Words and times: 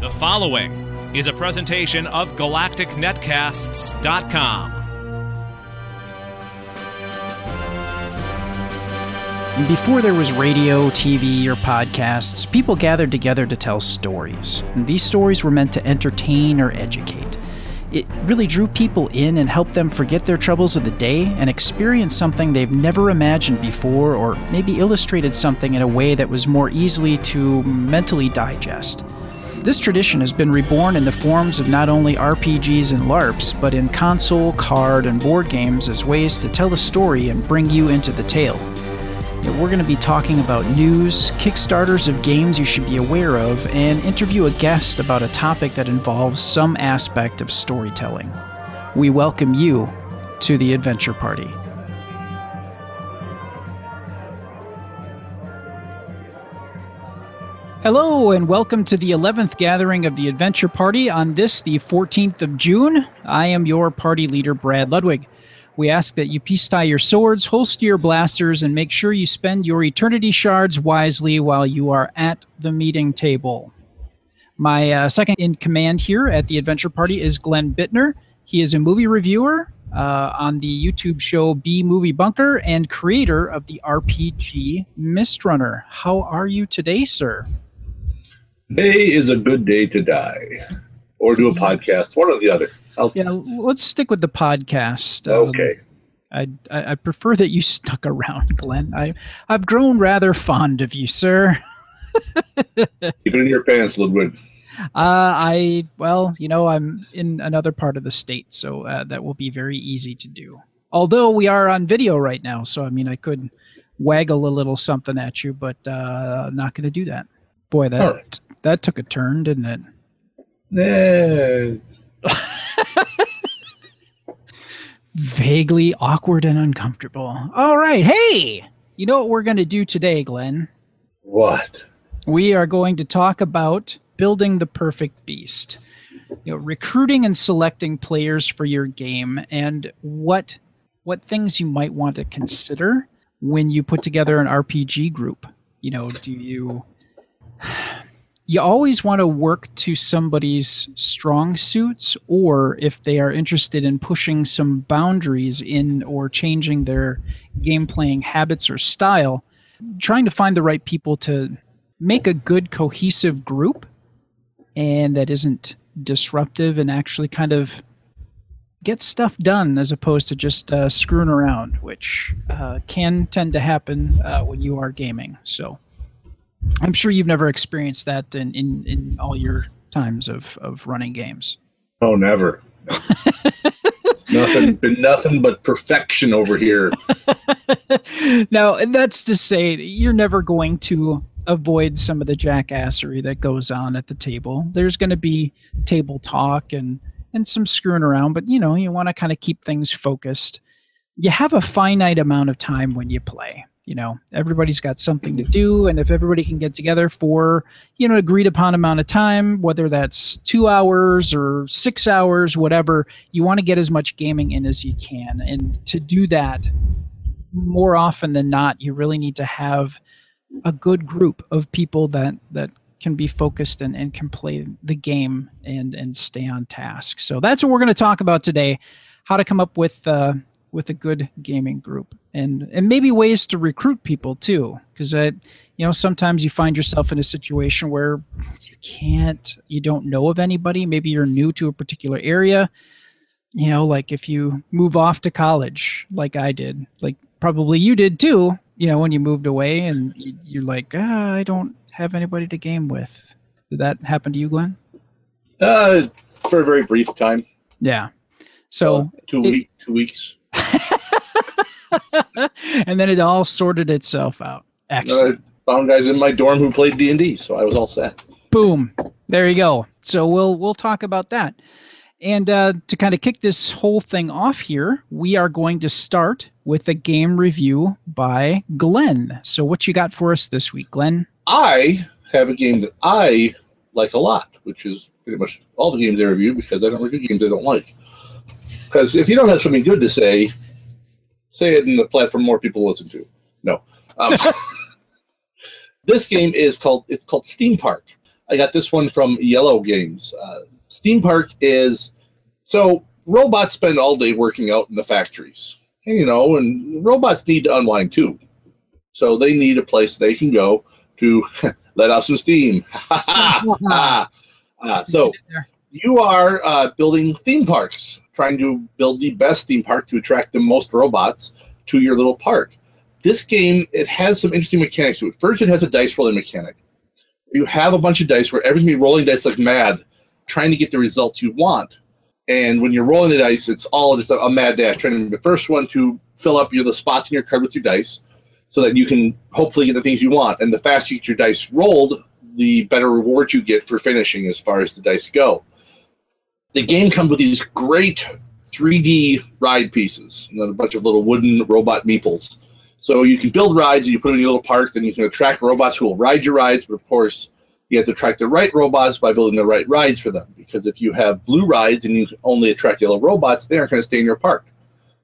The 0.00 0.08
following 0.08 1.14
is 1.14 1.26
a 1.26 1.32
presentation 1.34 2.06
of 2.06 2.32
GalacticNetcasts.com. 2.32 4.70
Before 9.68 10.00
there 10.00 10.14
was 10.14 10.32
radio, 10.32 10.88
TV, 10.88 11.44
or 11.48 11.54
podcasts, 11.56 12.50
people 12.50 12.76
gathered 12.76 13.10
together 13.10 13.46
to 13.46 13.54
tell 13.54 13.78
stories. 13.78 14.62
And 14.74 14.86
these 14.86 15.02
stories 15.02 15.44
were 15.44 15.50
meant 15.50 15.74
to 15.74 15.86
entertain 15.86 16.62
or 16.62 16.72
educate. 16.72 17.36
It 17.92 18.06
really 18.24 18.46
drew 18.46 18.68
people 18.68 19.08
in 19.08 19.36
and 19.36 19.50
helped 19.50 19.74
them 19.74 19.90
forget 19.90 20.24
their 20.24 20.38
troubles 20.38 20.76
of 20.76 20.84
the 20.84 20.92
day 20.92 21.26
and 21.26 21.50
experience 21.50 22.16
something 22.16 22.54
they've 22.54 22.72
never 22.72 23.10
imagined 23.10 23.60
before, 23.60 24.14
or 24.14 24.36
maybe 24.50 24.80
illustrated 24.80 25.36
something 25.36 25.74
in 25.74 25.82
a 25.82 25.86
way 25.86 26.14
that 26.14 26.30
was 26.30 26.46
more 26.46 26.70
easily 26.70 27.18
to 27.18 27.62
mentally 27.64 28.30
digest. 28.30 29.04
This 29.62 29.78
tradition 29.78 30.22
has 30.22 30.32
been 30.32 30.50
reborn 30.50 30.96
in 30.96 31.04
the 31.04 31.12
forms 31.12 31.60
of 31.60 31.68
not 31.68 31.90
only 31.90 32.14
RPGs 32.14 32.94
and 32.94 33.02
LARPs, 33.02 33.60
but 33.60 33.74
in 33.74 33.90
console, 33.90 34.54
card, 34.54 35.04
and 35.04 35.20
board 35.20 35.50
games 35.50 35.90
as 35.90 36.02
ways 36.02 36.38
to 36.38 36.48
tell 36.48 36.72
a 36.72 36.78
story 36.78 37.28
and 37.28 37.46
bring 37.46 37.68
you 37.68 37.90
into 37.90 38.10
the 38.10 38.22
tale. 38.22 38.56
Know, 39.42 39.52
we're 39.60 39.68
going 39.68 39.78
to 39.78 39.84
be 39.84 39.96
talking 39.96 40.40
about 40.40 40.64
news, 40.68 41.32
Kickstarters 41.32 42.08
of 42.08 42.22
games 42.22 42.58
you 42.58 42.64
should 42.64 42.86
be 42.86 42.96
aware 42.96 43.36
of, 43.36 43.66
and 43.66 44.02
interview 44.02 44.46
a 44.46 44.50
guest 44.52 44.98
about 44.98 45.20
a 45.20 45.28
topic 45.28 45.74
that 45.74 45.88
involves 45.88 46.40
some 46.40 46.74
aspect 46.78 47.42
of 47.42 47.52
storytelling. 47.52 48.32
We 48.96 49.10
welcome 49.10 49.52
you 49.52 49.90
to 50.40 50.56
the 50.56 50.72
Adventure 50.72 51.12
Party. 51.12 51.50
Hello, 57.82 58.32
and 58.32 58.46
welcome 58.46 58.84
to 58.84 58.98
the 58.98 59.12
11th 59.12 59.56
gathering 59.56 60.04
of 60.04 60.14
the 60.14 60.28
Adventure 60.28 60.68
Party 60.68 61.08
on 61.08 61.32
this, 61.32 61.62
the 61.62 61.78
14th 61.78 62.42
of 62.42 62.58
June. 62.58 63.06
I 63.24 63.46
am 63.46 63.64
your 63.64 63.90
party 63.90 64.26
leader, 64.26 64.52
Brad 64.52 64.90
Ludwig. 64.90 65.26
We 65.78 65.88
ask 65.88 66.14
that 66.16 66.26
you 66.26 66.40
peace 66.40 66.68
tie 66.68 66.82
your 66.82 66.98
swords, 66.98 67.46
holster 67.46 67.86
your 67.86 67.96
blasters, 67.96 68.62
and 68.62 68.74
make 68.74 68.90
sure 68.90 69.14
you 69.14 69.24
spend 69.24 69.64
your 69.64 69.82
eternity 69.82 70.30
shards 70.30 70.78
wisely 70.78 71.40
while 71.40 71.66
you 71.66 71.88
are 71.90 72.12
at 72.16 72.44
the 72.58 72.70
meeting 72.70 73.14
table. 73.14 73.72
My 74.58 74.92
uh, 74.92 75.08
second 75.08 75.36
in 75.38 75.54
command 75.54 76.02
here 76.02 76.28
at 76.28 76.48
the 76.48 76.58
Adventure 76.58 76.90
Party 76.90 77.22
is 77.22 77.38
Glenn 77.38 77.74
Bittner. 77.74 78.12
He 78.44 78.60
is 78.60 78.74
a 78.74 78.78
movie 78.78 79.06
reviewer 79.06 79.72
uh, 79.96 80.34
on 80.38 80.60
the 80.60 80.92
YouTube 80.92 81.18
show 81.18 81.54
B 81.54 81.82
Movie 81.82 82.12
Bunker 82.12 82.60
and 82.60 82.90
creator 82.90 83.46
of 83.46 83.68
the 83.68 83.80
RPG 83.82 84.84
Mistrunner. 84.98 85.86
How 85.88 86.20
are 86.20 86.46
you 86.46 86.66
today, 86.66 87.06
sir? 87.06 87.48
Today 88.70 89.10
is 89.10 89.30
a 89.30 89.36
good 89.36 89.64
day 89.64 89.84
to 89.86 90.00
die, 90.00 90.64
or 91.18 91.34
do 91.34 91.48
a 91.48 91.54
podcast, 91.54 92.16
one 92.16 92.30
or 92.30 92.38
the 92.38 92.48
other. 92.48 92.68
I'll, 92.96 93.10
Yeah, 93.16 93.28
let's 93.28 93.82
stick 93.82 94.12
with 94.12 94.20
the 94.20 94.28
podcast. 94.28 95.26
Um, 95.26 95.48
okay. 95.48 95.80
I, 96.30 96.46
I 96.70 96.92
I 96.92 96.94
prefer 96.94 97.34
that 97.34 97.50
you 97.50 97.62
stuck 97.76 98.06
around, 98.06 98.56
Glenn. 98.56 98.94
I 98.94 99.14
I've 99.48 99.66
grown 99.66 99.98
rather 99.98 100.34
fond 100.34 100.82
of 100.82 100.94
you, 100.94 101.08
sir. 101.08 101.60
Keep 102.76 102.88
it 102.96 103.34
in 103.34 103.48
your 103.48 103.64
pants, 103.64 103.98
Ludwig. 103.98 104.38
Uh, 104.78 104.86
I 104.94 105.84
well, 105.98 106.36
you 106.38 106.46
know, 106.46 106.68
I'm 106.68 107.04
in 107.12 107.40
another 107.40 107.72
part 107.72 107.96
of 107.96 108.04
the 108.04 108.12
state, 108.12 108.46
so 108.50 108.86
uh, 108.86 109.02
that 109.02 109.24
will 109.24 109.34
be 109.34 109.50
very 109.50 109.78
easy 109.78 110.14
to 110.14 110.28
do. 110.28 110.52
Although 110.92 111.30
we 111.30 111.48
are 111.48 111.68
on 111.68 111.88
video 111.88 112.16
right 112.16 112.42
now, 112.42 112.62
so 112.62 112.84
I 112.84 112.90
mean, 112.90 113.08
I 113.08 113.16
could 113.16 113.50
waggle 113.98 114.46
a 114.46 114.48
little 114.48 114.76
something 114.76 115.18
at 115.18 115.42
you, 115.42 115.54
but 115.54 115.76
uh, 115.88 116.44
I'm 116.46 116.54
not 116.54 116.74
going 116.74 116.84
to 116.84 116.90
do 116.90 117.06
that. 117.06 117.26
Boy, 117.68 117.88
that 117.88 118.14
right. 118.14 118.40
That 118.62 118.82
took 118.82 118.98
a 118.98 119.02
turn, 119.02 119.42
didn't 119.42 119.66
it? 119.66 119.80
Eh, 120.78 121.76
Vaguely 125.14 125.94
awkward 125.94 126.44
and 126.44 126.58
uncomfortable. 126.58 127.50
All 127.54 127.76
right, 127.76 128.04
hey, 128.04 128.64
you 128.96 129.06
know 129.06 129.18
what 129.18 129.28
we're 129.28 129.42
going 129.42 129.56
to 129.56 129.64
do 129.64 129.84
today, 129.84 130.22
Glenn? 130.22 130.68
what? 131.22 131.84
we 132.26 132.52
are 132.54 132.66
going 132.66 132.96
to 132.96 133.04
talk 133.04 133.40
about 133.40 133.98
building 134.16 134.58
the 134.58 134.66
perfect 134.66 135.24
beast 135.24 135.80
you 136.44 136.52
know 136.52 136.56
recruiting 136.56 137.24
and 137.24 137.36
selecting 137.36 137.96
players 137.96 138.46
for 138.46 138.64
your 138.64 138.86
game 138.86 139.40
and 139.50 139.90
what 140.02 140.58
what 141.04 141.22
things 141.22 141.58
you 141.60 141.66
might 141.66 141.94
want 141.94 142.16
to 142.16 142.24
consider 142.24 143.08
when 143.40 143.70
you 143.70 143.82
put 143.82 144.02
together 144.02 144.38
an 144.38 144.46
RPG 144.46 145.12
group 145.12 145.46
you 145.80 145.90
know 145.90 146.08
do 146.08 146.32
you 146.32 146.84
you 148.50 148.60
always 148.60 149.04
want 149.04 149.20
to 149.20 149.28
work 149.28 149.72
to 149.76 149.94
somebody's 149.94 150.88
strong 150.96 151.56
suits 151.56 152.16
or 152.26 152.76
if 152.80 153.00
they 153.04 153.20
are 153.20 153.30
interested 153.30 153.84
in 153.84 153.96
pushing 153.96 154.44
some 154.44 154.80
boundaries 154.80 155.62
in 155.62 156.02
or 156.02 156.28
changing 156.28 156.82
their 156.82 157.20
game 157.62 157.86
playing 157.86 158.22
habits 158.22 158.68
or 158.68 158.76
style 158.76 159.44
trying 160.00 160.24
to 160.24 160.32
find 160.32 160.56
the 160.56 160.64
right 160.64 160.84
people 160.84 161.16
to 161.16 161.56
make 162.00 162.26
a 162.26 162.34
good 162.34 162.72
cohesive 162.72 163.44
group 163.44 163.86
and 164.74 165.16
that 165.16 165.30
isn't 165.30 165.76
disruptive 166.02 166.76
and 166.76 166.90
actually 166.90 167.28
kind 167.28 167.52
of 167.52 167.84
get 168.82 169.00
stuff 169.00 169.38
done 169.38 169.78
as 169.78 169.92
opposed 169.92 170.26
to 170.26 170.34
just 170.34 170.72
uh, 170.72 170.88
screwing 170.88 171.28
around 171.28 171.76
which 171.82 172.34
uh, 172.50 172.80
can 172.88 173.26
tend 173.26 173.52
to 173.52 173.60
happen 173.60 174.20
uh, 174.24 174.42
when 174.42 174.60
you 174.60 174.76
are 174.76 174.90
gaming. 174.90 175.38
So 175.44 175.78
i'm 176.80 176.92
sure 176.92 177.10
you've 177.10 177.26
never 177.26 177.48
experienced 177.48 178.06
that 178.06 178.34
in, 178.34 178.54
in, 178.54 178.84
in 178.86 179.16
all 179.20 179.36
your 179.36 179.66
times 179.90 180.28
of, 180.28 180.58
of 180.58 180.86
running 180.86 181.12
games 181.12 181.58
Oh, 182.02 182.14
never. 182.14 182.62
It's 182.88 184.28
nothing. 184.30 184.76
Been 184.76 185.00
nothing 185.00 185.42
but 185.42 185.62
perfection 185.62 186.32
over 186.32 186.56
here. 186.56 186.90
now, 188.50 188.74
and 188.74 188.94
that's 188.94 189.22
to 189.24 189.36
say, 189.36 189.74
you're 189.74 190.12
never 190.12 190.40
going 190.40 190.78
to 190.78 191.24
avoid 191.46 191.98
some 191.98 192.20
of 192.20 192.26
the 192.26 192.36
jackassery 192.36 193.22
that 193.22 193.40
goes 193.40 193.70
on 193.70 193.96
at 193.96 194.06
the 194.06 194.14
table. 194.14 194.66
There's 194.72 194.96
going 194.96 195.10
to 195.10 195.16
be 195.16 195.52
table 195.84 196.18
talk 196.18 196.72
and 196.72 197.00
and 197.32 197.46
some 197.46 197.64
screwing 197.64 198.02
around, 198.02 198.32
but 198.32 198.48
you 198.48 198.58
know, 198.58 198.74
you 198.74 198.90
want 198.90 199.08
to 199.08 199.14
kind 199.14 199.30
of 199.30 199.38
keep 199.38 199.64
things 199.64 199.92
focused. 199.92 200.60
You 201.16 201.30
have 201.30 201.52
a 201.52 201.60
finite 201.60 202.18
amount 202.18 202.50
of 202.50 202.58
time 202.58 202.94
when 202.94 203.08
you 203.08 203.20
play. 203.20 203.66
You 203.90 203.96
know, 203.96 204.20
everybody's 204.32 204.78
got 204.78 205.00
something 205.00 205.36
to 205.36 205.42
do, 205.42 205.88
and 205.88 205.98
if 205.98 206.12
everybody 206.12 206.44
can 206.44 206.58
get 206.58 206.76
together 206.76 207.08
for 207.08 207.64
you 207.96 208.06
know 208.06 208.14
agreed 208.14 208.46
upon 208.46 208.72
amount 208.72 209.00
of 209.00 209.08
time, 209.08 209.60
whether 209.62 209.88
that's 209.88 210.36
two 210.36 210.68
hours 210.68 211.34
or 211.34 211.66
six 211.66 212.06
hours, 212.06 212.56
whatever, 212.56 213.04
you 213.32 213.42
want 213.42 213.58
to 213.58 213.64
get 213.64 213.78
as 213.78 213.90
much 213.90 214.14
gaming 214.14 214.52
in 214.52 214.64
as 214.64 214.84
you 214.84 214.94
can, 214.94 215.40
and 215.40 215.84
to 215.86 215.98
do 215.98 216.28
that, 216.28 216.68
more 217.52 217.96
often 217.96 218.32
than 218.32 218.48
not, 218.48 218.80
you 218.80 218.92
really 218.92 219.18
need 219.18 219.34
to 219.34 219.44
have 219.44 220.00
a 220.64 220.70
good 220.70 221.04
group 221.04 221.44
of 221.50 221.72
people 221.72 222.06
that 222.06 222.36
that 222.52 222.70
can 223.00 223.16
be 223.16 223.26
focused 223.26 223.80
and, 223.80 223.96
and 223.96 224.14
can 224.14 224.28
play 224.28 224.68
the 224.84 224.94
game 224.94 225.50
and 225.64 225.96
and 225.96 226.16
stay 226.16 226.46
on 226.46 226.64
task. 226.66 227.18
So 227.18 227.40
that's 227.40 227.64
what 227.64 227.72
we're 227.72 227.80
going 227.80 227.88
to 227.88 227.94
talk 227.94 228.20
about 228.20 228.44
today: 228.44 228.78
how 229.24 229.36
to 229.36 229.44
come 229.44 229.58
up 229.58 229.76
with 229.76 230.06
uh, 230.06 230.34
with 230.72 230.88
a 230.90 230.94
good 230.94 231.28
gaming 231.42 231.80
group, 231.80 232.14
and 232.34 232.68
and 232.72 232.88
maybe 232.88 233.10
ways 233.10 233.46
to 233.48 233.58
recruit 233.58 234.02
people 234.02 234.36
too, 234.36 234.80
because 234.92 235.12
you 235.12 235.32
know 235.78 235.92
sometimes 235.92 236.44
you 236.44 236.50
find 236.50 236.76
yourself 236.76 237.10
in 237.12 237.18
a 237.18 237.24
situation 237.24 237.90
where 237.90 238.20
you 238.62 238.76
can't, 238.82 239.56
you 239.68 239.80
don't 239.80 240.06
know 240.06 240.28
of 240.28 240.38
anybody. 240.38 240.86
Maybe 240.86 241.10
you're 241.10 241.26
new 241.26 241.52
to 241.54 241.68
a 241.68 241.72
particular 241.72 242.18
area. 242.22 242.70
You 243.52 243.68
know, 243.70 243.84
like 243.86 244.12
if 244.12 244.28
you 244.28 244.62
move 244.70 244.96
off 244.96 245.20
to 245.22 245.30
college, 245.30 246.06
like 246.12 246.36
I 246.36 246.52
did, 246.52 246.86
like 247.00 247.16
probably 247.40 247.78
you 247.80 247.96
did 247.96 248.20
too. 248.20 248.58
You 248.76 248.86
know, 248.86 248.98
when 248.98 249.12
you 249.12 249.20
moved 249.20 249.46
away 249.46 249.80
and 249.80 250.14
you- 250.16 250.38
you're 250.44 250.62
like, 250.62 250.94
ah, 250.96 251.34
I 251.34 251.42
don't 251.42 251.74
have 251.90 252.14
anybody 252.14 252.46
to 252.46 252.56
game 252.56 252.88
with. 252.88 253.34
Did 253.68 253.80
that 253.80 254.02
happen 254.04 254.32
to 254.32 254.38
you, 254.38 254.48
Glenn? 254.48 254.76
Uh, 255.60 256.04
for 256.24 256.60
a 256.60 256.64
very 256.64 256.82
brief 256.84 257.14
time. 257.14 257.44
Yeah. 257.80 258.08
So, 258.68 259.10
two 259.26 259.44
it- 259.44 259.50
week, 259.50 259.70
two 259.78 259.92
weeks. 259.92 260.36
And 262.86 263.00
then 263.00 263.08
it 263.08 263.20
all 263.20 263.44
sorted 263.44 263.90
itself 263.90 264.40
out. 264.40 264.64
I 264.90 265.02
found 265.66 265.88
guys 265.88 266.06
in 266.08 266.18
my 266.18 266.32
dorm 266.32 266.58
who 266.58 266.72
played 266.72 266.96
D 266.98 267.10
and 267.10 267.18
D, 267.18 267.36
so 267.36 267.56
I 267.56 267.64
was 267.64 267.74
all 267.74 267.86
set. 267.86 268.24
Boom. 268.50 268.92
There 269.28 269.48
you 269.48 269.54
go. 269.54 269.86
So 270.00 270.26
we'll 270.26 270.56
we'll 270.56 270.74
talk 270.74 271.02
about 271.02 271.30
that. 271.30 271.54
And 272.22 272.50
uh, 272.50 272.74
to 272.88 272.96
kind 272.96 273.14
of 273.14 273.22
kick 273.22 273.40
this 273.40 273.70
whole 273.70 274.00
thing 274.00 274.30
off 274.30 274.60
here, 274.60 275.04
we 275.10 275.36
are 275.36 275.48
going 275.48 275.80
to 275.80 275.88
start 275.88 276.50
with 276.64 276.86
a 276.88 276.94
game 276.94 277.38
review 277.38 277.96
by 278.06 278.62
Glenn. 278.76 279.40
So 279.42 279.64
what 279.64 279.86
you 279.86 279.94
got 279.94 280.12
for 280.12 280.30
us 280.30 280.46
this 280.46 280.72
week, 280.72 280.90
Glenn? 280.90 281.26
I 281.46 282.06
have 282.30 282.50
a 282.50 282.54
game 282.54 282.82
that 282.82 282.94
I 283.02 283.54
like 283.94 284.12
a 284.12 284.18
lot, 284.18 284.50
which 284.64 284.84
is 284.84 285.10
pretty 285.24 285.38
much 285.38 285.62
all 285.76 285.90
the 285.90 285.98
games 285.98 286.20
I 286.20 286.24
review 286.24 286.54
because 286.54 286.84
I 286.84 286.90
don't 286.90 287.02
review 287.02 287.26
games 287.26 287.42
I 287.42 287.48
don't 287.48 287.64
like. 287.64 287.94
Because 288.84 289.16
if 289.16 289.28
you 289.28 289.36
don't 289.36 289.48
have 289.48 289.62
something 289.62 289.82
good 289.82 290.00
to 290.00 290.08
say, 290.08 290.50
say 291.50 291.74
it 291.74 291.86
in 291.86 291.96
the 291.96 292.06
platform 292.06 292.44
more 292.44 292.58
people 292.58 292.86
listen 292.86 293.08
to. 293.10 293.26
No. 293.62 293.82
Um, 294.18 294.36
this 296.04 296.26
game 296.26 296.52
is 296.54 296.78
called 296.78 297.04
it's 297.08 297.24
called 297.24 297.46
Steam 297.46 297.76
Park. 297.76 298.04
I 298.48 298.56
got 298.56 298.72
this 298.72 298.92
one 298.92 299.08
from 299.08 299.36
Iello 299.36 299.84
Games. 299.84 300.34
Uh, 300.42 300.60
Steam 300.88 301.22
Park 301.22 301.50
is 301.60 302.12
so 302.64 303.04
robots 303.26 303.74
spend 303.74 303.98
all 303.98 304.16
day 304.16 304.32
working 304.32 304.70
out 304.70 304.90
in 304.90 304.96
the 304.96 305.04
factories, 305.04 305.76
and, 306.06 306.16
you 306.16 306.26
know, 306.26 306.56
and 306.56 307.04
robots 307.04 307.46
need 307.46 307.64
to 307.64 307.76
unwind 307.76 308.12
too. 308.12 308.38
So 309.12 309.36
they 309.36 309.52
need 309.52 309.78
a 309.78 309.82
place 309.82 310.18
they 310.18 310.34
can 310.34 310.50
go 310.50 310.84
to 311.18 311.44
let 311.94 312.10
out 312.10 312.24
some 312.24 312.36
steam. 312.36 312.84
uh, 313.10 314.26
so 315.04 315.32
you 315.90 316.18
are 316.18 316.64
uh, 316.64 316.90
building 316.96 317.34
theme 317.44 317.66
parks, 317.66 318.20
trying 318.40 318.56
to 318.56 318.78
build 318.96 319.20
the 319.20 319.32
best 319.32 319.68
theme 319.68 319.82
park 319.82 320.06
to 320.06 320.16
attract 320.16 320.50
the 320.54 320.58
most 320.58 320.94
robots 320.94 321.52
to 321.84 322.00
your 322.00 322.16
little 322.16 322.34
park. 322.34 322.74
This 323.22 323.42
game 323.42 323.84
it 323.92 324.08
has 324.08 324.40
some 324.40 324.54
interesting 324.54 324.80
mechanics 324.80 325.18
to 325.18 325.26
it. 325.26 325.38
First, 325.38 325.60
it 325.60 325.68
has 325.68 325.82
a 325.82 325.90
dice 325.90 326.16
rolling 326.16 326.36
mechanic. 326.36 326.76
You 327.52 327.66
have 327.66 327.92
a 327.92 327.98
bunch 327.98 328.22
of 328.22 328.28
dice 328.28 328.50
where 328.50 328.66
everyone's 328.66 328.96
rolling 328.96 329.26
dice 329.26 329.44
like 329.44 329.58
mad, 329.58 330.06
trying 330.46 330.70
to 330.70 330.78
get 330.78 330.90
the 330.90 330.98
results 330.98 331.42
you 331.42 331.52
want. 331.52 331.98
And 332.48 332.80
when 332.80 332.94
you're 332.94 333.04
rolling 333.04 333.28
the 333.28 333.36
dice, 333.36 333.68
it's 333.68 333.84
all 333.86 334.16
just 334.16 334.30
a, 334.30 334.48
mad 334.48 334.78
dash, 334.78 334.96
trying 334.96 335.18
to 335.18 335.24
be 335.24 335.36
the 335.36 335.42
first 335.42 335.68
one 335.68 335.86
to 335.88 336.18
fill 336.38 336.56
up 336.56 336.72
your 336.72 336.84
the 336.84 336.94
spots 336.94 337.30
in 337.30 337.34
your 337.34 337.42
card 337.42 337.60
with 337.60 337.74
your 337.74 337.82
dice, 337.82 338.22
so 338.70 338.80
that 338.80 338.96
you 338.96 339.04
can 339.04 339.36
hopefully 339.52 339.84
get 339.84 339.92
the 339.92 340.02
things 340.02 340.22
you 340.22 340.30
want. 340.30 340.60
And 340.60 340.72
the 340.72 340.78
faster 340.78 341.12
you 341.12 341.20
get 341.20 341.28
your 341.28 341.36
dice 341.36 341.70
rolled, 341.70 342.24
the 342.54 342.84
better 342.84 343.12
reward 343.12 343.52
you 343.52 343.60
get 343.60 343.86
for 343.86 343.98
finishing 343.98 344.46
as 344.46 344.58
far 344.58 344.80
as 344.80 344.94
the 344.94 345.02
dice 345.02 345.28
go. 345.28 345.62
The 346.72 346.86
game 346.86 347.10
comes 347.10 347.30
with 347.30 347.38
these 347.38 347.62
great 347.62 348.26
3D 348.70 349.44
ride 349.58 349.92
pieces, 349.92 350.48
and 350.50 350.60
then 350.60 350.68
a 350.68 350.72
bunch 350.72 350.94
of 350.94 351.04
little 351.04 351.24
wooden 351.24 351.64
robot 351.66 352.06
meeples. 352.06 352.56
So 352.96 353.22
you 353.24 353.38
can 353.38 353.50
build 353.50 353.76
rides 353.76 354.06
and 354.06 354.12
you 354.12 354.20
put 354.20 354.28
them 354.28 354.34
in 354.34 354.40
your 354.40 354.50
little 354.50 354.62
park, 354.62 354.92
then 354.92 355.04
you 355.04 355.14
can 355.14 355.24
attract 355.24 355.62
robots 355.62 355.96
who 355.96 356.04
will 356.04 356.16
ride 356.16 356.44
your 356.44 356.54
rides, 356.54 356.86
but 356.86 356.94
of 356.94 357.06
course, 357.08 357.48
you 357.88 357.98
have 357.98 358.06
to 358.06 358.12
attract 358.12 358.38
the 358.38 358.46
right 358.46 358.72
robots 358.72 359.18
by 359.18 359.32
building 359.32 359.56
the 359.56 359.66
right 359.66 359.88
rides 359.88 360.20
for 360.20 360.30
them. 360.30 360.46
Because 360.56 360.86
if 360.86 361.00
you 361.02 361.12
have 361.12 361.44
blue 361.44 361.66
rides 361.66 362.04
and 362.04 362.14
you 362.14 362.28
only 362.44 362.70
attract 362.70 363.02
yellow 363.02 363.18
robots, 363.18 363.66
they 363.66 363.78
aren't 363.78 363.90
going 363.90 363.98
to 363.98 364.04
stay 364.04 364.20
in 364.20 364.24
your 364.24 364.36
park. 364.36 364.66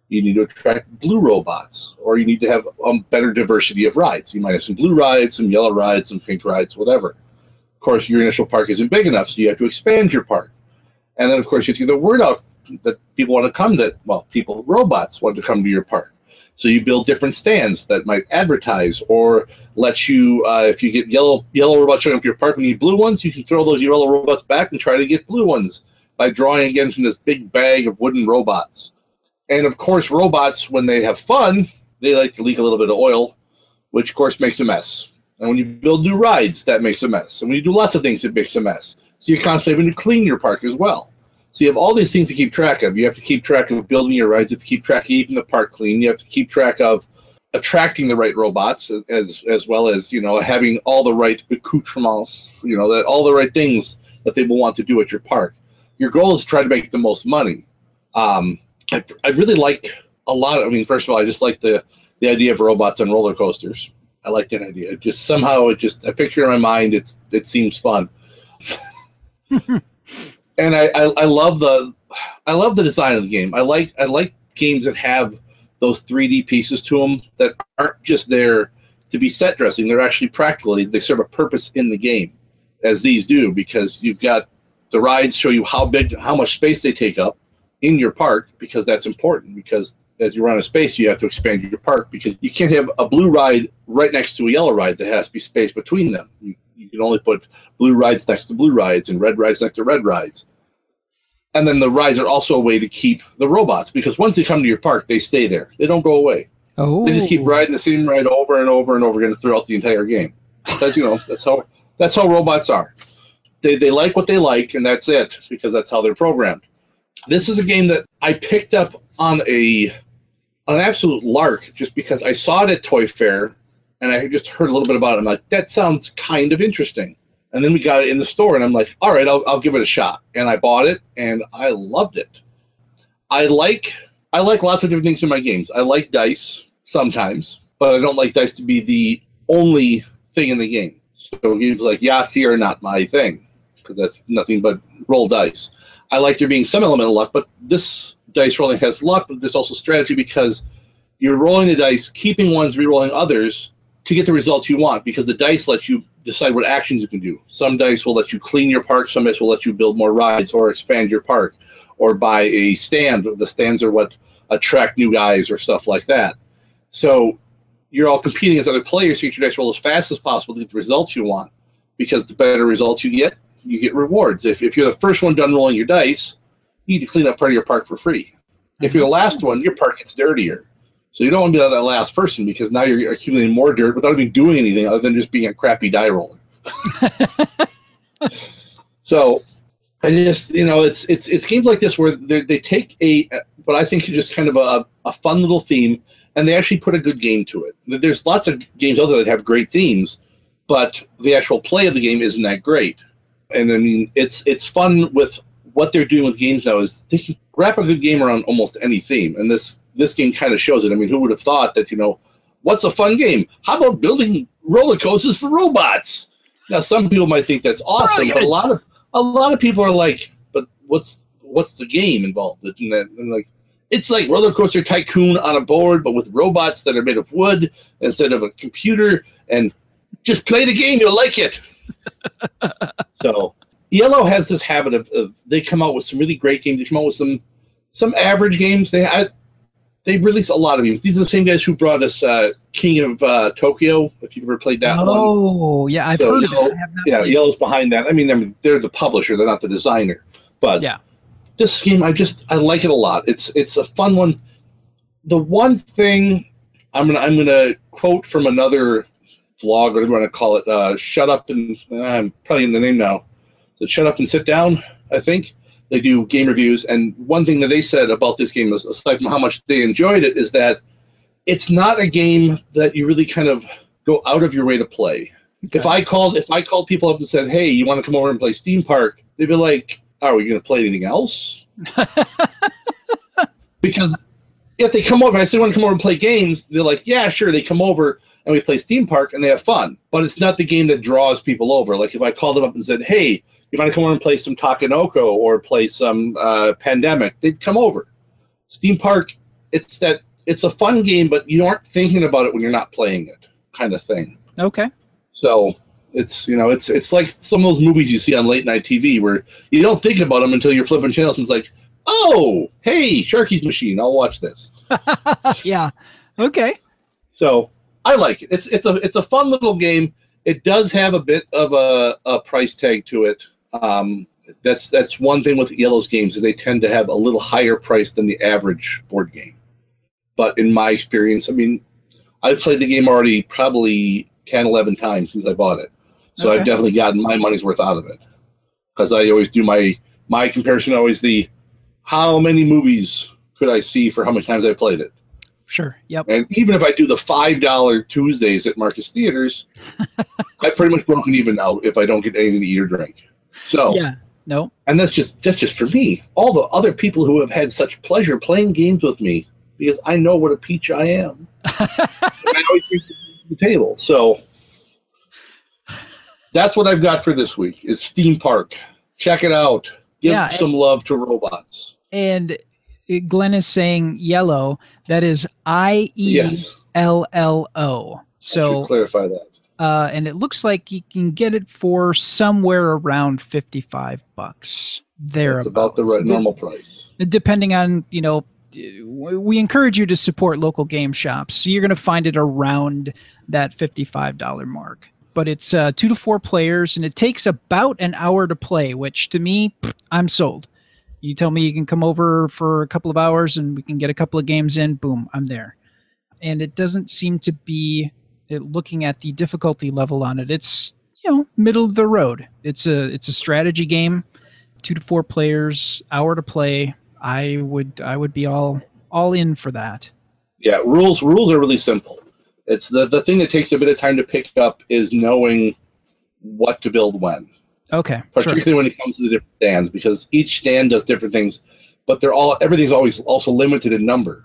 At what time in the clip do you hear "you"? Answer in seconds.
0.08-0.22, 2.19-2.25, 4.34-4.40, 9.43-9.48, 11.66-11.72, 16.68-16.82, 20.08-20.44, 20.82-20.90, 22.64-22.72, 23.24-23.32, 35.58-35.66, 37.56-37.62, 41.64-41.70, 42.98-43.06, 44.50-44.56, 46.02-46.08, 50.12-50.20, 52.62-52.76, 85.50-85.64, 90.34-90.44, 90.98-91.08, 92.40-92.50, 96.40-96.54, 96.76-96.88, 110.96-111.05, 154.70-154.79, 155.89-156.03, 157.03-157.08, 158.32-158.39, 159.67-159.72, 171.17-171.25, 173.03-173.10, 173.65-173.81, 176.84-176.98, 181.25-181.31, 190.51-190.67, 211.91-211.96, 260.06-260.13, 272.96-273.06, 277.69-277.86, 293.70-293.79, 301.49-301.65, 306.49-306.56, 308.11-308.19, 309.70-309.82, 380.90-381.02, 388.10-388.20, 389.98-390.04, 401.22-401.34, 401.62-401.72, 411.24-411.31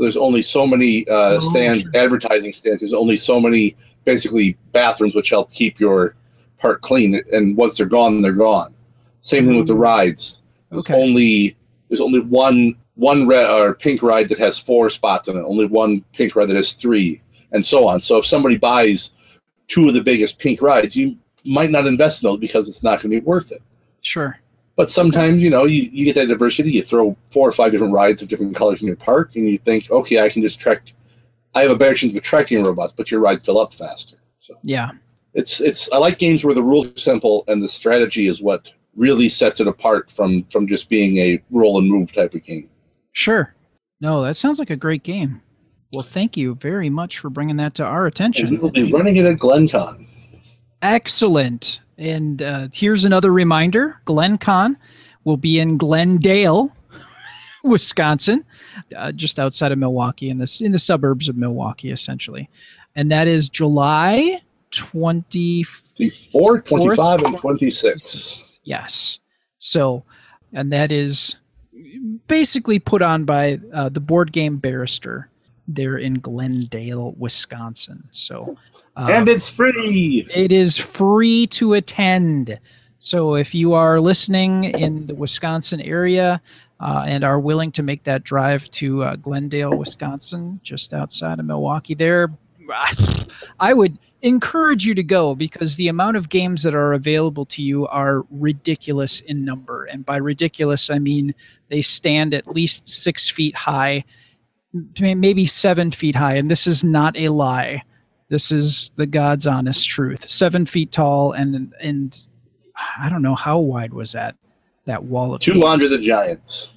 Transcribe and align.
So 0.00 0.04
there's 0.04 0.16
only 0.16 0.40
so 0.40 0.66
many 0.66 1.06
uh, 1.08 1.34
Oh, 1.34 1.38
stands, 1.40 1.82
sure. 1.82 1.90
advertising 1.94 2.54
stands. 2.54 2.80
There's 2.80 2.94
only 2.94 3.18
so 3.18 3.38
many 3.38 3.76
basically 4.06 4.56
bathrooms 4.72 5.14
which 5.14 5.28
help 5.28 5.52
keep 5.52 5.78
your 5.78 6.14
park 6.56 6.80
clean, 6.80 7.22
and 7.32 7.54
once 7.54 7.76
they're 7.76 7.86
gone, 7.86 8.22
they're 8.22 8.32
gone. 8.32 8.72
Same 9.20 9.44
thing 9.44 9.58
with 9.58 9.66
the 9.66 9.74
rides. 9.74 10.40
There's 10.70 10.80
Okay. 10.86 10.94
only 10.94 11.54
there's 11.90 12.00
only 12.00 12.20
one 12.20 12.76
one 12.94 13.26
red 13.28 13.50
or 13.50 13.74
pink 13.74 14.02
ride 14.02 14.30
that 14.30 14.38
has 14.38 14.58
four 14.58 14.88
spots 14.88 15.28
in 15.28 15.36
it. 15.36 15.42
Only 15.42 15.66
one 15.66 16.02
pink 16.14 16.34
ride 16.34 16.46
that 16.48 16.56
has 16.56 16.72
three, 16.72 17.20
and 17.52 17.62
so 17.66 17.86
on. 17.86 18.00
So 18.00 18.16
if 18.16 18.24
somebody 18.24 18.56
buys 18.56 19.10
two 19.68 19.86
of 19.86 19.92
the 19.92 20.00
biggest 20.02 20.38
pink 20.38 20.62
rides, 20.62 20.96
you 20.96 21.18
might 21.44 21.70
not 21.70 21.86
invest 21.86 22.22
in 22.22 22.30
those 22.30 22.40
because 22.40 22.70
it's 22.70 22.82
not 22.82 23.02
going 23.02 23.10
to 23.12 23.20
be 23.20 23.26
worth 23.26 23.52
it. 23.52 23.60
Sure. 24.00 24.38
But 24.80 24.90
sometimes, 24.90 25.42
you 25.42 25.50
know, 25.50 25.66
you, 25.66 25.90
you 25.92 26.06
get 26.06 26.14
that 26.14 26.28
diversity. 26.28 26.72
You 26.72 26.80
throw 26.80 27.14
four 27.28 27.46
or 27.46 27.52
five 27.52 27.70
different 27.70 27.92
rides 27.92 28.22
of 28.22 28.28
different 28.28 28.56
colors 28.56 28.80
in 28.80 28.86
your 28.86 28.96
park, 28.96 29.36
and 29.36 29.46
you 29.46 29.58
think, 29.58 29.90
okay, 29.90 30.24
I 30.24 30.30
can 30.30 30.40
just 30.40 30.58
trek. 30.58 30.94
I 31.54 31.60
have 31.60 31.70
a 31.70 31.76
better 31.76 31.92
chance 31.92 32.14
of 32.14 32.16
attracting 32.16 32.64
robots, 32.64 32.94
but 32.96 33.10
your 33.10 33.20
rides 33.20 33.44
fill 33.44 33.58
up 33.58 33.74
faster. 33.74 34.16
So 34.38 34.54
Yeah. 34.62 34.92
it's 35.34 35.60
it's 35.60 35.92
I 35.92 35.98
like 35.98 36.16
games 36.16 36.46
where 36.46 36.54
the 36.54 36.62
rules 36.62 36.86
are 36.86 36.96
simple 36.96 37.44
and 37.46 37.62
the 37.62 37.68
strategy 37.68 38.26
is 38.26 38.40
what 38.40 38.72
really 38.96 39.28
sets 39.28 39.60
it 39.60 39.66
apart 39.68 40.10
from 40.10 40.44
from 40.44 40.66
just 40.66 40.88
being 40.88 41.18
a 41.18 41.42
roll 41.50 41.78
and 41.78 41.86
move 41.86 42.10
type 42.14 42.32
of 42.32 42.42
game. 42.42 42.70
Sure. 43.12 43.54
No, 44.00 44.22
that 44.22 44.38
sounds 44.38 44.58
like 44.58 44.70
a 44.70 44.76
great 44.76 45.02
game. 45.02 45.42
Well, 45.92 46.04
thank 46.04 46.38
you 46.38 46.54
very 46.54 46.88
much 46.88 47.18
for 47.18 47.28
bringing 47.28 47.58
that 47.58 47.74
to 47.74 47.84
our 47.84 48.10
And 48.16 48.34
we 48.50 48.56
will 48.56 48.70
be 48.70 48.90
running 48.90 49.18
it 49.18 49.26
at 49.26 49.36
GlenCon. 49.36 50.06
Excellent. 50.80 51.80
And 52.00 52.40
uh, 52.40 52.68
here's 52.72 53.04
another 53.04 53.30
reminder 53.30 54.00
Glen 54.06 54.38
Con 54.38 54.78
will 55.24 55.36
be 55.36 55.58
in 55.58 55.76
Glendale, 55.76 56.74
Wisconsin, 57.62 58.44
uh, 58.96 59.12
just 59.12 59.38
outside 59.38 59.70
of 59.70 59.78
Milwaukee, 59.78 60.30
in, 60.30 60.38
this, 60.38 60.62
in 60.62 60.72
the 60.72 60.78
suburbs 60.78 61.28
of 61.28 61.36
Milwaukee, 61.36 61.90
essentially. 61.90 62.48
And 62.96 63.12
that 63.12 63.28
is 63.28 63.50
July 63.50 64.40
20. 64.70 65.64
24, 65.96 66.62
25, 66.62 67.22
and 67.22 67.36
26. 67.36 68.60
Yes. 68.64 69.18
So, 69.58 70.04
and 70.54 70.72
that 70.72 70.90
is 70.90 71.36
basically 72.26 72.78
put 72.78 73.02
on 73.02 73.24
by 73.24 73.60
uh, 73.74 73.90
the 73.90 74.00
board 74.00 74.32
game 74.32 74.56
barrister 74.56 75.28
there 75.68 75.98
in 75.98 76.14
Glendale, 76.14 77.14
Wisconsin. 77.18 78.04
So, 78.10 78.56
uh, 79.00 79.08
and 79.10 79.28
it's 79.30 79.48
free. 79.48 80.28
it 80.34 80.52
is 80.52 80.76
free 80.76 81.46
to 81.46 81.72
attend. 81.72 82.58
So 82.98 83.34
if 83.34 83.54
you 83.54 83.72
are 83.72 83.98
listening 83.98 84.64
in 84.64 85.06
the 85.06 85.14
Wisconsin 85.14 85.80
area 85.80 86.42
uh, 86.80 87.04
and 87.06 87.24
are 87.24 87.40
willing 87.40 87.72
to 87.72 87.82
make 87.82 88.04
that 88.04 88.24
drive 88.24 88.70
to 88.72 89.02
uh, 89.02 89.16
Glendale, 89.16 89.70
Wisconsin, 89.70 90.60
just 90.62 90.92
outside 90.92 91.38
of 91.38 91.46
Milwaukee, 91.46 91.94
there, 91.94 92.28
I 93.60 93.72
would 93.72 93.96
encourage 94.20 94.84
you 94.84 94.94
to 94.94 95.02
go 95.02 95.34
because 95.34 95.76
the 95.76 95.88
amount 95.88 96.18
of 96.18 96.28
games 96.28 96.62
that 96.64 96.74
are 96.74 96.92
available 96.92 97.46
to 97.46 97.62
you 97.62 97.86
are 97.86 98.26
ridiculous 98.30 99.20
in 99.20 99.46
number. 99.46 99.84
And 99.84 100.04
by 100.04 100.18
ridiculous, 100.18 100.90
I 100.90 100.98
mean 100.98 101.34
they 101.68 101.80
stand 101.80 102.34
at 102.34 102.46
least 102.46 102.86
six 102.86 103.30
feet 103.30 103.56
high, 103.56 104.04
maybe 105.00 105.46
seven 105.46 105.90
feet 105.90 106.16
high. 106.16 106.34
And 106.34 106.50
this 106.50 106.66
is 106.66 106.84
not 106.84 107.16
a 107.16 107.30
lie. 107.30 107.82
This 108.30 108.50
is 108.50 108.92
the 108.96 109.06
God's 109.06 109.46
honest 109.46 109.88
truth. 109.88 110.28
Seven 110.28 110.64
feet 110.64 110.92
tall, 110.92 111.32
and 111.32 111.74
and 111.80 112.26
I 112.98 113.10
don't 113.10 113.22
know 113.22 113.34
how 113.34 113.58
wide 113.58 113.92
was 113.92 114.12
that 114.12 114.36
that 114.86 115.04
wall 115.04 115.34
of 115.34 115.40
two 115.40 115.54
games. 115.54 115.64
under 115.64 115.88
the 115.88 115.98
giants. 115.98 116.70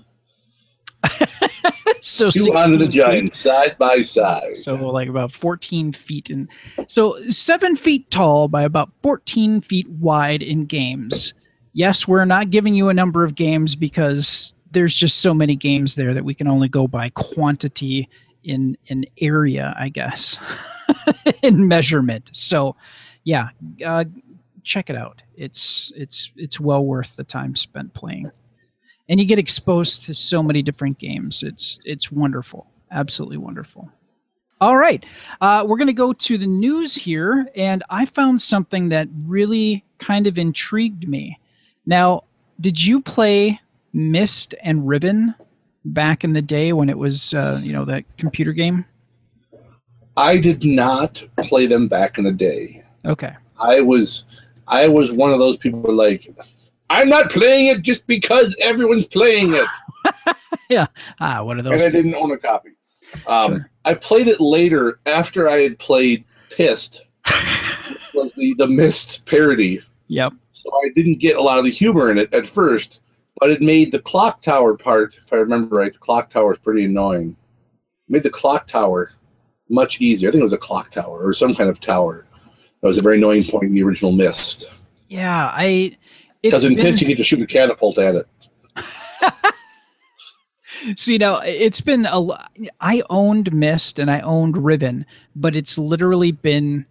so 2.02 2.30
two 2.30 2.54
under 2.54 2.78
the 2.78 2.86
16 2.86 2.92
feet. 2.92 2.92
giants, 2.92 3.38
side 3.38 3.78
by 3.78 4.02
side. 4.02 4.56
So 4.56 4.76
like 4.76 5.10
about 5.10 5.32
14 5.32 5.92
feet 5.92 6.30
and 6.30 6.50
so 6.88 7.18
seven 7.30 7.76
feet 7.76 8.10
tall 8.10 8.48
by 8.48 8.64
about 8.64 8.90
14 9.02 9.62
feet 9.62 9.88
wide 9.90 10.42
in 10.42 10.66
games. 10.66 11.34
Yes, 11.74 12.08
we're 12.08 12.26
not 12.26 12.50
giving 12.50 12.74
you 12.74 12.90
a 12.90 12.94
number 12.94 13.24
of 13.24 13.36
games 13.36 13.76
because 13.76 14.54
there's 14.72 14.96
just 14.96 15.20
so 15.20 15.34
many 15.34 15.56
games 15.56 15.96
there 15.96 16.14
that 16.14 16.26
we 16.26 16.34
can 16.34 16.48
only 16.48 16.68
go 16.68 16.88
by 16.88 17.10
quantity 17.10 18.10
in 18.44 18.78
an 18.90 19.06
area, 19.22 19.74
I 19.78 19.90
guess, 19.90 20.38
in 21.42 21.68
measurement. 21.68 22.30
So, 22.34 22.76
yeah, 23.24 23.50
uh, 23.86 24.06
check 24.64 24.90
it 24.90 24.96
out. 24.96 25.22
It's 25.36 25.92
it's 25.96 26.32
it's 26.36 26.60
well 26.60 26.86
worth 26.86 27.16
the 27.16 27.24
time 27.24 27.56
spent 27.56 27.94
playing 27.94 28.32
and 29.10 29.20
you 29.20 29.26
get 29.26 29.40
exposed 29.40 30.06
to 30.06 30.14
so 30.14 30.42
many 30.42 30.62
different 30.62 30.98
games. 30.98 31.44
It's 31.44 31.80
it's 31.86 32.12
wonderful, 32.12 32.68
absolutely 32.92 33.38
wonderful. 33.38 33.92
All 34.62 34.78
right, 34.78 35.06
uh, 35.42 35.66
we're 35.68 35.78
going 35.78 35.88
to 35.88 35.94
go 35.94 36.14
to 36.14 36.38
the 36.38 36.48
news 36.48 36.96
here, 36.96 37.48
and 37.56 37.84
I 37.90 38.06
found 38.06 38.42
something 38.42 38.90
that 38.90 39.10
really 39.26 39.84
kind 39.98 40.26
of 40.26 40.38
intrigued 40.38 41.08
me. 41.08 41.40
Now, 41.86 42.24
did 42.62 42.84
you 42.84 43.02
play 43.02 43.60
Myst 43.92 44.56
and 44.64 44.88
Riven 44.88 45.36
back 45.84 46.24
in 46.24 46.32
the 46.32 46.42
day 46.42 46.72
when 46.72 46.90
it 46.90 46.98
was 46.98 47.34
uh, 47.34 47.60
you 47.62 47.74
know 47.74 47.86
that 47.86 48.06
computer 48.18 48.54
game? 48.54 48.86
I 50.16 50.38
did 50.38 50.64
not 50.64 51.24
play 51.38 51.66
them 51.66 51.88
back 51.88 52.18
in 52.18 52.24
the 52.24 52.32
day. 52.32 52.84
Okay. 53.06 53.34
I 53.60 53.82
was 53.82 54.26
I 54.68 54.88
was 54.88 55.18
one 55.18 55.32
of 55.32 55.40
those 55.40 55.58
people 55.58 55.94
like, 55.94 56.28
I'm 56.90 57.10
not 57.10 57.30
playing 57.30 57.68
it 57.68 57.82
just 57.82 58.06
because 58.08 58.56
everyone's 58.62 59.08
playing 59.08 59.54
it, 59.54 59.68
yeah. 60.70 60.86
Ah, 61.20 61.44
what 61.44 61.58
are 61.58 61.62
those 61.62 61.82
and? 61.82 61.90
I 61.96 61.98
didn't 61.98 62.16
own 62.16 62.32
a 62.32 62.38
copy. 62.38 62.70
Um, 63.28 63.52
Sure. 63.52 63.70
I 63.86 63.94
played 63.96 64.28
it 64.28 64.40
later 64.40 65.00
after 65.06 65.50
I 65.50 65.60
had 65.60 65.78
played 65.78 66.24
Pyst, 66.50 67.02
which 67.90 68.14
was 68.14 68.34
the 68.34 68.54
the 68.58 68.68
Myst 68.68 69.26
parody. 69.26 69.82
Yep. 70.08 70.34
So 70.54 70.70
I 70.86 70.90
didn't 70.96 71.20
get 71.20 71.36
a 71.36 71.42
lot 71.42 71.58
of 71.58 71.66
the 71.66 71.72
humor 71.72 72.10
in 72.12 72.18
it 72.18 72.34
at 72.34 72.48
first, 72.48 73.02
but 73.40 73.50
it 73.50 73.62
made 73.62 73.92
the 73.92 74.00
clock 74.00 74.42
tower 74.42 74.78
part, 74.78 75.18
if 75.18 75.34
I 75.34 75.38
remember 75.38 75.78
right, 75.78 75.92
the 75.92 76.00
clock 76.00 76.30
tower 76.30 76.54
is 76.54 76.60
pretty 76.60 76.86
annoying. 76.86 77.36
made 78.08 78.24
the 78.24 78.30
clock 78.30 78.68
tower 78.68 79.12
much 79.70 80.02
easier. 80.02 80.30
I 80.30 80.32
think 80.32 80.42
it 80.42 80.44
was 80.44 80.54
a 80.54 80.58
clock 80.58 80.92
tower 80.92 81.26
or 81.26 81.34
some 81.34 81.56
kind 81.56 81.70
of 81.70 81.80
tower. 81.80 82.26
That 82.82 82.88
was 82.88 82.98
a 82.98 83.04
very 83.04 83.18
annoying 83.18 83.46
point 83.46 83.66
in 83.66 83.74
the 83.74 83.84
original 83.84 84.12
Myst. 84.12 84.66
Yeah, 85.08 85.52
I. 85.54 85.98
Because 86.42 86.64
in 86.64 86.76
been- 86.76 86.86
Pyst, 86.86 87.02
you 87.02 87.08
need 87.08 87.18
to 87.18 87.24
shoot 87.24 87.42
a 87.42 87.48
catapult 87.48 87.98
at 87.98 88.16
it. 88.16 88.28
See 90.98 91.18
now, 91.18 91.38
it's 91.38 91.82
been 91.82 92.06
a. 92.06 92.28
I 92.82 93.04
owned 93.10 93.54
Myst 93.54 94.00
and 94.00 94.12
I 94.12 94.20
owned 94.20 94.58
Riven, 94.58 95.06
but 95.36 95.56
it's 95.56 95.78
literally 95.78 96.32
been 96.32 96.86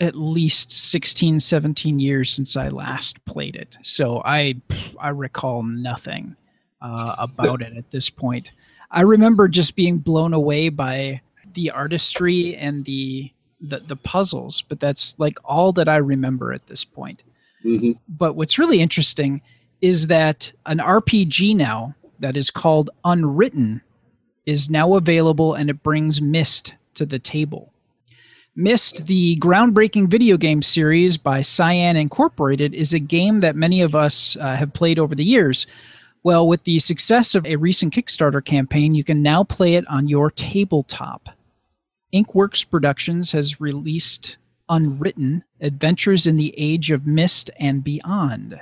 at 0.00 0.16
least 0.16 0.72
16, 0.72 1.38
17 1.38 2.00
years 2.00 2.30
since 2.30 2.56
I 2.56 2.68
last 2.68 3.24
played 3.24 3.54
it. 3.54 3.78
So 3.82 4.20
I 4.24 4.56
I 4.98 5.10
recall 5.10 5.62
nothing 5.62 6.34
uh, 6.82 7.14
about 7.18 7.62
it 7.66 7.76
at 7.76 7.90
this 7.92 8.10
point. 8.10 8.50
I 8.90 9.02
remember 9.02 9.46
just 9.48 9.76
being 9.76 9.98
blown 9.98 10.34
away 10.34 10.68
by 10.68 11.20
the 11.54 11.70
artistry 11.70 12.56
and 12.56 12.84
the 12.84 13.32
the, 13.60 13.78
the 13.78 13.96
puzzles, 13.96 14.60
but 14.62 14.78
that's 14.78 15.18
like 15.18 15.38
all 15.44 15.72
that 15.72 15.88
I 15.88 15.96
remember 15.96 16.52
at 16.52 16.66
this 16.66 16.84
point 16.84 17.22
hmm 17.62 17.92
but 18.06 18.36
what's 18.36 18.58
really 18.58 18.80
interesting 18.80 19.40
is 19.80 20.06
that 20.06 20.52
an 20.66 20.78
RPG 20.78 21.56
now 21.56 21.94
that 22.18 22.36
is 22.36 22.50
called 22.50 22.90
Unwritten 23.04 23.82
is 24.46 24.70
now 24.70 24.94
available 24.94 25.54
and 25.54 25.68
it 25.68 25.82
brings 25.82 26.22
Myst 26.22 26.74
to 26.94 27.04
the 27.04 27.18
table. 27.18 27.72
Myst, 28.56 29.08
the 29.08 29.36
groundbreaking 29.40 30.08
video 30.08 30.36
game 30.36 30.62
series 30.62 31.18
by 31.18 31.42
Cyan 31.42 31.96
Incorporated, 31.96 32.72
is 32.72 32.94
a 32.94 32.98
game 32.98 33.40
that 33.40 33.56
many 33.56 33.82
of 33.82 33.94
us 33.94 34.36
uh, 34.36 34.54
have 34.54 34.72
played 34.72 34.98
over 34.98 35.14
the 35.14 35.24
years. 35.24 35.66
Well, 36.22 36.46
with 36.46 36.64
the 36.64 36.78
success 36.78 37.34
of 37.34 37.44
a 37.44 37.56
recent 37.56 37.92
Kickstarter 37.92 38.42
campaign, 38.42 38.94
you 38.94 39.04
can 39.04 39.22
now 39.22 39.44
play 39.44 39.74
it 39.74 39.86
on 39.88 40.08
your 40.08 40.30
tabletop. 40.30 41.28
Inkworks 42.14 42.68
Productions 42.68 43.32
has 43.32 43.60
released 43.60 44.36
Unwritten 44.68 45.42
Adventures 45.60 46.28
in 46.28 46.36
the 46.36 46.54
Age 46.56 46.92
of 46.92 47.08
Myst 47.08 47.50
and 47.58 47.82
Beyond. 47.82 48.60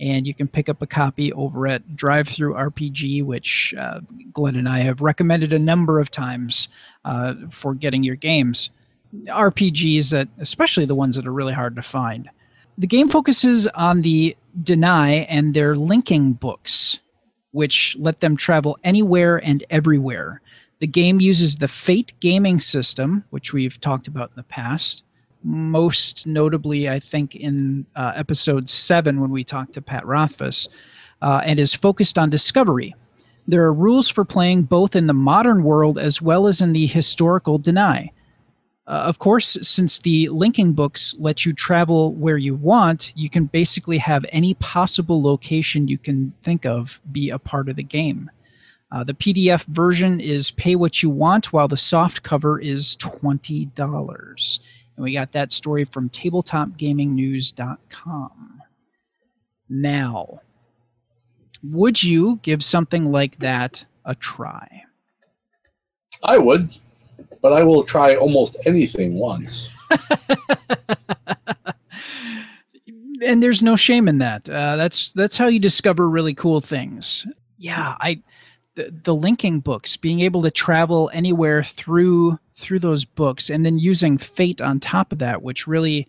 And 0.00 0.26
you 0.26 0.32
can 0.32 0.48
pick 0.48 0.70
up 0.70 0.80
a 0.80 0.86
copy 0.86 1.30
over 1.32 1.66
at 1.66 1.88
DriveThruRPG, 1.90 3.22
which 3.22 3.74
uh, 3.78 4.00
Glenn 4.32 4.56
and 4.56 4.68
I 4.68 4.80
have 4.80 5.02
recommended 5.02 5.52
a 5.52 5.58
number 5.58 6.00
of 6.00 6.10
times 6.10 6.68
uh, 7.04 7.34
for 7.50 7.74
getting 7.74 8.02
your 8.02 8.16
games. 8.16 8.70
RPGs 9.14 10.10
that, 10.12 10.28
especially 10.38 10.86
the 10.86 10.94
ones 10.94 11.16
that 11.16 11.26
are 11.26 11.32
really 11.32 11.54
hard 11.54 11.76
to 11.76 11.82
find. 11.82 12.30
The 12.78 12.86
game 12.86 13.08
focuses 13.08 13.68
on 13.68 14.02
the 14.02 14.36
D'ni 14.62 15.26
and 15.28 15.52
their 15.52 15.76
linking 15.76 16.32
books, 16.32 16.98
which 17.52 17.94
let 17.98 18.20
them 18.20 18.36
travel 18.36 18.78
anywhere 18.84 19.36
and 19.36 19.64
everywhere. 19.68 20.40
The 20.78 20.86
game 20.86 21.20
uses 21.20 21.56
the 21.56 21.68
Fate 21.68 22.12
gaming 22.20 22.60
system, 22.60 23.24
which 23.30 23.52
we've 23.52 23.80
talked 23.80 24.08
about 24.08 24.30
in 24.30 24.36
the 24.36 24.42
past. 24.42 25.04
Most 25.42 26.26
notably, 26.26 26.88
I 26.88 26.98
think, 26.98 27.34
in 27.34 27.86
uh, 27.94 28.12
episode 28.14 28.68
seven 28.68 29.20
when 29.20 29.30
we 29.30 29.42
talked 29.42 29.72
to 29.74 29.82
Pat 29.82 30.04
Rothfuss, 30.04 30.68
uh, 31.22 31.40
and 31.44 31.58
is 31.58 31.72
focused 31.72 32.18
on 32.18 32.28
discovery. 32.28 32.94
There 33.48 33.62
are 33.62 33.72
rules 33.72 34.08
for 34.08 34.24
playing 34.24 34.62
both 34.64 34.96
in 34.96 35.06
the 35.06 35.14
modern 35.14 35.62
world 35.62 35.98
as 35.98 36.20
well 36.20 36.46
as 36.46 36.60
in 36.60 36.72
the 36.72 36.86
historical 36.86 37.58
D'ni. 37.58 38.10
Uh, 38.88 38.90
of 38.90 39.18
course, 39.18 39.56
since 39.62 39.98
the 39.98 40.28
linking 40.28 40.72
books 40.72 41.14
let 41.18 41.44
you 41.44 41.52
travel 41.52 42.12
where 42.12 42.36
you 42.36 42.54
want, 42.54 43.12
you 43.16 43.30
can 43.30 43.46
basically 43.46 43.98
have 43.98 44.24
any 44.30 44.54
possible 44.54 45.22
location 45.22 45.88
you 45.88 45.98
can 45.98 46.32
think 46.42 46.64
of 46.64 47.00
be 47.10 47.30
a 47.30 47.38
part 47.38 47.68
of 47.68 47.76
the 47.76 47.82
game. 47.82 48.30
Uh, 48.92 49.04
the 49.04 49.14
PDF 49.14 49.64
version 49.64 50.20
is 50.20 50.52
pay 50.52 50.76
what 50.76 51.02
you 51.02 51.10
want, 51.10 51.52
while 51.52 51.68
the 51.68 51.76
soft 51.76 52.22
cover 52.22 52.58
is 52.60 52.96
$20. 52.96 54.60
And 54.96 55.04
we 55.04 55.12
got 55.12 55.32
that 55.32 55.52
story 55.52 55.84
from 55.84 56.08
tabletopgamingnews.com. 56.10 58.62
Now, 59.68 60.40
would 61.62 62.02
you 62.02 62.38
give 62.42 62.62
something 62.62 63.10
like 63.10 63.38
that 63.38 63.84
a 64.04 64.14
try? 64.14 64.84
I 66.22 66.38
would, 66.38 66.70
but 67.42 67.52
I 67.52 67.64
will 67.64 67.82
try 67.82 68.14
almost 68.14 68.56
anything 68.64 69.14
once. 69.14 69.70
and 73.22 73.42
there's 73.42 73.62
no 73.62 73.76
shame 73.76 74.08
in 74.08 74.18
that. 74.18 74.48
Uh, 74.48 74.76
that's 74.76 75.12
that's 75.12 75.36
how 75.36 75.48
you 75.48 75.58
discover 75.58 76.08
really 76.08 76.34
cool 76.34 76.60
things. 76.60 77.26
Yeah, 77.58 77.96
I 78.00 78.22
the, 78.76 78.94
the 79.02 79.14
linking 79.14 79.60
books, 79.60 79.96
being 79.96 80.20
able 80.20 80.42
to 80.42 80.50
travel 80.50 81.10
anywhere 81.12 81.64
through 81.64 82.38
through 82.54 82.78
those 82.78 83.04
books, 83.04 83.50
and 83.50 83.66
then 83.66 83.78
using 83.78 84.16
fate 84.16 84.62
on 84.62 84.80
top 84.80 85.12
of 85.12 85.18
that, 85.18 85.42
which 85.42 85.66
really 85.66 86.08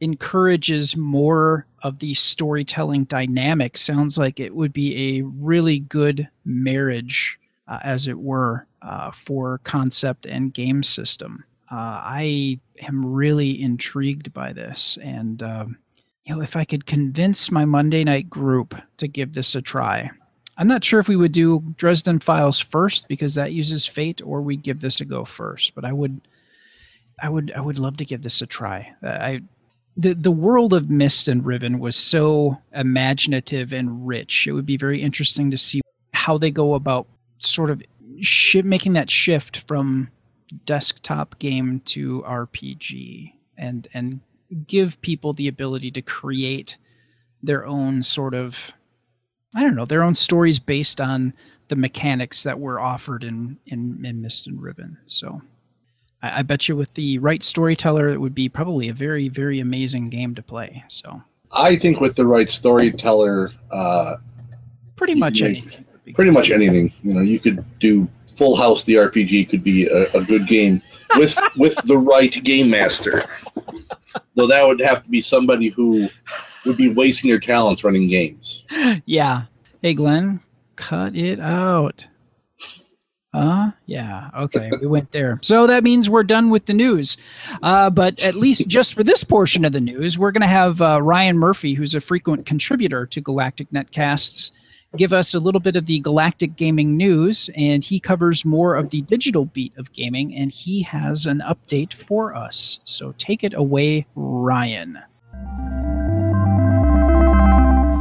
encourages 0.00 0.96
more 0.96 1.66
of 1.82 2.00
the 2.00 2.14
storytelling 2.14 3.04
dynamic. 3.04 3.76
Sounds 3.76 4.18
like 4.18 4.40
it 4.40 4.56
would 4.56 4.72
be 4.72 5.18
a 5.18 5.22
really 5.22 5.78
good 5.78 6.28
marriage, 6.44 7.38
uh, 7.68 7.78
as 7.84 8.08
it 8.08 8.18
were, 8.18 8.66
uh, 8.82 9.12
for 9.12 9.58
concept 9.58 10.26
and 10.26 10.52
game 10.52 10.82
system. 10.82 11.44
Uh, 11.70 12.00
I 12.02 12.60
am 12.80 13.06
really 13.06 13.60
intrigued 13.60 14.32
by 14.32 14.52
this, 14.52 14.98
and 15.02 15.42
um, 15.42 15.78
you 16.24 16.34
know, 16.34 16.42
if 16.42 16.56
I 16.56 16.64
could 16.64 16.86
convince 16.86 17.50
my 17.50 17.64
Monday 17.64 18.02
night 18.02 18.28
group 18.28 18.74
to 18.96 19.06
give 19.06 19.34
this 19.34 19.54
a 19.54 19.62
try, 19.62 20.10
I'm 20.56 20.68
not 20.68 20.84
sure 20.84 21.00
if 21.00 21.08
we 21.08 21.16
would 21.16 21.32
do 21.32 21.74
Dresden 21.76 22.20
Files 22.20 22.60
first 22.60 23.08
because 23.08 23.34
that 23.34 23.52
uses 23.52 23.86
Fate, 23.86 24.20
or 24.24 24.40
we 24.40 24.56
give 24.56 24.80
this 24.80 25.00
a 25.00 25.04
go 25.04 25.24
first. 25.24 25.74
But 25.74 25.84
I 25.84 25.92
would, 25.92 26.20
I 27.20 27.28
would, 27.28 27.52
I 27.56 27.60
would 27.60 27.78
love 27.78 27.96
to 27.98 28.04
give 28.04 28.22
this 28.22 28.40
a 28.40 28.46
try. 28.46 28.94
Uh, 29.02 29.08
I, 29.08 29.40
the 29.96 30.14
the 30.14 30.32
world 30.32 30.72
of 30.72 30.90
Myst 30.90 31.28
and 31.28 31.44
Riven 31.44 31.78
was 31.78 31.96
so 31.96 32.60
imaginative 32.72 33.72
and 33.72 34.06
rich. 34.06 34.46
It 34.46 34.52
would 34.52 34.66
be 34.66 34.76
very 34.76 35.02
interesting 35.02 35.50
to 35.50 35.58
see 35.58 35.80
how 36.12 36.38
they 36.38 36.50
go 36.50 36.74
about 36.74 37.06
sort 37.38 37.70
of 37.70 37.82
shi 38.20 38.62
making 38.62 38.94
that 38.94 39.10
shift 39.10 39.56
from 39.68 40.10
desktop 40.64 41.38
game 41.38 41.80
to 41.86 42.22
RPG. 42.22 43.32
and 43.56 43.88
and 43.94 44.20
give 44.66 45.00
people 45.00 45.32
the 45.32 45.48
ability 45.48 45.90
to 45.90 46.02
create 46.02 46.76
their 47.42 47.66
own 47.66 48.02
sort 48.02 48.34
of 48.34 48.72
I 49.54 49.62
don't 49.62 49.76
know, 49.76 49.84
their 49.84 50.02
own 50.02 50.14
stories 50.14 50.58
based 50.58 51.00
on 51.00 51.32
the 51.68 51.76
mechanics 51.76 52.42
that 52.42 52.60
were 52.60 52.80
offered 52.80 53.24
in 53.24 53.58
in, 53.66 54.04
in 54.04 54.20
Myst 54.20 54.46
and 54.46 54.62
Riven. 54.62 54.98
So 55.06 55.42
I, 56.22 56.40
I 56.40 56.42
bet 56.42 56.68
you 56.68 56.76
with 56.76 56.94
the 56.94 57.18
right 57.18 57.42
storyteller 57.42 58.08
it 58.08 58.20
would 58.20 58.34
be 58.34 58.48
probably 58.48 58.88
a 58.88 58.94
very, 58.94 59.28
very 59.28 59.60
amazing 59.60 60.10
game 60.10 60.34
to 60.34 60.42
play. 60.42 60.84
So 60.88 61.22
I 61.52 61.76
think 61.76 62.00
with 62.00 62.16
the 62.16 62.26
right 62.26 62.50
storyteller, 62.50 63.48
uh, 63.70 64.16
pretty 64.96 65.14
much 65.14 65.38
can 65.38 65.48
anything. 65.48 65.84
pretty 66.14 66.30
much 66.30 66.50
anything. 66.50 66.92
You 67.02 67.14
know, 67.14 67.20
you 67.20 67.38
could 67.38 67.64
do 67.78 68.08
Full 68.36 68.56
House. 68.56 68.84
The 68.84 68.94
RPG 68.94 69.48
could 69.48 69.62
be 69.62 69.86
a, 69.86 70.10
a 70.12 70.24
good 70.24 70.46
game 70.48 70.82
with 71.16 71.38
with 71.56 71.76
the 71.84 71.98
right 71.98 72.32
game 72.42 72.70
master. 72.70 73.22
Though 74.34 74.48
that 74.48 74.66
would 74.66 74.80
have 74.80 75.04
to 75.04 75.10
be 75.10 75.20
somebody 75.20 75.68
who 75.68 76.08
would 76.64 76.76
be 76.76 76.92
wasting 76.92 77.30
their 77.30 77.40
talents 77.40 77.84
running 77.84 78.08
games. 78.08 78.64
Yeah. 79.06 79.44
Hey 79.82 79.94
Glenn, 79.94 80.40
cut 80.76 81.14
it 81.14 81.40
out. 81.40 82.06
Uh, 83.34 83.72
yeah. 83.86 84.30
Okay, 84.36 84.70
we 84.80 84.86
went 84.86 85.10
there. 85.10 85.40
So 85.42 85.66
that 85.66 85.82
means 85.82 86.08
we're 86.08 86.22
done 86.22 86.50
with 86.50 86.66
the 86.66 86.72
news. 86.72 87.16
Uh, 87.64 87.90
but 87.90 88.18
at 88.20 88.36
least 88.36 88.68
just 88.68 88.94
for 88.94 89.02
this 89.02 89.24
portion 89.24 89.64
of 89.64 89.72
the 89.72 89.80
news, 89.80 90.16
we're 90.16 90.30
going 90.30 90.42
to 90.42 90.46
have 90.46 90.80
uh, 90.80 91.02
Ryan 91.02 91.36
Murphy, 91.36 91.74
who's 91.74 91.96
a 91.96 92.00
frequent 92.00 92.46
contributor 92.46 93.06
to 93.06 93.20
Galactic 93.20 93.68
Netcasts, 93.72 94.52
give 94.96 95.12
us 95.12 95.34
a 95.34 95.40
little 95.40 95.60
bit 95.60 95.74
of 95.74 95.86
the 95.86 95.98
Galactic 95.98 96.54
Gaming 96.54 96.96
news. 96.96 97.50
And 97.56 97.82
he 97.82 97.98
covers 97.98 98.44
more 98.44 98.76
of 98.76 98.90
the 98.90 99.02
digital 99.02 99.46
beat 99.46 99.76
of 99.76 99.92
gaming, 99.92 100.32
and 100.32 100.52
he 100.52 100.82
has 100.82 101.26
an 101.26 101.42
update 101.44 101.92
for 101.92 102.36
us. 102.36 102.78
So 102.84 103.16
take 103.18 103.42
it 103.42 103.52
away, 103.52 104.06
Ryan. 104.14 105.00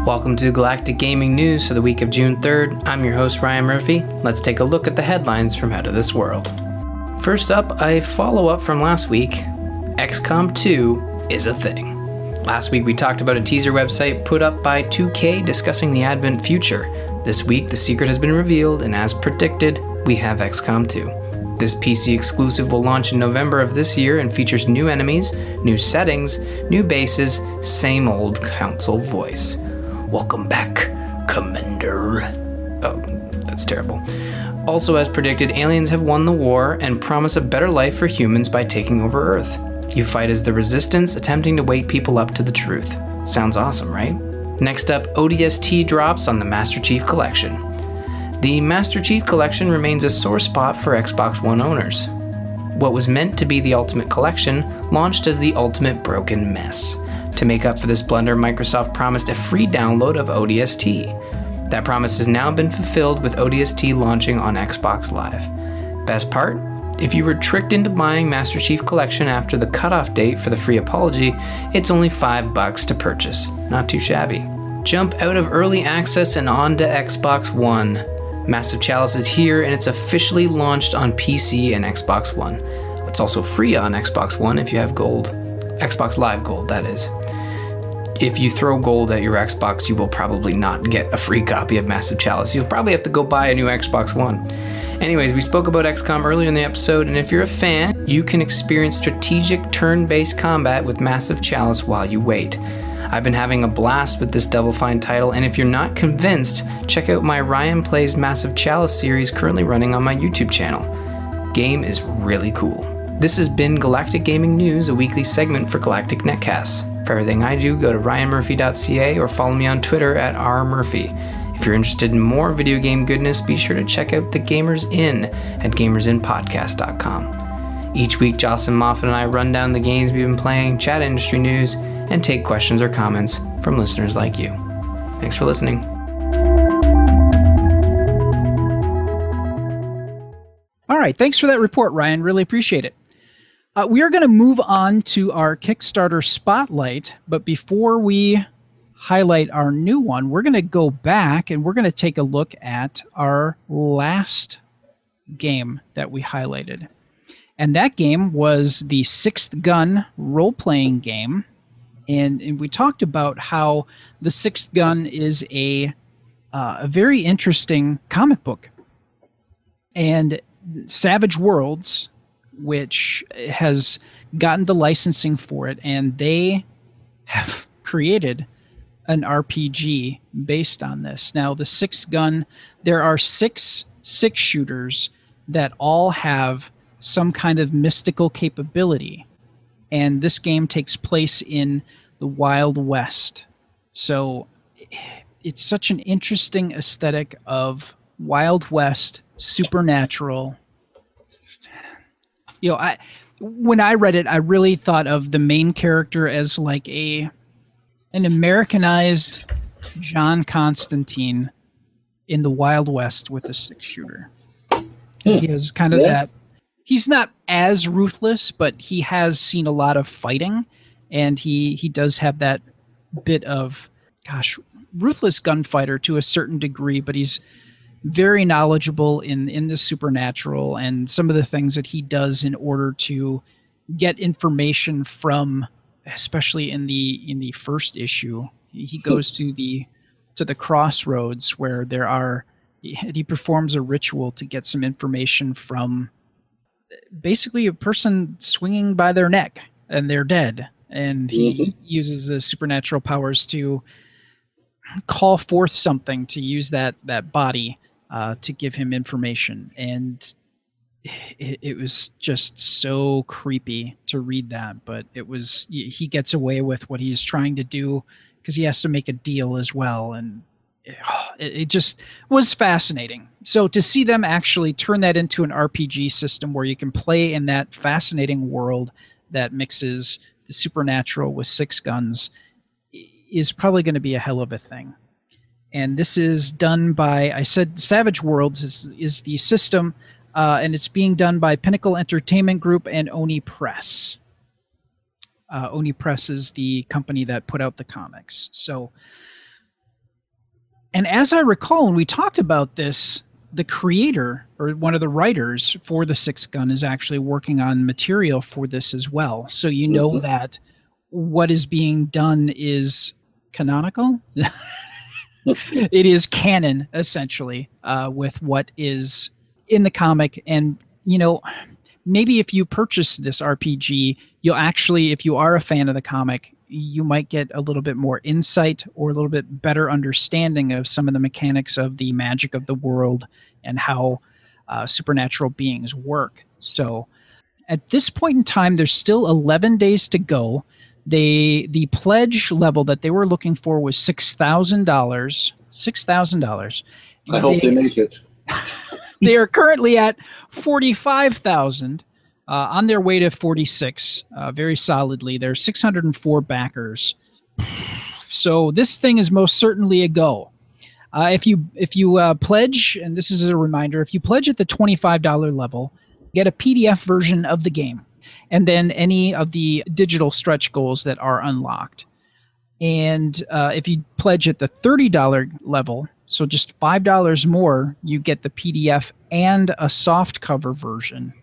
Welcome 0.05 0.35
to 0.35 0.51
Galactic 0.51 0.97
Gaming 0.97 1.33
News 1.33 1.65
for 1.65 1.75
the 1.75 1.81
week 1.81 2.01
of 2.01 2.09
June 2.09 2.35
3rd. 2.41 2.85
I'm 2.85 3.05
your 3.05 3.13
host, 3.13 3.41
Ryan 3.41 3.63
Murphy. 3.63 4.01
Let's 4.21 4.41
take 4.41 4.59
a 4.59 4.63
look 4.65 4.85
at 4.85 4.97
the 4.97 5.01
headlines 5.01 5.55
from 5.55 5.71
Out 5.71 5.87
of 5.87 5.93
This 5.93 6.13
World. 6.13 6.51
First 7.21 7.51
up, 7.51 7.81
a 7.81 8.01
follow 8.01 8.49
up 8.49 8.59
from 8.59 8.81
last 8.81 9.09
week 9.09 9.31
XCOM 9.31 10.53
2 10.53 11.27
is 11.29 11.47
a 11.47 11.53
thing. 11.53 12.33
Last 12.43 12.69
week, 12.69 12.83
we 12.83 12.93
talked 12.93 13.21
about 13.21 13.37
a 13.37 13.41
teaser 13.41 13.71
website 13.71 14.25
put 14.25 14.41
up 14.41 14.61
by 14.61 14.83
2K 14.83 15.45
discussing 15.45 15.93
the 15.93 16.03
Advent 16.03 16.45
future. 16.45 16.83
This 17.23 17.45
week, 17.45 17.69
the 17.69 17.77
secret 17.77 18.07
has 18.07 18.19
been 18.19 18.33
revealed, 18.33 18.81
and 18.81 18.93
as 18.93 19.13
predicted, 19.13 19.79
we 20.05 20.17
have 20.17 20.39
XCOM 20.39 20.89
2. 20.89 21.55
This 21.57 21.75
PC 21.75 22.13
exclusive 22.13 22.73
will 22.73 22.83
launch 22.83 23.13
in 23.13 23.19
November 23.19 23.61
of 23.61 23.73
this 23.73 23.97
year 23.97 24.19
and 24.19 24.33
features 24.33 24.67
new 24.67 24.89
enemies, 24.89 25.33
new 25.63 25.77
settings, 25.77 26.39
new 26.69 26.83
bases, 26.83 27.39
same 27.61 28.09
old 28.09 28.41
console 28.41 28.99
voice. 28.99 29.63
Welcome 30.13 30.47
back, 30.47 30.91
Commander. 31.27 32.21
Oh, 32.83 33.01
that's 33.47 33.65
terrible. 33.65 33.99
Also, 34.67 34.95
as 34.95 35.09
predicted, 35.09 35.49
aliens 35.53 35.89
have 35.89 36.03
won 36.03 36.27
the 36.27 36.31
war 36.31 36.77
and 36.81 37.01
promise 37.01 37.35
a 37.35 37.41
better 37.41 37.67
life 37.67 37.97
for 37.97 38.05
humans 38.05 38.47
by 38.47 38.63
taking 38.63 39.01
over 39.01 39.35
Earth. 39.35 39.59
You 39.95 40.05
fight 40.05 40.29
as 40.29 40.43
the 40.43 40.53
Resistance, 40.53 41.15
attempting 41.15 41.57
to 41.57 41.63
wake 41.63 41.87
people 41.87 42.19
up 42.19 42.29
to 42.35 42.43
the 42.43 42.51
truth. 42.51 42.95
Sounds 43.27 43.57
awesome, 43.57 43.91
right? 43.91 44.13
Next 44.61 44.91
up, 44.91 45.07
ODST 45.15 45.87
drops 45.87 46.27
on 46.27 46.37
the 46.37 46.45
Master 46.45 46.79
Chief 46.79 47.03
Collection. 47.07 47.59
The 48.41 48.61
Master 48.61 49.01
Chief 49.01 49.25
Collection 49.25 49.71
remains 49.71 50.03
a 50.03 50.11
sore 50.11 50.37
spot 50.37 50.77
for 50.77 50.91
Xbox 50.91 51.41
One 51.41 51.59
owners. 51.59 52.07
What 52.75 52.93
was 52.93 53.07
meant 53.07 53.35
to 53.39 53.45
be 53.45 53.61
the 53.61 53.73
Ultimate 53.73 54.11
Collection 54.11 54.91
launched 54.91 55.25
as 55.25 55.39
the 55.39 55.55
Ultimate 55.55 56.03
Broken 56.03 56.53
Mess. 56.53 56.97
To 57.35 57.45
make 57.45 57.65
up 57.65 57.77
for 57.79 57.87
this 57.87 58.01
blunder, 58.01 58.35
Microsoft 58.35 58.93
promised 58.93 59.29
a 59.29 59.35
free 59.35 59.67
download 59.67 60.17
of 60.17 60.27
ODST. 60.27 61.69
That 61.69 61.83
promise 61.83 62.17
has 62.19 62.27
now 62.27 62.51
been 62.51 62.69
fulfilled 62.69 63.21
with 63.21 63.35
ODST 63.35 63.95
launching 63.95 64.39
on 64.39 64.55
Xbox 64.55 65.11
Live. 65.11 66.05
Best 66.05 66.29
part? 66.29 66.57
If 67.01 67.13
you 67.13 67.25
were 67.25 67.33
tricked 67.33 67.73
into 67.73 67.89
buying 67.89 68.29
Master 68.29 68.59
Chief 68.59 68.85
Collection 68.85 69.27
after 69.27 69.57
the 69.57 69.67
cutoff 69.67 70.13
date 70.13 70.39
for 70.39 70.51
the 70.51 70.57
free 70.57 70.77
apology, 70.77 71.33
it's 71.73 71.89
only 71.89 72.07
5 72.07 72.53
bucks 72.53 72.85
to 72.85 72.95
purchase. 72.95 73.49
Not 73.69 73.89
too 73.89 73.99
shabby. 73.99 74.47
Jump 74.83 75.19
out 75.21 75.35
of 75.35 75.51
early 75.51 75.83
access 75.83 76.35
and 76.35 76.47
onto 76.47 76.83
Xbox 76.83 77.53
One. 77.53 78.05
Massive 78.47 78.81
Chalice 78.81 79.15
is 79.15 79.27
here 79.27 79.63
and 79.63 79.73
it's 79.73 79.87
officially 79.87 80.47
launched 80.47 80.93
on 80.93 81.13
PC 81.13 81.75
and 81.75 81.83
Xbox 81.83 82.35
One. 82.35 82.61
It's 83.07 83.19
also 83.19 83.41
free 83.41 83.75
on 83.75 83.93
Xbox 83.93 84.39
One 84.39 84.59
if 84.59 84.71
you 84.71 84.79
have 84.79 84.93
gold. 84.93 85.27
Xbox 85.79 86.17
Live 86.17 86.43
Gold, 86.43 86.67
that 86.67 86.85
is. 86.85 87.09
If 88.23 88.39
you 88.39 88.49
throw 88.49 88.79
gold 88.79 89.11
at 89.11 89.21
your 89.21 89.33
Xbox, 89.33 89.89
you 89.89 89.97
will 89.97 90.07
probably 90.07 90.53
not 90.53 90.89
get 90.89 91.13
a 91.13 91.17
free 91.17 91.41
copy 91.41 91.75
of 91.75 91.89
Massive 91.89 92.17
Chalice. 92.17 92.55
You'll 92.55 92.63
probably 92.63 92.93
have 92.93 93.03
to 93.03 93.09
go 93.09 93.21
buy 93.21 93.49
a 93.49 93.53
new 93.53 93.65
Xbox 93.65 94.15
One. 94.15 94.49
Anyways, 95.01 95.33
we 95.33 95.41
spoke 95.41 95.67
about 95.67 95.83
XCOM 95.83 96.23
earlier 96.23 96.47
in 96.47 96.53
the 96.53 96.63
episode, 96.63 97.07
and 97.07 97.17
if 97.17 97.33
you're 97.33 97.41
a 97.41 97.47
fan, 97.47 98.07
you 98.07 98.23
can 98.23 98.41
experience 98.41 98.97
strategic 98.97 99.73
turn 99.73 100.05
based 100.05 100.37
combat 100.37 100.85
with 100.85 101.01
Massive 101.01 101.41
Chalice 101.41 101.85
while 101.85 102.05
you 102.05 102.21
wait. 102.21 102.57
I've 103.11 103.25
been 103.25 103.33
having 103.33 103.65
a 103.65 103.67
blast 103.67 104.21
with 104.21 104.31
this 104.31 104.45
Double 104.47 104.71
Fine 104.71 105.01
title, 105.01 105.31
and 105.31 105.43
if 105.43 105.57
you're 105.57 105.67
not 105.67 105.93
convinced, 105.97 106.65
check 106.87 107.09
out 107.09 107.25
my 107.25 107.41
Ryan 107.41 107.83
Plays 107.83 108.15
Massive 108.15 108.55
Chalice 108.55 108.97
series 108.97 109.31
currently 109.31 109.65
running 109.65 109.93
on 109.93 110.01
my 110.01 110.15
YouTube 110.15 110.49
channel. 110.49 111.51
Game 111.51 111.83
is 111.83 112.01
really 112.01 112.53
cool. 112.53 112.83
This 113.19 113.35
has 113.35 113.49
been 113.49 113.75
Galactic 113.75 114.23
Gaming 114.23 114.55
News, 114.55 114.87
a 114.87 114.95
weekly 114.95 115.25
segment 115.25 115.69
for 115.69 115.77
Galactic 115.77 116.19
Netcasts. 116.19 116.89
For 117.05 117.13
everything 117.13 117.43
I 117.43 117.55
do, 117.55 117.77
go 117.77 117.91
to 117.91 117.99
ryanmurphy.ca 117.99 119.19
or 119.19 119.27
follow 119.27 119.53
me 119.53 119.67
on 119.67 119.81
Twitter 119.81 120.15
at 120.15 120.35
rmurphy. 120.35 121.13
If 121.55 121.65
you're 121.65 121.75
interested 121.75 122.11
in 122.11 122.19
more 122.19 122.51
video 122.51 122.79
game 122.79 123.05
goodness, 123.05 123.41
be 123.41 123.55
sure 123.55 123.75
to 123.75 123.85
check 123.85 124.13
out 124.13 124.31
The 124.31 124.39
Gamers 124.39 124.91
Inn 124.91 125.25
at 125.25 125.71
gamersinpodcast.com. 125.71 127.95
Each 127.95 128.19
week, 128.19 128.37
Jocelyn 128.37 128.77
Moffat 128.77 129.05
and 129.05 129.15
I 129.15 129.25
run 129.25 129.51
down 129.51 129.71
the 129.71 129.79
games 129.79 130.11
we've 130.11 130.25
been 130.25 130.35
playing, 130.35 130.79
chat 130.79 131.01
industry 131.01 131.39
news, 131.39 131.75
and 131.75 132.23
take 132.23 132.43
questions 132.43 132.81
or 132.81 132.89
comments 132.89 133.39
from 133.61 133.77
listeners 133.77 134.15
like 134.15 134.39
you. 134.39 134.49
Thanks 135.19 135.37
for 135.37 135.45
listening. 135.45 135.85
All 140.89 140.99
right. 140.99 141.15
Thanks 141.15 141.39
for 141.39 141.47
that 141.47 141.59
report, 141.59 141.93
Ryan. 141.93 142.23
Really 142.23 142.43
appreciate 142.43 142.85
it. 142.85 142.93
Uh, 143.75 143.87
we 143.89 144.03
are 144.03 144.11
going 144.11 144.21
to 144.21 144.27
move 144.27 144.59
on 144.59 145.01
to 145.01 145.31
our 145.31 145.57
Kickstarter 145.57 146.23
spotlight, 146.23 147.15
but 147.27 147.43
before 147.43 147.97
we 147.97 148.45
highlight 148.93 149.49
our 149.49 149.71
new 149.71 149.99
one, 149.99 150.29
we're 150.29 150.43
going 150.43 150.53
to 150.53 150.61
go 150.61 150.91
back 150.91 151.49
and 151.49 151.63
we're 151.63 151.73
going 151.73 151.83
to 151.83 151.91
take 151.91 152.19
a 152.19 152.23
look 152.23 152.53
at 152.61 153.01
our 153.15 153.57
last 153.67 154.59
game 155.39 155.81
that 155.95 156.11
we 156.11 156.21
highlighted. 156.21 156.93
And 157.57 157.75
that 157.75 157.95
game 157.95 158.31
was 158.31 158.81
the 158.81 159.01
Sixth 159.03 159.59
Gun 159.59 160.05
role 160.17 160.53
playing 160.53 160.99
game. 160.99 161.43
And, 162.07 162.43
and 162.43 162.59
we 162.59 162.69
talked 162.69 163.01
about 163.01 163.39
how 163.39 163.87
the 164.21 164.31
Sixth 164.31 164.71
Gun 164.75 165.07
is 165.07 165.43
a, 165.49 165.93
uh, 166.53 166.77
a 166.81 166.87
very 166.87 167.21
interesting 167.21 167.97
comic 168.09 168.43
book. 168.43 168.69
And 169.95 170.39
Savage 170.85 171.37
Worlds, 171.39 172.09
which 172.59 173.23
has 173.49 173.99
gotten 174.37 174.65
the 174.65 174.75
licensing 174.75 175.37
for 175.37 175.67
it, 175.67 175.79
and 175.83 176.17
they 176.17 176.65
have 177.25 177.67
created 177.83 178.45
an 179.07 179.21
RPG 179.21 180.19
based 180.45 180.81
on 180.81 181.03
this. 181.03 181.35
Now, 181.35 181.53
the 181.53 181.65
six 181.65 182.05
gun, 182.05 182.45
there 182.83 183.01
are 183.01 183.17
six 183.17 183.85
six 184.03 184.39
shooters 184.39 185.09
that 185.47 185.73
all 185.79 186.11
have 186.11 186.71
some 186.99 187.31
kind 187.31 187.59
of 187.59 187.73
mystical 187.73 188.29
capability. 188.29 189.25
And 189.91 190.21
this 190.21 190.39
game 190.39 190.67
takes 190.67 190.95
place 190.95 191.41
in 191.41 191.81
the 192.19 192.27
Wild 192.27 192.77
West. 192.77 193.45
So 193.91 194.47
it's 195.43 195.63
such 195.63 195.89
an 195.89 195.99
interesting 195.99 196.71
aesthetic 196.71 197.35
of 197.45 197.95
Wild 198.19 198.69
West, 198.71 199.21
supernatural. 199.37 200.57
You 202.63 202.69
know, 202.69 202.77
I 202.77 202.97
when 203.41 203.81
I 203.81 203.95
read 203.95 204.15
it, 204.15 204.25
I 204.25 204.37
really 204.37 204.77
thought 204.77 205.05
of 205.05 205.31
the 205.31 205.39
main 205.39 205.73
character 205.73 206.29
as 206.29 206.57
like 206.57 206.87
a 206.87 207.29
an 208.13 208.25
Americanized 208.25 209.51
John 209.99 210.45
Constantine 210.45 211.51
in 212.29 212.41
the 212.41 212.49
Wild 212.49 212.87
West 212.87 213.29
with 213.29 213.43
a 213.43 213.53
six 213.53 213.85
shooter. 213.85 214.29
He 215.25 215.39
hmm. 215.39 215.51
has 215.51 215.71
kind 215.71 215.93
of 215.93 215.99
Yeah. 215.99 216.07
that. 216.07 216.29
He's 216.85 217.05
not 217.05 217.31
as 217.49 217.85
ruthless, 217.85 218.51
but 218.51 218.79
he 218.79 219.01
has 219.01 219.41
seen 219.41 219.67
a 219.67 219.71
lot 219.71 219.97
of 219.97 220.07
fighting, 220.07 220.65
and 221.11 221.37
he 221.37 221.75
he 221.75 221.89
does 221.89 222.19
have 222.19 222.39
that 222.39 222.61
bit 223.25 223.43
of, 223.43 223.89
gosh, 224.25 224.57
ruthless 224.97 225.41
gunfighter 225.41 225.99
to 225.99 226.15
a 226.15 226.21
certain 226.21 226.59
degree. 226.59 227.01
But 227.01 227.15
he's 227.15 227.41
very 228.03 228.45
knowledgeable 228.45 229.21
in 229.21 229.47
in 229.49 229.67
the 229.67 229.77
supernatural 229.77 230.77
and 230.77 231.09
some 231.09 231.29
of 231.29 231.35
the 231.35 231.43
things 231.43 231.75
that 231.75 231.87
he 231.87 232.01
does 232.01 232.43
in 232.43 232.55
order 232.55 232.93
to 232.93 233.41
get 233.97 234.19
information 234.19 235.03
from, 235.03 235.67
especially 236.05 236.71
in 236.71 236.87
the 236.87 237.21
in 237.27 237.39
the 237.39 237.51
first 237.51 237.97
issue. 237.97 238.47
He 238.71 238.97
goes 238.97 239.31
to 239.33 239.53
the 239.53 239.85
to 240.35 240.43
the 240.43 240.55
crossroads 240.55 241.57
where 241.59 241.85
there 241.85 242.07
are 242.07 242.45
he 242.81 243.23
performs 243.23 243.75
a 243.75 243.81
ritual 243.81 244.31
to 244.33 244.45
get 244.45 244.65
some 244.65 244.83
information 244.83 245.53
from 245.53 246.09
basically 247.21 247.65
a 247.65 247.73
person 247.73 248.35
swinging 248.39 248.93
by 248.93 249.13
their 249.13 249.29
neck 249.29 249.61
and 249.89 250.09
they're 250.09 250.25
dead 250.25 250.67
and 250.89 251.31
he 251.31 251.53
mm-hmm. 251.53 251.71
uses 251.83 252.27
the 252.27 252.41
supernatural 252.41 252.99
powers 252.99 253.45
to 253.45 253.81
call 255.07 255.37
forth 255.37 255.71
something 255.71 256.25
to 256.25 256.41
use 256.41 256.71
that 256.71 256.95
that 257.05 257.31
body 257.31 257.79
uh, 258.13 258.35
to 258.41 258.53
give 258.53 258.75
him 258.75 258.93
information. 258.93 259.71
And 259.75 260.33
it, 261.03 261.59
it, 261.61 261.77
was 261.77 262.09
just 262.19 262.61
so 262.61 263.23
creepy 263.23 263.97
to 264.05 264.21
read 264.21 264.51
that 264.51 264.85
but 264.85 265.05
it 265.13 265.27
was 265.27 265.67
he 265.69 266.07
gets 266.07 266.33
away 266.33 266.61
with 266.61 266.89
what 266.89 267.01
he's 267.01 267.21
trying 267.21 267.57
to 267.57 267.63
do 267.63 268.05
because 268.37 268.55
he 268.55 268.63
has 268.63 268.81
to 268.83 268.87
make 268.87 269.09
a 269.09 269.13
deal 269.13 269.57
as 269.57 269.75
well. 269.75 270.13
And 270.13 270.43
it, 271.39 271.53
it 271.53 271.67
just 271.67 272.01
was 272.29 272.53
fascinating. 272.53 273.27
So 273.43 273.67
to 273.67 273.81
see 273.81 274.05
them 274.05 274.23
actually 274.23 274.71
turn 274.71 275.01
that 275.01 275.17
into 275.17 275.43
an 275.43 275.49
rpg 275.49 276.11
system 276.11 276.53
where 276.53 276.65
you 276.65 276.75
can 276.75 276.91
play 276.91 277.33
in 277.33 277.47
that 277.47 277.73
fascinating 277.73 278.49
world 278.49 278.91
that 279.31 279.51
mixes 279.51 280.19
the 280.45 280.53
supernatural 280.53 281.33
with 281.33 281.47
six 281.47 281.79
guns 281.79 282.29
is 283.31 283.51
probably 283.51 283.81
going 283.81 283.95
to 283.95 283.99
be 283.99 284.13
a 284.13 284.19
hell 284.19 284.39
of 284.39 284.53
a 284.53 284.57
thing 284.59 284.93
and 285.73 285.97
this 285.97 286.17
is 286.17 286.51
done 286.51 286.93
by 286.93 287.31
I 287.31 287.43
said 287.43 287.79
Savage 287.79 288.21
Worlds 288.21 288.63
is, 288.63 288.93
is 288.97 289.23
the 289.23 289.37
system, 289.37 289.95
uh, 290.35 290.59
and 290.61 290.75
it's 290.75 290.87
being 290.87 291.15
done 291.15 291.39
by 291.39 291.55
Pinnacle 291.55 291.97
Entertainment 291.97 292.61
Group 292.61 292.87
and 292.89 293.09
Oni 293.09 293.39
Press. 293.39 294.17
Uh, 295.49 295.69
Oni 295.71 295.91
Press 295.91 296.29
is 296.29 296.51
the 296.51 296.83
company 296.83 297.23
that 297.25 297.47
put 297.47 297.61
out 297.61 297.77
the 297.77 297.83
comics. 297.83 298.49
So, 298.51 298.91
and 300.93 301.07
as 301.07 301.33
I 301.33 301.39
recall, 301.39 301.85
when 301.85 301.95
we 301.95 302.05
talked 302.05 302.39
about 302.39 302.75
this, 302.75 303.23
the 303.51 303.63
creator 303.63 304.47
or 304.57 304.69
one 304.69 304.93
of 304.93 304.99
the 304.99 305.09
writers 305.09 305.77
for 305.83 306.05
the 306.05 306.15
Six 306.15 306.45
Gun 306.47 306.71
is 306.71 306.83
actually 306.83 307.19
working 307.19 307.61
on 307.61 307.85
material 307.85 308.41
for 308.41 308.67
this 308.67 308.93
as 308.93 309.11
well. 309.11 309.47
So 309.49 309.67
you 309.67 309.87
know 309.87 310.11
mm-hmm. 310.11 310.21
that 310.21 310.59
what 311.09 311.51
is 311.51 311.65
being 311.67 312.05
done 312.05 312.49
is 312.55 313.13
canonical. 313.51 314.19
it 315.91 316.05
is 316.05 316.25
canon 316.25 316.87
essentially 316.93 317.69
uh, 317.83 318.09
with 318.13 318.41
what 318.41 318.71
is 318.77 319.31
in 319.67 319.83
the 319.83 319.91
comic. 319.91 320.41
And 320.45 320.77
you 321.05 321.17
know 321.17 321.41
maybe 322.05 322.39
if 322.39 322.53
you 322.53 322.65
purchase 322.65 323.17
this 323.17 323.41
rpg 323.41 324.17
you'll 324.41 324.55
actually 324.55 325.11
if 325.11 325.25
you 325.25 325.35
are 325.35 325.55
a 325.55 325.61
fan 325.61 325.87
of 325.87 325.95
the 325.95 326.01
comic 326.01 326.55
you 326.67 327.03
might 327.03 327.29
get 327.29 327.51
a 327.53 327.61
little 327.61 327.81
bit 327.81 327.95
more 327.95 328.19
insight 328.23 328.83
or 328.95 329.09
a 329.09 329.13
little 329.13 329.29
bit 329.29 329.61
better 329.61 329.91
understanding 329.91 330.73
of 330.73 330.87
some 330.87 331.07
of 331.07 331.13
the 331.13 331.19
mechanics 331.19 331.77
of 331.77 331.97
the 331.97 332.11
magic 332.13 332.55
of 332.55 332.65
the 332.65 332.73
world 332.73 333.27
and 333.63 333.77
how 333.77 334.19
uh, 334.67 334.85
supernatural 334.85 335.51
beings 335.51 335.93
work. 335.93 336.45
So 336.59 337.07
at 337.69 337.89
this 337.89 338.09
point 338.09 338.37
in 338.37 338.43
time 338.43 338.75
there's 338.75 338.91
still 338.91 339.27
11 339.27 339.77
days 339.77 340.07
to 340.09 340.19
go 340.19 340.63
they 341.05 341.67
the 341.69 341.87
pledge 341.87 342.51
level 342.51 342.83
that 342.85 343.01
they 343.01 343.11
were 343.11 343.27
looking 343.27 343.55
for 343.55 343.79
was 343.79 343.97
six 343.97 344.35
thousand 344.35 344.85
dollars. 344.85 345.53
Six 345.71 346.05
thousand 346.05 346.39
dollars. 346.39 346.83
I 347.31 347.39
hope 347.39 347.61
they 347.61 347.71
make 347.71 347.97
it. 347.97 348.19
they 349.21 349.35
are 349.35 349.47
currently 349.47 349.97
at 349.97 350.17
forty 350.49 350.93
five 350.93 351.37
thousand. 351.37 352.03
Uh, 352.45 352.67
on 352.71 352.87
their 352.87 352.99
way 352.99 353.19
to 353.19 353.29
46 353.29 354.25
uh, 354.35 354.51
very 354.51 354.75
solidly 354.75 355.37
There 355.37 355.51
are 355.51 355.55
604 355.55 356.41
backers 356.41 357.15
so 358.29 358.69
this 358.71 358.97
thing 358.97 359.17
is 359.17 359.31
most 359.31 359.55
certainly 359.55 360.03
a 360.03 360.09
go 360.09 360.51
uh, 361.13 361.29
if 361.31 361.47
you 361.47 361.65
if 361.73 361.95
you 361.95 362.17
uh, 362.17 362.33
pledge 362.33 362.97
and 363.01 363.15
this 363.15 363.31
is 363.31 363.47
a 363.47 363.55
reminder 363.55 364.01
if 364.01 364.13
you 364.13 364.19
pledge 364.19 364.49
at 364.49 364.57
the 364.57 364.65
$25 364.65 365.55
level 365.55 365.93
get 366.35 366.45
a 366.45 366.51
pdf 366.51 367.01
version 367.05 367.45
of 367.45 367.63
the 367.63 367.69
game 367.69 368.05
and 368.51 368.67
then 368.67 368.91
any 368.91 369.33
of 369.33 369.51
the 369.51 369.83
digital 369.93 370.31
stretch 370.31 370.71
goals 370.71 371.03
that 371.03 371.19
are 371.19 371.41
unlocked. 371.41 372.05
And 372.81 373.41
uh, 373.49 373.71
if 373.73 373.87
you 373.87 374.03
pledge 374.17 374.47
at 374.47 374.59
the 374.59 374.67
$30 374.67 375.51
level, 375.61 376.07
so 376.25 376.45
just 376.45 376.79
$5 376.79 377.45
more, 377.45 377.95
you 378.03 378.19
get 378.19 378.41
the 378.41 378.49
PDF 378.49 379.11
and 379.31 379.73
a 379.77 379.89
soft 379.89 380.41
cover 380.41 380.73
version 380.73 381.33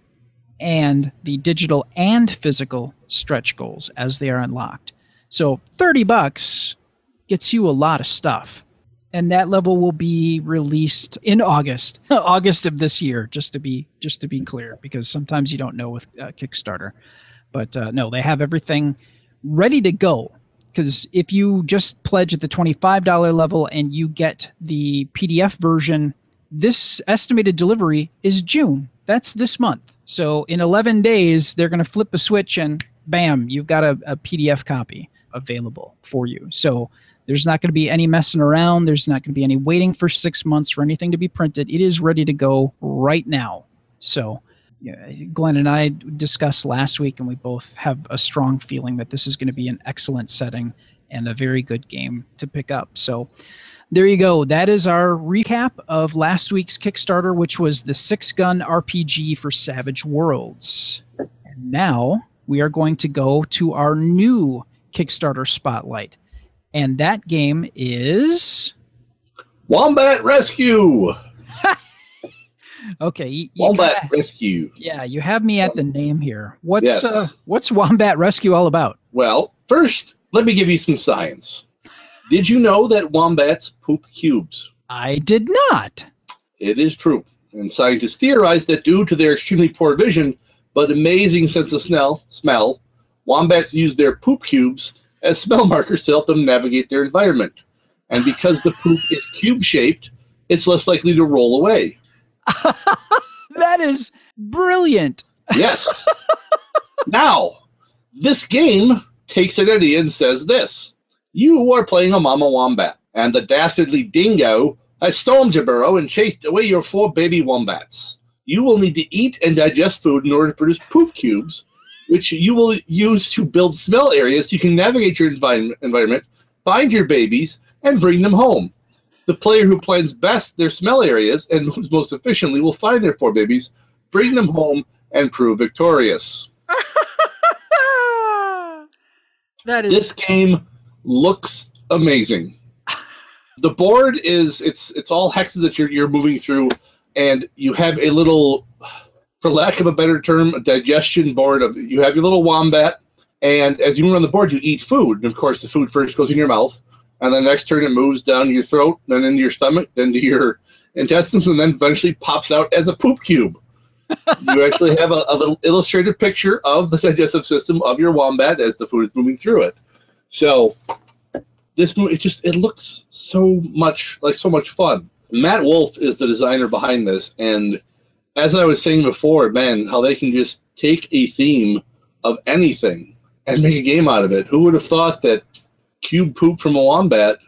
and 0.61 1.13
the 1.23 1.39
digital 1.39 1.87
and 1.97 2.31
physical 2.31 2.95
stretch 3.07 3.57
goals 3.57 3.89
as 3.97 4.19
they 4.19 4.29
are 4.29 4.39
unlocked. 4.39 4.93
So 5.29 5.61
30 5.79 6.05
bucks 6.05 6.77
gets 7.29 7.53
you 7.53 7.69
a 7.69 7.71
lot 7.71 8.01
of 8.01 8.07
stuff 8.07 8.65
and 9.13 9.33
that 9.33 9.49
level 9.49 9.77
will 9.79 9.93
be 9.93 10.41
released 10.41 11.19
in 11.23 11.41
August, 11.41 12.01
August 12.11 12.67
of 12.67 12.79
this 12.79 13.03
year. 13.03 13.29
Just 13.31 13.53
to 13.53 13.59
be 13.59 13.87
just 14.01 14.21
to 14.21 14.29
be 14.29 14.41
clear, 14.41 14.79
because 14.81 15.09
sometimes 15.09 15.53
you 15.53 15.59
don't 15.59 15.77
know 15.77 15.91
with 15.91 16.07
uh, 16.19 16.29
Kickstarter, 16.29 16.93
but 17.53 17.77
uh, 17.77 17.91
no, 17.91 18.11
they 18.11 18.23
have 18.23 18.41
everything 18.41 18.97
ready 19.45 19.81
to 19.83 19.93
go. 19.93 20.33
Because 20.71 21.09
if 21.13 21.33
you 21.33 21.65
just 21.65 22.03
pledge 22.05 22.33
at 22.33 22.41
the 22.41 22.49
twenty-five 22.49 23.05
dollar 23.05 23.33
level 23.33 23.69
and 23.73 23.93
you 23.93 24.09
get 24.09 24.53
the 24.61 25.07
PDF 25.13 25.55
version, 25.55 26.15
this 26.51 27.01
estimated 27.09 27.57
delivery 27.57 28.11
is 28.23 28.43
June. 28.43 28.89
That's 29.07 29.33
this 29.35 29.59
month. 29.59 29.93
So 30.05 30.45
in 30.45 30.61
eleven 30.61 31.03
days, 31.03 31.55
they're 31.55 31.69
going 31.69 31.79
to 31.79 31.85
flip 31.85 32.15
a 32.15 32.19
switch 32.19 32.57
and 32.57 32.85
bam, 33.11 33.49
you've 33.49 33.67
got 33.67 33.85
a, 33.85 33.99
a 34.07 34.17
PDF 34.17 34.65
copy 34.65 35.11
available 35.35 35.97
for 36.03 36.27
you. 36.27 36.47
So 36.51 36.91
there's 37.27 37.47
not 37.47 37.61
going 37.61 37.69
to 37.69 37.73
be 37.73 37.91
any 37.91 38.07
messing 38.07 38.41
around. 38.41 38.85
There's 38.85 39.07
not 39.07 39.23
going 39.23 39.33
to 39.33 39.39
be 39.39 39.45
any 39.45 39.57
waiting 39.57 39.93
for 39.93 40.09
six 40.09 40.45
months 40.45 40.71
for 40.71 40.83
anything 40.83 41.13
to 41.13 41.17
be 41.17 41.29
printed. 41.29 41.71
It 41.71 41.81
is 41.81 42.01
ready 42.01 42.25
to 42.25 42.33
go 42.33 42.75
right 42.81 43.27
now. 43.27 43.67
So, 43.99 44.43
Glenn 45.33 45.57
and 45.57 45.69
I 45.69 45.95
discussed 46.17 46.65
last 46.65 46.99
week, 46.99 47.21
and 47.21 47.29
we 47.29 47.35
both 47.35 47.77
have 47.77 48.07
a 48.11 48.19
strong 48.19 48.59
feeling 48.59 48.97
that 48.97 49.11
this 49.11 49.27
is 49.27 49.37
going 49.37 49.49
to 49.49 49.55
be 49.55 49.69
an 49.69 49.81
excellent 49.85 50.31
setting 50.31 50.73
and 51.11 51.29
a 51.29 51.35
very 51.35 51.63
good 51.63 51.87
game 51.89 52.25
to 52.39 52.47
pick 52.47 52.71
up. 52.71 52.91
So, 52.95 53.29
there 53.93 54.07
you 54.07 54.17
go. 54.17 54.45
That 54.45 54.69
is 54.69 54.87
our 54.87 55.11
recap 55.11 55.73
of 55.89 56.15
last 56.15 56.53
week's 56.53 56.79
Kickstarter, 56.79 57.35
which 57.35 57.59
was 57.59 57.83
the 57.83 57.95
six 57.95 58.31
gun 58.31 58.61
RPG 58.61 59.37
for 59.37 59.51
Savage 59.51 60.05
Worlds. 60.05 61.03
And 61.19 61.71
now 61.73 62.23
we 62.47 62.63
are 62.63 62.69
going 62.69 62.97
to 62.97 63.09
go 63.09 63.43
to 63.45 63.73
our 63.73 63.97
new 63.97 64.65
Kickstarter 64.93 65.47
spotlight 65.47 66.17
and 66.75 66.99
that 66.99 67.27
game 67.27 67.71
is 67.75 68.75
Wombat 69.69 70.23
Rescue. 70.25 71.13
okay, 73.01 73.29
you, 73.29 73.51
you 73.55 73.65
Wombat 73.65 73.95
gotta, 73.95 74.09
Rescue. 74.17 74.71
Yeah, 74.77 75.05
you 75.05 75.21
have 75.21 75.45
me 75.45 75.61
at 75.61 75.75
the 75.75 75.83
name 75.83 76.21
here. 76.21 76.59
What's 76.63 76.85
yes. 76.85 77.05
uh, 77.05 77.29
what's 77.45 77.71
Wombat 77.71 78.19
Rescue 78.19 78.55
all 78.55 78.67
about? 78.67 78.99
Well, 79.13 79.55
first, 79.69 80.15
let 80.33 80.45
me 80.45 80.55
give 80.55 80.69
you 80.69 80.79
some 80.79 80.97
science. 80.97 81.65
Did 82.31 82.49
you 82.49 82.61
know 82.61 82.87
that 82.89 83.11
wombats 83.11 83.71
poop 83.83 84.07
cubes? 84.13 84.73
I 84.89 85.19
did 85.19 85.49
not. 85.71 86.07
It 86.59 86.79
is 86.79 86.97
true. 86.97 87.25
And 87.53 87.71
scientists 87.71 88.17
theorize 88.17 88.67
that 88.67 88.85
due 88.85 89.05
to 89.07 89.17
their 89.17 89.33
extremely 89.33 89.69
poor 89.69 89.97
vision 89.97 90.37
but 90.75 90.91
amazing 90.91 91.49
sense 91.49 91.73
of 91.73 91.83
smell, 91.83 92.23
smell, 92.29 92.81
wombats 93.25 93.75
use 93.75 93.97
their 93.97 94.17
poop 94.17 94.45
cubes 94.45 95.01
as 95.23 95.41
smell 95.41 95.67
markers 95.67 96.03
to 96.05 96.13
help 96.13 96.27
them 96.27 96.45
navigate 96.45 96.89
their 96.89 97.05
environment. 97.05 97.53
And 98.09 98.25
because 98.25 98.63
the 98.63 98.73
poop 98.73 99.01
is 99.11 99.27
cube 99.27 99.63
shaped, 99.63 100.11
it's 100.49 100.67
less 100.67 100.89
likely 100.89 101.15
to 101.15 101.25
roll 101.25 101.61
away. 101.61 101.99
that 103.57 103.81
is 103.81 104.11
brilliant. 104.37 105.25
Yes. 105.55 106.07
now, 107.07 107.59
this 108.13 108.47
game 108.47 109.05
takes 109.27 109.59
an 109.59 109.71
idea 109.71 110.01
and 110.01 110.13
says 110.13 110.47
this 110.47 110.95
You 111.33 111.73
are 111.73 111.85
playing 111.85 112.15
a 112.15 112.21
mama 112.21 112.49
wombat, 112.49 112.99
and 113.15 113.33
the 113.33 113.43
dastardly 113.43 114.03
dingo 114.03 114.79
has 115.01 115.19
stormed 115.19 115.55
your 115.55 115.65
burrow 115.65 115.97
and 115.97 116.09
chased 116.09 116.45
away 116.45 116.63
your 116.63 116.83
four 116.83 117.13
baby 117.13 117.43
wombats. 117.43 118.19
You 118.45 118.65
will 118.65 118.79
need 118.79 118.97
to 118.97 119.15
eat 119.15 119.39
and 119.45 119.55
digest 119.55 120.03
food 120.03 120.27
in 120.27 120.33
order 120.33 120.49
to 120.51 120.57
produce 120.57 120.81
poop 120.91 121.15
cubes 121.15 121.67
which 122.11 122.33
you 122.33 122.57
will 122.57 122.75
use 122.89 123.31
to 123.31 123.47
build 123.47 123.77
smell 123.77 124.13
areas. 124.13 124.53
You 124.53 124.59
can 124.59 124.75
navigate 124.75 125.21
your 125.21 125.31
environment, 125.31 126.25
find 126.65 126.93
your 126.93 127.05
babies, 127.05 127.61
and 127.85 128.01
bring 128.01 128.21
them 128.21 128.33
home. 128.33 128.73
The 129.27 129.35
player 129.35 129.65
who 129.65 129.81
plans 129.81 130.13
best 130.13 130.57
their 130.57 130.71
smell 130.71 131.05
areas 131.05 131.47
and 131.51 131.67
moves 131.67 131.89
most 131.89 132.13
efficiently 132.13 132.61
will 132.61 132.73
find 132.73 133.05
their 133.05 133.15
four 133.15 133.33
babies, 133.33 133.71
bring 134.11 134.35
them 134.35 134.49
home, 134.49 134.85
and 135.13 135.31
prove 135.31 135.59
victorious. 135.59 136.49
that 139.65 139.85
is 139.85 139.93
this 139.93 140.13
game 140.13 140.67
looks 141.05 141.71
amazing. 141.91 142.59
The 143.59 143.71
board 143.71 144.19
is 144.25 144.61
it's 144.63 144.91
it's 144.93 145.13
all 145.13 145.31
hexes 145.31 145.63
that 145.63 145.79
you're 145.79 145.91
you're 145.93 146.09
moving 146.09 146.41
through, 146.41 146.71
and 147.15 147.49
you 147.55 147.73
have 147.75 147.99
a 147.99 148.11
little 148.11 148.67
for 149.41 149.51
lack 149.51 149.81
of 149.81 149.87
a 149.87 149.93
better 149.93 150.21
term, 150.21 150.55
a 150.55 150.61
digestion 150.61 151.35
board 151.35 151.63
of 151.63 151.77
you 151.77 152.01
have 152.03 152.15
your 152.15 152.25
little 152.25 152.43
wombat, 152.43 153.01
and 153.43 153.81
as 153.81 153.99
you 153.99 154.05
move 154.05 154.15
on 154.15 154.23
the 154.23 154.29
board, 154.29 154.53
you 154.53 154.61
eat 154.63 154.81
food. 154.81 155.19
And 155.19 155.27
of 155.27 155.35
course, 155.35 155.63
the 155.63 155.69
food 155.69 155.91
first 155.91 156.17
goes 156.17 156.31
in 156.31 156.37
your 156.37 156.49
mouth, 156.49 156.81
and 157.21 157.33
the 157.33 157.41
next 157.41 157.65
turn 157.65 157.85
it 157.85 157.91
moves 157.91 158.23
down 158.23 158.51
your 158.51 158.63
throat, 158.63 159.01
then 159.09 159.25
into 159.25 159.41
your 159.41 159.51
stomach, 159.51 159.89
then 159.95 160.13
to 160.13 160.19
your 160.19 160.61
intestines, 160.95 161.47
and 161.47 161.59
then 161.59 161.71
eventually 161.71 162.15
pops 162.15 162.51
out 162.51 162.73
as 162.73 162.89
a 162.89 162.97
poop 162.97 163.23
cube. 163.23 163.59
you 164.43 164.65
actually 164.67 164.97
have 164.97 165.13
a, 165.13 165.25
a, 165.29 165.37
little 165.37 165.59
illustrated 165.63 166.19
picture 166.19 166.61
of 166.65 166.91
the 166.91 166.99
digestive 166.99 167.47
system 167.47 167.81
of 167.83 168.01
your 168.01 168.11
wombat 168.11 168.61
as 168.61 168.77
the 168.77 168.87
food 168.87 169.07
is 169.07 169.15
moving 169.15 169.39
through 169.39 169.63
it. 169.63 169.75
So 170.29 170.77
this 171.77 171.97
movie, 171.97 172.15
it 172.15 172.21
just 172.21 172.45
it 172.45 172.57
looks 172.57 173.07
so 173.11 173.61
much 173.71 174.19
like 174.21 174.35
so 174.35 174.51
much 174.51 174.71
fun. 174.71 175.09
Matt 175.31 175.63
Wolf 175.63 175.97
is 175.99 176.19
the 176.19 176.27
designer 176.27 176.67
behind 176.67 177.07
this, 177.07 177.35
and 177.39 177.81
as 178.37 178.55
I 178.55 178.65
was 178.65 178.83
saying 178.83 179.03
before, 179.03 179.51
man, 179.51 179.87
how 179.87 180.01
they 180.01 180.15
can 180.15 180.33
just 180.33 180.63
take 180.77 181.09
a 181.13 181.27
theme 181.27 181.83
of 182.25 182.39
anything 182.47 183.17
and 183.47 183.63
make 183.63 183.75
a 183.75 183.83
game 183.83 184.09
out 184.09 184.25
of 184.25 184.33
it. 184.33 184.47
Who 184.47 184.65
would 184.65 184.75
have 184.75 184.85
thought 184.85 185.23
that 185.23 185.43
cube 186.01 186.37
poop 186.37 186.61
from 186.61 186.77
a 186.77 186.83
wombat 186.83 187.39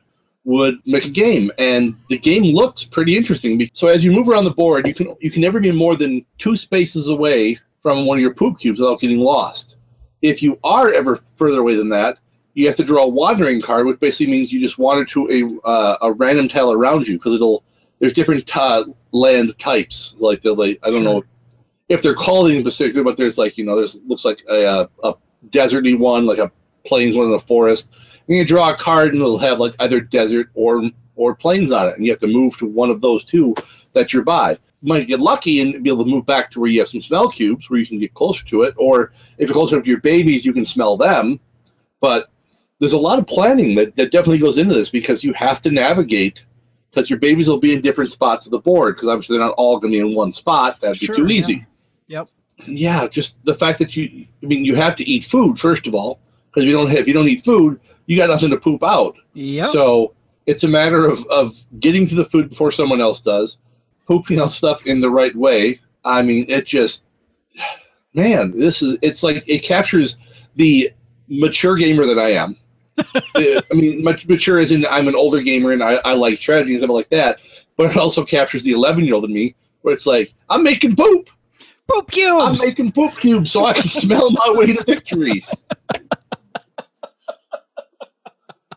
would 0.45 0.81
make 0.85 1.05
a 1.05 1.11
game? 1.11 1.53
And 1.59 1.95
the 2.09 2.19
game 2.19 2.43
looks 2.43 2.85
pretty 2.85 3.17
interesting. 3.17 3.71
So 3.75 3.89
as 3.89 4.05
you 4.05 4.13
move 4.13 4.29
around 4.29 4.45
the 4.45 4.51
board, 4.51 4.87
you 4.87 4.95
can 4.95 5.15
you 5.21 5.31
can 5.31 5.43
never 5.43 5.61
be 5.61 5.71
more 5.71 5.97
than 5.97 6.25
two 6.39 6.57
spaces 6.57 7.09
away 7.09 7.61
from 7.83 8.07
one 8.07 8.19
of 8.19 8.23
your 8.23 8.35
poop 8.35 8.59
cubes 8.59 8.81
without 8.81 9.01
getting 9.01 9.19
lost. 9.19 9.77
If 10.21 10.43
you 10.43 10.59
are 10.63 10.93
ever 10.93 11.17
further 11.17 11.61
away 11.61 11.75
than 11.75 11.89
that, 11.91 12.19
you 12.55 12.67
have 12.67 12.77
to 12.77 12.85
draw 12.85 13.05
a 13.05 13.09
wandering 13.09 13.61
card, 13.61 13.87
which 13.87 13.99
basically 13.99 14.31
means 14.31 14.53
you 14.53 14.61
just 14.61 14.79
wander 14.79 15.05
to 15.07 15.61
a 15.65 15.69
uh, 15.69 15.97
a 16.03 16.13
random 16.13 16.49
tile 16.49 16.73
around 16.73 17.09
you 17.09 17.19
because 17.19 17.35
it'll 17.35 17.65
there's 18.03 18.13
different 18.13 18.55
uh, 18.57 18.85
land 19.13 19.57
types. 19.61 20.17
Like 20.19 20.43
the 20.43 20.53
like 20.53 20.81
I 20.83 20.91
don't 20.91 21.05
sure. 21.05 21.15
know 21.15 21.25
if 21.89 22.03
they're 22.03 22.15
called 22.15 22.47
anything 22.49 22.65
particular, 22.65 23.05
but 23.05 23.17
there's 23.17 23.39
like 23.39 23.57
you 23.57 23.65
know 23.65 23.77
there's 23.77 24.03
looks 24.03 24.25
like 24.25 24.43
a, 24.51 24.65
a, 24.65 25.09
a 25.09 25.15
deserty 25.51 25.97
one, 25.97 26.27
like 26.27 26.39
a 26.39 26.51
plains 26.85 27.15
one 27.15 27.27
in 27.27 27.31
the 27.33 27.39
forest. 27.39 27.93
And 28.27 28.37
you 28.37 28.45
draw 28.45 28.71
a 28.71 28.77
card 28.77 29.13
and 29.13 29.23
it'll 29.23 29.39
have 29.39 29.61
like 29.61 29.77
either 29.79 30.01
desert 30.01 30.51
or 30.55 30.91
or 31.15 31.37
plains 31.37 31.71
on 31.71 31.87
it, 31.87 31.97
and 31.97 32.05
you 32.05 32.11
have 32.11 32.21
to 32.21 32.27
move 32.27 32.59
to 32.59 32.67
one 32.67 32.91
of 32.91 33.01
those 33.01 33.25
two 33.25 33.55
that 33.93 34.13
you're 34.13 34.25
by. 34.25 34.51
You 34.51 34.89
might 34.89 35.07
get 35.07 35.21
lucky 35.21 35.61
and 35.61 35.85
be 35.85 35.89
able 35.89 36.05
to 36.05 36.11
move 36.11 36.27
back 36.27 36.51
to 36.51 36.61
where 36.61 36.71
you 36.71 36.81
have 36.81 36.89
some 36.89 37.03
smell 37.03 37.31
cubes 37.31 37.71
where 37.71 37.79
you 37.79 37.87
can 37.87 38.01
get 38.01 38.15
closer 38.15 38.45
to 38.47 38.63
it, 38.63 38.75
or 38.77 39.13
if 39.39 39.49
you're 39.49 39.55
closer 39.55 39.81
to 39.81 39.89
your 39.89 40.01
babies, 40.01 40.45
you 40.45 40.53
can 40.53 40.65
smell 40.65 40.97
them. 40.97 41.39
But 42.01 42.31
there's 42.81 42.95
a 42.95 42.99
lot 42.99 43.21
of 43.21 43.29
planning 43.29 43.77
that, 43.77 43.95
that 43.95 44.11
definitely 44.11 44.39
goes 44.39 44.59
into 44.59 44.75
this 44.75 44.91
because 44.91 45.23
you 45.23 45.33
have 45.35 45.63
to 45.63 45.71
navigate 45.71 46.43
because 46.93 47.09
your 47.09 47.19
babies 47.19 47.49
will 47.49 47.59
be 47.59 47.73
in 47.73 47.81
different 47.81 48.11
spots 48.11 48.45
of 48.45 48.53
the 48.53 48.59
board 48.59 48.97
because 48.97 49.09
obviously 49.09 49.37
they're 49.37 49.47
not 49.47 49.55
all 49.57 49.79
going 49.79 49.93
to 49.93 49.99
be 49.99 50.07
in 50.07 50.15
one 50.15 50.31
spot. 50.31 50.79
That'd 50.81 51.01
be 51.01 51.07
too 51.07 51.27
easy. 51.27 51.67
Yeah. 52.07 52.19
Yep. 52.19 52.29
Yeah, 52.67 53.09
just 53.09 53.43
the 53.45 53.55
fact 53.55 53.79
that 53.79 53.97
you, 53.97 54.27
I 54.43 54.47
mean, 54.47 54.65
you 54.65 54.75
have 54.75 54.95
to 54.97 55.05
eat 55.05 55.25
food 55.25 55.59
first 55.59 55.87
of 55.87 55.95
all 55.95 56.21
because 56.51 56.65
if 56.65 56.69
you 56.69 56.77
don't 56.77 56.89
have, 56.89 56.99
if 56.99 57.09
you 57.09 57.15
don't 57.15 57.29
eat 57.29 57.43
food, 57.43 57.81
you 58.07 58.17
got 58.17 58.29
nothing 58.29 58.51
to 58.51 58.59
poop 58.59 58.83
out. 58.85 59.17
Yeah. 59.33 59.65
So 59.65 60.15
it's 60.47 60.65
a 60.65 60.69
matter 60.69 61.07
of 61.07 61.27
of 61.29 61.65
getting 61.81 62.07
to 62.09 62.15
the 62.15 62.25
food 62.25 62.51
before 62.51 62.71
someone 62.71 63.01
else 63.01 63.21
does, 63.21 63.59
pooping 64.07 64.39
out 64.39 64.53
stuff 64.53 64.87
in 64.87 65.01
the 65.01 65.11
right 65.11 65.35
way. 65.35 65.81
I 66.05 66.23
mean, 66.23 66.45
it 66.49 66.67
just, 66.67 67.05
man, 68.15 68.57
this 68.57 68.83
is 68.83 68.99
it's 69.01 69.23
like 69.23 69.43
it 69.47 69.61
captures 69.61 70.19
the 70.57 70.93
mature 71.29 71.77
gamer 71.77 72.05
that 72.05 72.19
I 72.19 72.33
am 72.33 72.57
I 72.99 73.63
mean, 73.71 74.03
much 74.03 74.29
mature 74.29 74.59
as 74.59 74.73
in 74.73 74.87
I'm 74.87 75.09
an 75.09 75.15
older 75.15 75.41
gamer 75.41 75.73
and 75.73 75.83
I, 75.83 75.95
I 76.05 76.15
like 76.15 76.39
strategy 76.39 76.73
and 76.73 76.81
stuff 76.81 76.91
like 76.91 77.11
that. 77.11 77.39
But 77.77 77.91
it 77.91 77.97
also 77.97 78.25
captures 78.25 78.63
the 78.63 78.73
11 78.73 79.05
year 79.05 79.15
old 79.15 79.25
in 79.25 79.33
me, 79.33 79.55
where 79.81 79.95
it's 79.95 80.07
like 80.07 80.35
I'm 80.49 80.63
making 80.63 80.97
poop, 80.97 81.31
poop 81.89 82.11
cubes. 82.11 82.61
I'm 82.61 82.67
making 82.67 82.93
poop 82.93 83.17
cubes 83.17 83.51
so 83.51 83.65
I 83.65 83.73
can 83.73 83.83
smell 83.89 84.31
my 84.31 84.53
way 84.55 84.75
to 84.75 84.85
victory. 84.85 85.45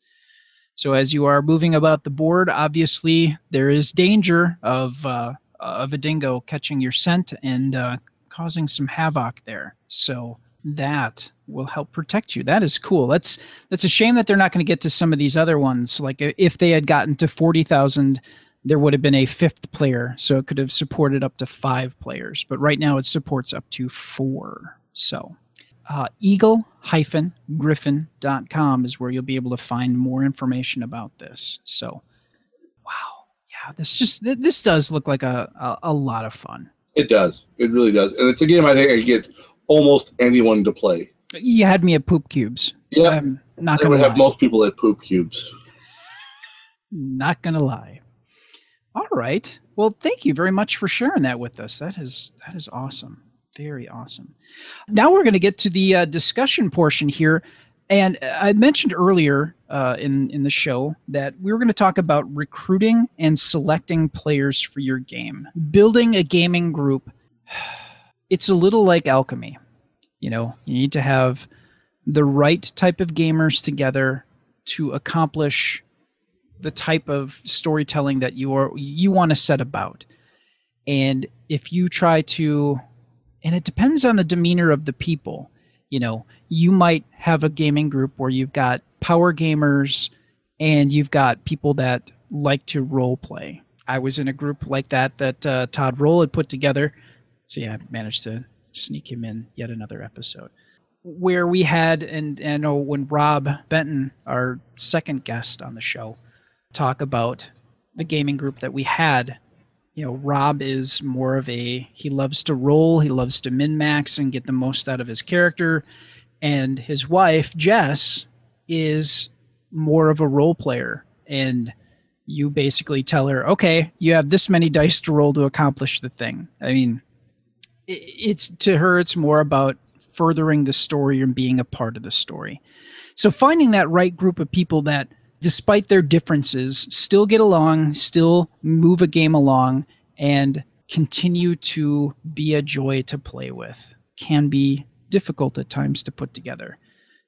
So 0.75 0.93
as 0.93 1.11
you 1.11 1.25
are 1.25 1.41
moving 1.41 1.73
about 1.73 2.03
the 2.03 2.11
board, 2.11 2.49
obviously 2.49 3.37
there 3.49 3.69
is 3.69 3.91
danger 3.91 4.57
of 4.61 5.03
uh, 5.05 5.33
of 5.59 5.93
a 5.93 5.97
dingo 5.97 6.41
catching 6.41 6.79
your 6.79 6.91
scent 6.91 7.33
and 7.41 7.75
uh, 7.75 7.97
causing 8.29 8.67
some 8.67 8.87
havoc 8.87 9.43
there. 9.45 9.75
So 9.87 10.37
that 10.63 11.31
will 11.47 11.65
help 11.65 11.91
protect 11.91 12.35
you. 12.35 12.43
That 12.43 12.63
is 12.63 12.77
cool. 12.77 13.07
That's 13.07 13.39
that's 13.69 13.83
a 13.83 13.89
shame 13.89 14.15
that 14.15 14.27
they're 14.27 14.37
not 14.37 14.51
going 14.51 14.65
to 14.65 14.71
get 14.71 14.81
to 14.81 14.89
some 14.89 15.11
of 15.11 15.19
these 15.19 15.35
other 15.35 15.57
ones. 15.57 15.99
Like 15.99 16.17
if 16.19 16.59
they 16.59 16.69
had 16.69 16.85
gotten 16.85 17.15
to 17.15 17.27
forty 17.27 17.63
thousand 17.63 18.21
there 18.65 18.79
would 18.79 18.93
have 18.93 19.01
been 19.01 19.15
a 19.15 19.25
fifth 19.25 19.71
player, 19.71 20.13
so 20.17 20.37
it 20.37 20.47
could 20.47 20.57
have 20.57 20.71
supported 20.71 21.23
up 21.23 21.37
to 21.37 21.45
five 21.45 21.99
players. 21.99 22.43
But 22.43 22.59
right 22.59 22.79
now 22.79 22.97
it 22.97 23.05
supports 23.05 23.53
up 23.53 23.69
to 23.71 23.89
four. 23.89 24.79
So 24.93 25.35
uh, 25.89 26.07
eagle-gryphon.com 26.19 28.85
is 28.85 28.99
where 28.99 29.09
you'll 29.09 29.23
be 29.23 29.35
able 29.35 29.51
to 29.51 29.57
find 29.57 29.97
more 29.97 30.23
information 30.23 30.83
about 30.83 31.17
this. 31.17 31.59
So, 31.65 32.01
wow, 32.85 33.25
yeah, 33.51 33.73
this 33.75 33.97
just 33.97 34.23
this 34.23 34.61
does 34.61 34.91
look 34.91 35.07
like 35.07 35.23
a, 35.23 35.51
a, 35.59 35.77
a 35.83 35.93
lot 35.93 36.25
of 36.25 36.33
fun. 36.33 36.69
It 36.95 37.09
does. 37.09 37.47
It 37.57 37.71
really 37.71 37.91
does, 37.91 38.13
and 38.13 38.29
it's 38.29 38.41
a 38.41 38.45
game 38.45 38.65
I 38.65 38.73
think 38.73 38.91
I 38.91 39.01
get 39.01 39.27
almost 39.67 40.13
anyone 40.19 40.63
to 40.63 40.71
play. 40.71 41.09
You 41.33 41.65
had 41.65 41.83
me 41.83 41.95
at 41.95 42.05
poop 42.05 42.29
cubes. 42.29 42.75
Yeah, 42.91 43.09
I'm 43.09 43.41
not 43.57 43.81
gonna 43.81 43.97
have 43.97 44.15
most 44.15 44.39
people 44.39 44.63
at 44.63 44.77
poop 44.77 45.01
cubes. 45.01 45.51
Not 46.91 47.41
gonna 47.41 47.63
lie. 47.63 48.02
All 48.95 49.07
right. 49.11 49.57
Well, 49.75 49.95
thank 49.99 50.25
you 50.25 50.33
very 50.33 50.51
much 50.51 50.77
for 50.77 50.87
sharing 50.87 51.23
that 51.23 51.39
with 51.39 51.59
us. 51.59 51.79
That 51.79 51.97
is 51.97 52.31
that 52.45 52.55
is 52.55 52.69
awesome. 52.71 53.23
Very 53.57 53.87
awesome. 53.87 54.33
Now 54.89 55.11
we're 55.11 55.23
going 55.23 55.33
to 55.33 55.39
get 55.39 55.57
to 55.59 55.69
the 55.69 55.95
uh, 55.95 56.05
discussion 56.05 56.69
portion 56.69 57.09
here, 57.09 57.43
and 57.89 58.17
I 58.21 58.53
mentioned 58.53 58.93
earlier 58.93 59.55
uh, 59.69 59.95
in 59.99 60.29
in 60.29 60.43
the 60.43 60.49
show 60.49 60.95
that 61.07 61.33
we 61.41 61.51
were 61.51 61.57
going 61.57 61.67
to 61.67 61.73
talk 61.73 61.97
about 61.97 62.33
recruiting 62.35 63.07
and 63.19 63.37
selecting 63.37 64.09
players 64.09 64.61
for 64.61 64.79
your 64.79 64.99
game. 64.99 65.47
Building 65.71 66.15
a 66.15 66.23
gaming 66.23 66.71
group 66.71 67.09
it's 68.29 68.49
a 68.49 68.55
little 68.55 68.83
like 68.83 69.07
alchemy. 69.07 69.57
You 70.19 70.29
know, 70.29 70.55
you 70.65 70.73
need 70.73 70.91
to 70.93 71.01
have 71.01 71.47
the 72.05 72.25
right 72.25 72.71
type 72.75 73.01
of 73.01 73.13
gamers 73.13 73.63
together 73.63 74.25
to 74.65 74.91
accomplish 74.91 75.82
the 76.63 76.71
type 76.71 77.09
of 77.09 77.41
storytelling 77.43 78.19
that 78.19 78.33
you 78.33 78.53
are 78.53 78.71
you 78.75 79.11
want 79.11 79.31
to 79.31 79.35
set 79.35 79.61
about. 79.61 80.05
And 80.87 81.25
if 81.49 81.71
you 81.71 81.87
try 81.87 82.21
to 82.21 82.79
and 83.43 83.53
it 83.53 83.63
depends 83.63 84.03
on 84.05 84.15
the 84.15 84.23
demeanor 84.23 84.71
of 84.71 84.85
the 84.85 84.93
people, 84.93 85.51
you 85.89 85.99
know, 85.99 86.25
you 86.49 86.71
might 86.71 87.05
have 87.11 87.43
a 87.43 87.49
gaming 87.49 87.89
group 87.89 88.13
where 88.17 88.29
you've 88.29 88.53
got 88.53 88.81
power 88.99 89.33
gamers 89.33 90.09
and 90.59 90.91
you've 90.91 91.11
got 91.11 91.45
people 91.45 91.73
that 91.75 92.09
like 92.31 92.65
to 92.67 92.81
role 92.81 93.17
play. 93.17 93.61
I 93.87 93.99
was 93.99 94.17
in 94.17 94.27
a 94.29 94.33
group 94.33 94.65
like 94.65 94.89
that 94.89 95.17
that 95.17 95.45
uh, 95.45 95.67
Todd 95.71 95.99
Roll 95.99 96.21
had 96.21 96.31
put 96.31 96.47
together. 96.47 96.93
So 97.47 97.59
yeah, 97.59 97.73
I 97.73 97.77
managed 97.91 98.23
to 98.23 98.45
sneak 98.71 99.11
him 99.11 99.23
in 99.25 99.47
yet 99.55 99.69
another 99.69 100.01
episode 100.01 100.49
where 101.03 101.45
we 101.45 101.63
had 101.63 102.01
and 102.01 102.39
and 102.39 102.53
I 102.53 102.57
know 102.57 102.75
when 102.75 103.07
Rob 103.07 103.49
Benton, 103.69 104.11
our 104.25 104.59
second 104.77 105.25
guest 105.25 105.61
on 105.61 105.75
the 105.75 105.81
show, 105.81 106.15
talk 106.73 107.01
about 107.01 107.49
the 107.95 108.03
gaming 108.03 108.37
group 108.37 108.57
that 108.57 108.73
we 108.73 108.83
had. 108.83 109.37
You 109.93 110.05
know, 110.05 110.15
Rob 110.15 110.61
is 110.61 111.03
more 111.03 111.37
of 111.37 111.47
a 111.47 111.87
he 111.93 112.09
loves 112.09 112.43
to 112.43 112.55
roll, 112.55 112.99
he 112.99 113.09
loves 113.09 113.39
to 113.41 113.51
min 113.51 113.77
max 113.77 114.17
and 114.17 114.31
get 114.31 114.47
the 114.47 114.51
most 114.51 114.89
out 114.89 114.99
of 114.99 115.07
his 115.07 115.21
character, 115.21 115.83
and 116.41 116.79
his 116.79 117.07
wife 117.07 117.55
Jess 117.55 118.25
is 118.67 119.29
more 119.71 120.09
of 120.09 120.19
a 120.19 120.27
role 120.27 120.55
player 120.55 121.05
and 121.27 121.73
you 122.25 122.49
basically 122.49 123.03
tell 123.03 123.27
her, 123.27 123.47
okay, 123.49 123.91
you 123.99 124.13
have 124.13 124.29
this 124.29 124.49
many 124.49 124.69
dice 124.69 125.01
to 125.01 125.11
roll 125.11 125.33
to 125.33 125.43
accomplish 125.43 125.99
the 125.99 126.09
thing. 126.09 126.47
I 126.61 126.73
mean, 126.73 127.01
it's 127.87 128.47
to 128.47 128.77
her, 128.77 128.99
it's 128.99 129.15
more 129.15 129.39
about 129.39 129.77
furthering 130.13 130.63
the 130.63 130.73
story 130.73 131.21
and 131.21 131.35
being 131.35 131.59
a 131.59 131.65
part 131.65 131.97
of 131.97 132.03
the 132.03 132.11
story. 132.11 132.61
So 133.15 133.29
finding 133.29 133.71
that 133.71 133.89
right 133.89 134.15
group 134.15 134.39
of 134.39 134.51
people 134.51 134.83
that, 134.83 135.09
despite 135.43 135.89
their 135.89 136.01
differences, 136.01 136.87
still 136.89 137.25
get 137.25 137.41
along, 137.41 137.93
still 137.93 138.49
move 138.63 139.01
a 139.01 139.07
game 139.07 139.35
along, 139.35 139.85
and 140.17 140.63
continue 140.89 141.55
to 141.57 142.15
be 142.33 142.55
a 142.55 142.61
joy 142.61 143.01
to 143.03 143.17
play 143.17 143.51
with 143.51 143.93
can 144.15 144.47
be 144.47 144.85
difficult 145.09 145.57
at 145.57 145.69
times 145.69 146.01
to 146.03 146.11
put 146.13 146.33
together. 146.33 146.77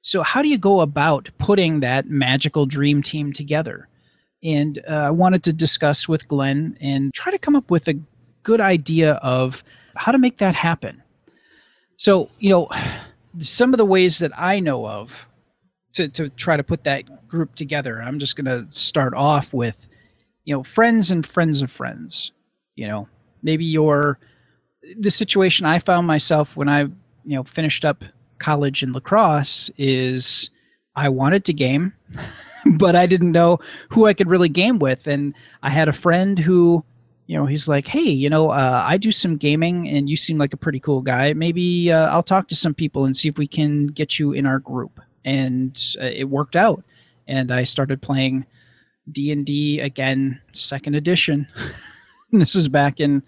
So, 0.00 0.22
how 0.22 0.40
do 0.40 0.48
you 0.48 0.56
go 0.56 0.80
about 0.80 1.28
putting 1.36 1.80
that 1.80 2.06
magical 2.06 2.64
dream 2.64 3.02
team 3.02 3.34
together? 3.34 3.86
And 4.42 4.82
uh, 4.88 4.94
I 4.94 5.10
wanted 5.10 5.42
to 5.44 5.52
discuss 5.52 6.08
with 6.08 6.26
Glenn 6.26 6.78
and 6.80 7.12
try 7.12 7.30
to 7.32 7.38
come 7.38 7.54
up 7.54 7.70
with 7.70 7.86
a 7.86 8.00
good 8.44 8.62
idea 8.62 9.14
of 9.14 9.62
how 9.94 10.12
to 10.12 10.18
make 10.18 10.38
that 10.38 10.54
happen. 10.54 11.02
So, 11.98 12.30
you 12.38 12.48
know, 12.48 12.68
some 13.40 13.74
of 13.74 13.78
the 13.78 13.84
ways 13.84 14.20
that 14.20 14.32
I 14.36 14.60
know 14.60 14.86
of 14.86 15.28
to, 15.96 16.08
to 16.08 16.28
try 16.30 16.56
to 16.56 16.64
put 16.64 16.84
that 16.84 17.28
group 17.28 17.54
together, 17.54 18.02
I'm 18.02 18.18
just 18.18 18.36
going 18.36 18.46
to 18.46 18.66
start 18.70 19.14
off 19.14 19.52
with, 19.52 19.88
you 20.44 20.54
know, 20.54 20.62
friends 20.62 21.10
and 21.10 21.24
friends 21.24 21.62
of 21.62 21.70
friends. 21.70 22.32
You 22.74 22.88
know, 22.88 23.08
maybe 23.42 23.64
your 23.64 24.18
the 24.98 25.10
situation 25.10 25.66
I 25.66 25.78
found 25.78 26.06
myself 26.06 26.56
when 26.56 26.68
I, 26.68 26.82
you 26.82 26.96
know, 27.24 27.42
finished 27.42 27.84
up 27.84 28.04
college 28.38 28.82
in 28.82 28.92
La 28.92 29.00
Crosse 29.00 29.70
is 29.78 30.50
I 30.94 31.08
wanted 31.08 31.44
to 31.46 31.52
game, 31.52 31.94
but 32.76 32.94
I 32.94 33.06
didn't 33.06 33.32
know 33.32 33.58
who 33.90 34.06
I 34.06 34.14
could 34.14 34.28
really 34.28 34.48
game 34.48 34.78
with. 34.78 35.06
And 35.06 35.34
I 35.62 35.70
had 35.70 35.88
a 35.88 35.92
friend 35.92 36.38
who 36.38 36.84
you 37.26 37.36
know, 37.36 37.46
he's 37.46 37.66
like, 37.66 37.88
hey, 37.88 38.08
you 38.08 38.30
know, 38.30 38.50
uh, 38.50 38.84
I 38.86 38.96
do 38.98 39.10
some 39.10 39.36
gaming 39.36 39.88
and 39.88 40.08
you 40.08 40.16
seem 40.16 40.38
like 40.38 40.52
a 40.52 40.56
pretty 40.56 40.78
cool 40.78 41.02
guy. 41.02 41.32
Maybe 41.32 41.90
uh, 41.90 42.08
I'll 42.08 42.22
talk 42.22 42.48
to 42.48 42.54
some 42.54 42.72
people 42.72 43.04
and 43.04 43.16
see 43.16 43.28
if 43.28 43.36
we 43.36 43.48
can 43.48 43.88
get 43.88 44.18
you 44.18 44.32
in 44.32 44.46
our 44.46 44.60
group. 44.60 45.00
And 45.26 45.78
uh, 46.00 46.06
it 46.06 46.24
worked 46.24 46.56
out. 46.56 46.82
And 47.28 47.52
I 47.52 47.64
started 47.64 48.00
playing 48.00 48.46
D&D 49.10 49.80
again, 49.80 50.40
second 50.52 50.94
edition. 50.94 51.48
this 52.32 52.54
was 52.54 52.68
back 52.68 52.98
in 52.98 53.22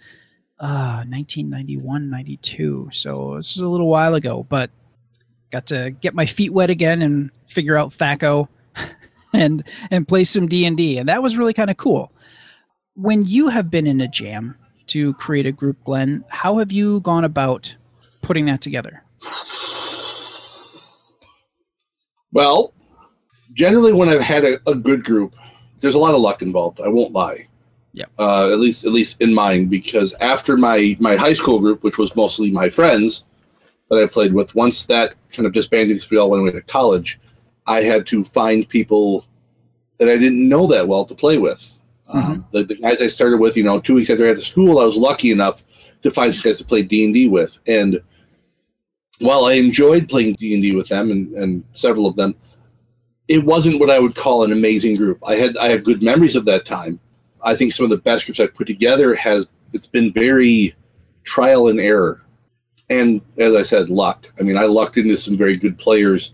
uh, 0.58 1.04
1991, 1.06 2.08
92. 2.08 2.88
So 2.92 3.34
this 3.36 3.54
is 3.54 3.60
a 3.60 3.68
little 3.68 3.88
while 3.88 4.14
ago, 4.14 4.46
but 4.48 4.70
got 5.50 5.66
to 5.66 5.90
get 5.90 6.14
my 6.14 6.24
feet 6.24 6.52
wet 6.52 6.70
again 6.70 7.02
and 7.02 7.30
figure 7.46 7.76
out 7.76 7.90
THAC0 7.90 8.48
and 9.34 9.62
and 9.90 10.08
play 10.08 10.24
some 10.24 10.46
D&D. 10.46 10.96
And 10.96 11.10
that 11.10 11.22
was 11.22 11.36
really 11.36 11.52
kind 11.52 11.70
of 11.70 11.76
cool 11.76 12.10
when 12.98 13.24
you 13.24 13.46
have 13.48 13.70
been 13.70 13.86
in 13.86 14.00
a 14.00 14.08
jam 14.08 14.56
to 14.88 15.14
create 15.14 15.46
a 15.46 15.52
group, 15.52 15.76
Glenn, 15.84 16.24
how 16.28 16.58
have 16.58 16.72
you 16.72 17.00
gone 17.00 17.24
about 17.24 17.76
putting 18.22 18.46
that 18.46 18.60
together? 18.60 19.04
Well, 22.32 22.72
generally, 23.52 23.92
when 23.92 24.08
I've 24.08 24.20
had 24.20 24.44
a, 24.44 24.58
a 24.68 24.74
good 24.74 25.04
group, 25.04 25.34
there's 25.78 25.94
a 25.94 25.98
lot 25.98 26.14
of 26.14 26.20
luck 26.20 26.42
involved. 26.42 26.80
I 26.80 26.88
won't 26.88 27.12
lie. 27.12 27.46
Yeah. 27.92 28.06
Uh, 28.18 28.50
at 28.52 28.60
least, 28.60 28.84
at 28.84 28.92
least 28.92 29.20
in 29.20 29.32
mine, 29.34 29.66
because 29.66 30.14
after 30.14 30.56
my 30.56 30.96
my 31.00 31.16
high 31.16 31.32
school 31.32 31.58
group, 31.58 31.82
which 31.82 31.98
was 31.98 32.14
mostly 32.14 32.50
my 32.50 32.68
friends 32.68 33.24
that 33.88 33.98
I 33.98 34.06
played 34.06 34.34
with, 34.34 34.54
once 34.54 34.86
that 34.86 35.14
kind 35.32 35.46
of 35.46 35.52
disbanded 35.52 35.96
because 35.96 36.10
we 36.10 36.18
all 36.18 36.30
went 36.30 36.42
away 36.42 36.52
to 36.52 36.62
college, 36.62 37.18
I 37.66 37.82
had 37.82 38.06
to 38.08 38.24
find 38.24 38.68
people 38.68 39.24
that 39.96 40.08
I 40.08 40.16
didn't 40.16 40.48
know 40.48 40.66
that 40.68 40.86
well 40.86 41.04
to 41.06 41.14
play 41.14 41.38
with 41.38 41.78
um, 42.08 42.22
mm-hmm. 42.22 42.40
the, 42.50 42.64
the, 42.64 42.74
guys 42.76 43.02
I 43.02 43.06
started 43.06 43.38
with, 43.38 43.56
you 43.56 43.64
know, 43.64 43.80
two 43.80 43.94
weeks 43.94 44.10
after 44.10 44.24
I 44.24 44.28
had 44.28 44.36
to 44.36 44.42
school, 44.42 44.78
I 44.78 44.84
was 44.84 44.96
lucky 44.96 45.30
enough 45.30 45.62
to 46.02 46.10
find 46.10 46.34
some 46.34 46.42
guys 46.42 46.58
to 46.58 46.64
play 46.64 46.82
D 46.82 47.04
and 47.04 47.12
D 47.12 47.28
with. 47.28 47.58
And 47.66 48.00
while 49.20 49.44
I 49.44 49.54
enjoyed 49.54 50.08
playing 50.08 50.34
D 50.34 50.54
and 50.54 50.62
D 50.62 50.74
with 50.74 50.88
them 50.88 51.10
and, 51.10 51.32
and 51.34 51.64
several 51.72 52.06
of 52.06 52.16
them, 52.16 52.34
it 53.26 53.44
wasn't 53.44 53.80
what 53.80 53.90
I 53.90 53.98
would 53.98 54.14
call 54.14 54.44
an 54.44 54.52
amazing 54.52 54.96
group. 54.96 55.18
I 55.26 55.34
had 55.34 55.56
I 55.56 55.68
have 55.68 55.84
good 55.84 56.02
memories 56.02 56.36
of 56.36 56.44
that 56.46 56.64
time. 56.64 56.98
I 57.42 57.54
think 57.54 57.72
some 57.72 57.84
of 57.84 57.90
the 57.90 57.98
best 57.98 58.26
groups 58.26 58.40
I've 58.40 58.54
put 58.54 58.66
together 58.66 59.14
has 59.14 59.48
it's 59.72 59.86
been 59.86 60.12
very 60.12 60.74
trial 61.24 61.68
and 61.68 61.78
error. 61.78 62.22
And 62.90 63.20
as 63.36 63.54
I 63.54 63.62
said, 63.62 63.90
luck. 63.90 64.32
I 64.40 64.42
mean, 64.42 64.56
I 64.56 64.64
lucked 64.64 64.96
into 64.96 65.16
some 65.16 65.36
very 65.36 65.56
good 65.56 65.76
players 65.78 66.32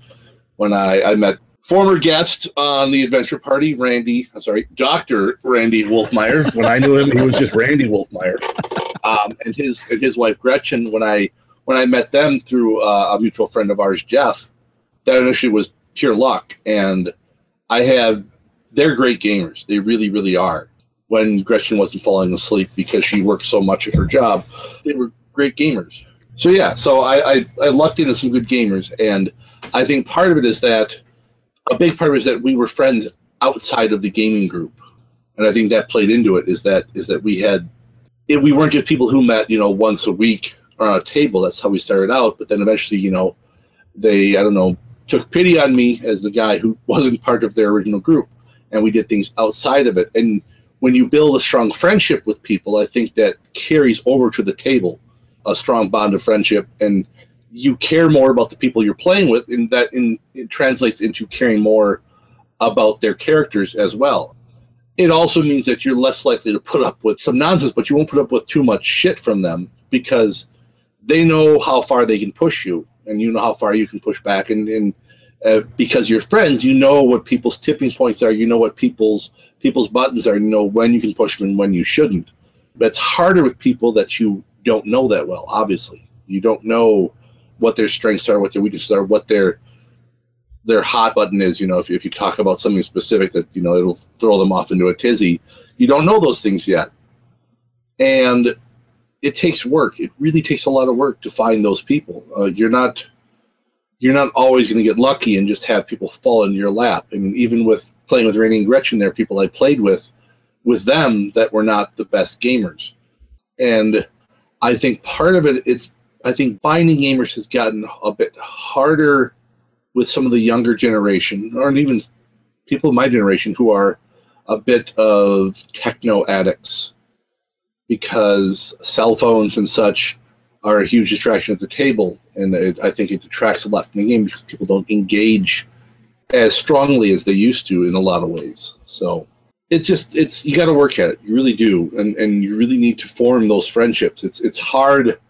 when 0.57 0.73
I, 0.73 1.03
I 1.03 1.15
met 1.17 1.39
former 1.65 1.99
guest 1.99 2.47
on 2.57 2.93
the 2.93 3.03
adventure 3.03 3.39
party, 3.39 3.75
Randy. 3.75 4.29
I'm 4.35 4.41
sorry, 4.41 4.69
Doctor 4.75 5.41
Randy 5.43 5.83
Wolfmeyer. 5.83 6.55
When 6.55 6.67
I 6.67 6.79
knew 6.79 6.97
him, 6.97 7.11
he 7.11 7.25
was 7.25 7.37
just 7.37 7.55
Randy 7.55 7.89
Wolfmeyer, 7.89 8.37
um, 9.05 9.37
and 9.45 9.57
his 9.57 9.85
and 9.91 10.01
his 10.01 10.17
wife 10.17 10.39
Gretchen. 10.39 10.93
When 10.93 11.03
I 11.03 11.31
when 11.65 11.77
I 11.77 11.87
met 11.87 12.13
them 12.13 12.41
through 12.41 12.83
uh, 12.83 13.15
a 13.17 13.21
mutual 13.21 13.47
friend 13.47 13.71
of 13.71 13.81
ours, 13.81 14.05
Jeff, 14.05 14.51
that 15.05 15.23
initially 15.23 15.53
was 15.53 15.73
pure 15.95 16.15
luck. 16.15 16.57
And 16.67 17.13
I 17.71 17.81
have 17.83 18.25
they're 18.73 18.95
great 18.95 19.21
gamers. 19.21 19.67
They 19.67 19.79
really, 19.79 20.11
really 20.11 20.37
are. 20.37 20.69
When 21.09 21.43
Gretchen 21.43 21.79
wasn't 21.79 22.03
falling 22.03 22.33
asleep 22.35 22.71
because 22.75 23.05
she 23.05 23.23
worked 23.23 23.47
so 23.47 23.61
much 23.61 23.87
at 23.87 23.95
her 23.95 24.07
job, 24.07 24.45
they 24.85 24.95
were 24.95 25.13
great 25.33 25.57
gamers. 25.57 26.05
So 26.35 26.49
yeah, 26.49 26.75
so 26.75 27.03
I, 27.03 27.33
I, 27.33 27.47
I 27.63 27.69
lucked 27.69 28.01
into 28.01 28.15
some 28.15 28.31
good 28.31 28.49
gamers, 28.49 28.93
and 28.99 29.31
I 29.73 29.85
think 29.85 30.07
part 30.07 30.33
of 30.33 30.39
it 30.39 30.45
is 30.45 30.61
that 30.63 31.01
a 31.71 31.77
big 31.77 31.97
part 31.97 32.17
is 32.17 32.25
that 32.25 32.43
we 32.43 32.57
were 32.57 32.67
friends 32.67 33.09
outside 33.41 33.93
of 33.93 34.03
the 34.03 34.11
gaming 34.11 34.49
group, 34.49 34.73
and 35.37 35.47
I 35.47 35.53
think 35.53 35.71
that 35.71 35.89
played 35.89 36.11
into 36.11 36.37
it. 36.37 36.49
Is 36.49 36.65
that 36.65 36.87
is 36.95 37.07
that 37.07 37.23
we 37.23 37.39
had 37.39 37.69
it, 38.27 38.43
we 38.43 38.53
weren't 38.53 38.73
just 38.73 38.87
people 38.87 39.09
who 39.09 39.23
met 39.23 39.49
you 39.49 39.59
know 39.59 39.71
once 39.71 40.09
a 40.09 40.13
week 40.13 40.57
on 40.79 40.99
a 40.99 41.03
table. 41.03 41.41
That's 41.41 41.61
how 41.61 41.69
we 41.69 41.79
started 41.79 42.11
out. 42.11 42.39
But 42.39 42.49
then 42.49 42.63
eventually, 42.63 43.01
you 43.01 43.11
know, 43.11 43.37
they 43.95 44.37
I 44.37 44.43
don't 44.43 44.55
know 44.55 44.77
took 45.07 45.31
pity 45.31 45.59
on 45.59 45.77
me 45.77 46.01
as 46.05 46.23
the 46.23 46.31
guy 46.31 46.59
who 46.59 46.79
wasn't 46.87 47.23
part 47.23 47.45
of 47.45 47.55
their 47.55 47.71
original 47.71 48.01
group, 48.01 48.29
and 48.73 48.83
we 48.83 48.91
did 48.91 49.09
things 49.09 49.35
outside 49.39 49.87
of 49.87 49.99
it. 49.99 50.11
And 50.15 50.43
when 50.81 50.95
you 50.95 51.09
build 51.09 51.37
a 51.37 51.41
strong 51.41 51.73
friendship 51.73 52.27
with 52.27 52.43
people, 52.43 52.77
I 52.77 52.87
think 52.87 53.15
that 53.15 53.37
carries 53.55 54.03
over 54.07 54.31
to 54.31 54.43
the 54.43 54.53
table, 54.53 55.01
a 55.47 55.55
strong 55.55 55.89
bond 55.89 56.15
of 56.15 56.23
friendship 56.23 56.69
and 56.81 57.07
you 57.57 57.77
care 57.77 58.11
more 58.11 58.33
about 58.33 58.51
the 58.51 58.57
people 58.57 58.83
you're 58.83 58.95
playing 58.95 59.29
with, 59.29 59.49
and 59.49 59.71
that 59.71 59.93
in, 59.93 60.19
it 60.35 60.51
translates 60.51 61.01
into 61.01 61.25
caring 61.29 61.61
more 61.61 62.03
about 62.61 63.01
their 63.01 63.15
characters 63.15 63.77
as 63.77 63.95
well. 63.95 64.35
It 64.97 65.11
also 65.11 65.41
means 65.41 65.65
that 65.67 65.85
you're 65.85 65.97
less 65.97 66.25
likely 66.25 66.53
to 66.53 66.59
put 66.59 66.83
up 66.83 67.05
with 67.05 67.21
some 67.21 67.39
nonsense, 67.39 67.73
but 67.73 67.89
you 67.89 67.95
won't 67.95 68.11
put 68.11 68.19
up 68.19 68.33
with 68.33 68.47
too 68.49 68.65
much 68.65 68.85
shit 68.85 69.21
from 69.21 69.43
them 69.43 69.71
because 69.91 70.47
they 71.07 71.25
know 71.25 71.59
how 71.61 71.81
far 71.81 72.07
they 72.07 72.19
can 72.19 72.33
push 72.33 72.65
you, 72.65 72.87
and 73.07 73.21
you 73.21 73.33
know 73.33 73.41
how 73.41 73.55
far 73.55 73.75
you 73.75 73.87
can 73.87 74.01
push 74.01 74.23
back. 74.23 74.51
And, 74.51 74.69
and 74.69 74.95
uh, 75.45 75.61
because 75.77 76.09
you're 76.09 76.21
friends, 76.21 76.65
you 76.65 76.75
know 76.75 77.03
what 77.03 77.25
people's 77.25 77.59
tipping 77.59 77.91
points 77.91 78.23
are. 78.23 78.31
You 78.31 78.47
know 78.47 78.59
what 78.59 78.77
people's 78.77 79.33
people's 79.61 79.89
buttons 79.89 80.27
are. 80.27 80.37
You 80.37 80.49
know 80.49 80.65
when 80.65 80.93
you 80.93 81.01
can 81.01 81.15
push 81.15 81.39
them 81.39 81.49
and 81.49 81.59
when 81.59 81.75
you 81.75 81.85
shouldn't. 81.85 82.31
But 82.77 82.87
it's 82.87 82.99
harder 82.99 83.43
with 83.43 83.59
people 83.59 83.93
that 83.93 84.19
you 84.19 84.43
don't 84.65 84.87
know 84.87 85.07
that 85.09 85.29
well. 85.29 85.45
Obviously, 85.49 86.09
you 86.27 86.41
don't 86.41 86.65
know 86.65 87.13
what 87.59 87.77
their 87.77 87.89
strengths 87.89 88.29
are, 88.29 88.41
what 88.41 88.53
their 88.53 88.63
weaknesses 88.63 88.91
are, 88.91 89.05
what 89.05 89.29
their 89.29 89.61
their 90.65 90.83
hot 90.83 91.15
button 91.15 91.43
is. 91.43 91.61
You 91.61 91.67
know, 91.67 91.79
if, 91.79 91.91
if 91.91 92.05
you 92.05 92.11
talk 92.11 92.39
about 92.39 92.59
something 92.59 92.83
specific 92.83 93.33
that 93.33 93.47
you 93.53 93.63
know 93.63 93.77
it'll 93.77 93.95
throw 93.95 94.39
them 94.39 94.53
off 94.53 94.73
into 94.73 94.89
a 94.89 94.95
tizzy, 94.95 95.41
you 95.77 95.87
don't 95.87 96.07
know 96.07 96.21
those 96.21 96.41
things 96.41 96.67
yet, 96.67 96.91
and 97.99 98.57
it 99.25 99.35
takes 99.35 99.65
work. 99.65 99.99
It 99.99 100.11
really 100.19 100.43
takes 100.43 100.67
a 100.67 100.71
lot 100.71 100.91
of 100.91 100.97
work 100.97 101.23
to 101.23 101.31
find 101.31 101.65
those 101.65 101.81
people. 101.81 102.27
Uh, 102.37 102.45
you're 102.45 102.69
not 102.69 103.07
you're 103.99 104.13
not 104.13 104.31
always 104.35 104.69
going 104.69 104.77
to 104.77 104.85
get 104.85 104.99
lucky 104.99 105.39
and 105.39 105.49
just 105.49 105.65
have 105.65 105.87
people 105.87 106.11
fall 106.11 106.45
in 106.45 106.53
your 106.53 106.71
lap. 106.71 107.07
I 107.11 107.17
mean, 107.17 107.35
even 107.35 107.65
with 107.65 107.91
playing 108.07 108.27
with 108.27 108.37
Randy 108.37 108.59
and 108.59 108.67
Gretchen, 108.67 108.99
there 108.99 109.09
are 109.09 109.15
people 109.15 109.39
I 109.39 109.47
played 109.47 109.81
with 109.81 110.13
with 110.63 110.85
them 110.85 111.31
that 111.31 111.55
were 111.55 111.63
not 111.63 111.97
the 111.97 112.05
best 112.05 112.43
gamers, 112.43 112.93
and 113.59 114.07
I 114.61 114.77
think 114.77 115.03
part 115.03 115.37
of 115.37 115.47
it 115.47 115.63
it's 115.67 115.91
I 116.23 116.33
think 116.33 116.61
finding 116.61 116.99
gamers 116.99 117.35
has 117.35 117.47
gotten 117.47 117.89
a 118.03 118.13
bit 118.13 118.37
harder 118.37 119.35
with 119.95 120.09
some 120.09 120.27
of 120.27 120.33
the 120.33 120.41
younger 120.41 120.75
generation, 120.75 121.55
or 121.57 121.73
even 121.73 121.99
people 122.67 122.91
of 122.91 122.95
my 122.95 123.09
generation 123.09 123.55
who 123.55 123.71
are 123.71 123.99
a 124.49 124.59
bit 124.59 124.93
of 124.99 125.67
techno 125.73 126.27
addicts 126.27 126.94
because 127.89 128.77
cell 128.87 129.15
phones 129.15 129.57
and 129.57 129.69
such 129.69 130.19
are 130.63 130.81
a 130.81 130.87
huge 130.87 131.11
distraction 131.11 131.55
at 131.55 131.61
the 131.61 131.67
table, 131.67 132.19
and 132.35 132.55
it, 132.55 132.79
I 132.83 132.91
think 132.91 133.11
it 133.11 133.21
detracts 133.21 133.67
a 133.67 133.69
lot 133.69 133.87
from 133.87 134.01
the 134.01 134.07
game 134.07 134.25
because 134.25 134.43
people 134.43 134.67
don't 134.67 134.91
engage 134.91 135.69
as 136.33 136.57
strongly 136.57 137.13
as 137.13 137.25
they 137.25 137.33
used 137.33 137.67
to 137.69 137.85
in 137.85 137.95
a 137.95 138.01
lot 138.01 138.23
of 138.23 138.31
ways. 138.31 138.77
So 138.87 139.27
it's 139.71 139.87
just 139.87 140.17
it's 140.17 140.45
you 140.45 140.57
got 140.57 140.67
to 140.67 140.75
work 140.75 140.99
at 140.99 141.11
it. 141.11 141.21
You 141.23 141.35
really 141.35 141.53
do, 141.53 141.93
and 141.99 142.17
and 142.17 142.43
you 142.43 142.57
really 142.57 142.79
need 142.79 142.99
to 143.01 143.09
form 143.09 143.47
those 143.47 143.69
friendships. 143.69 144.25
It's 144.25 144.41
it's 144.41 144.59
hard. 144.59 145.21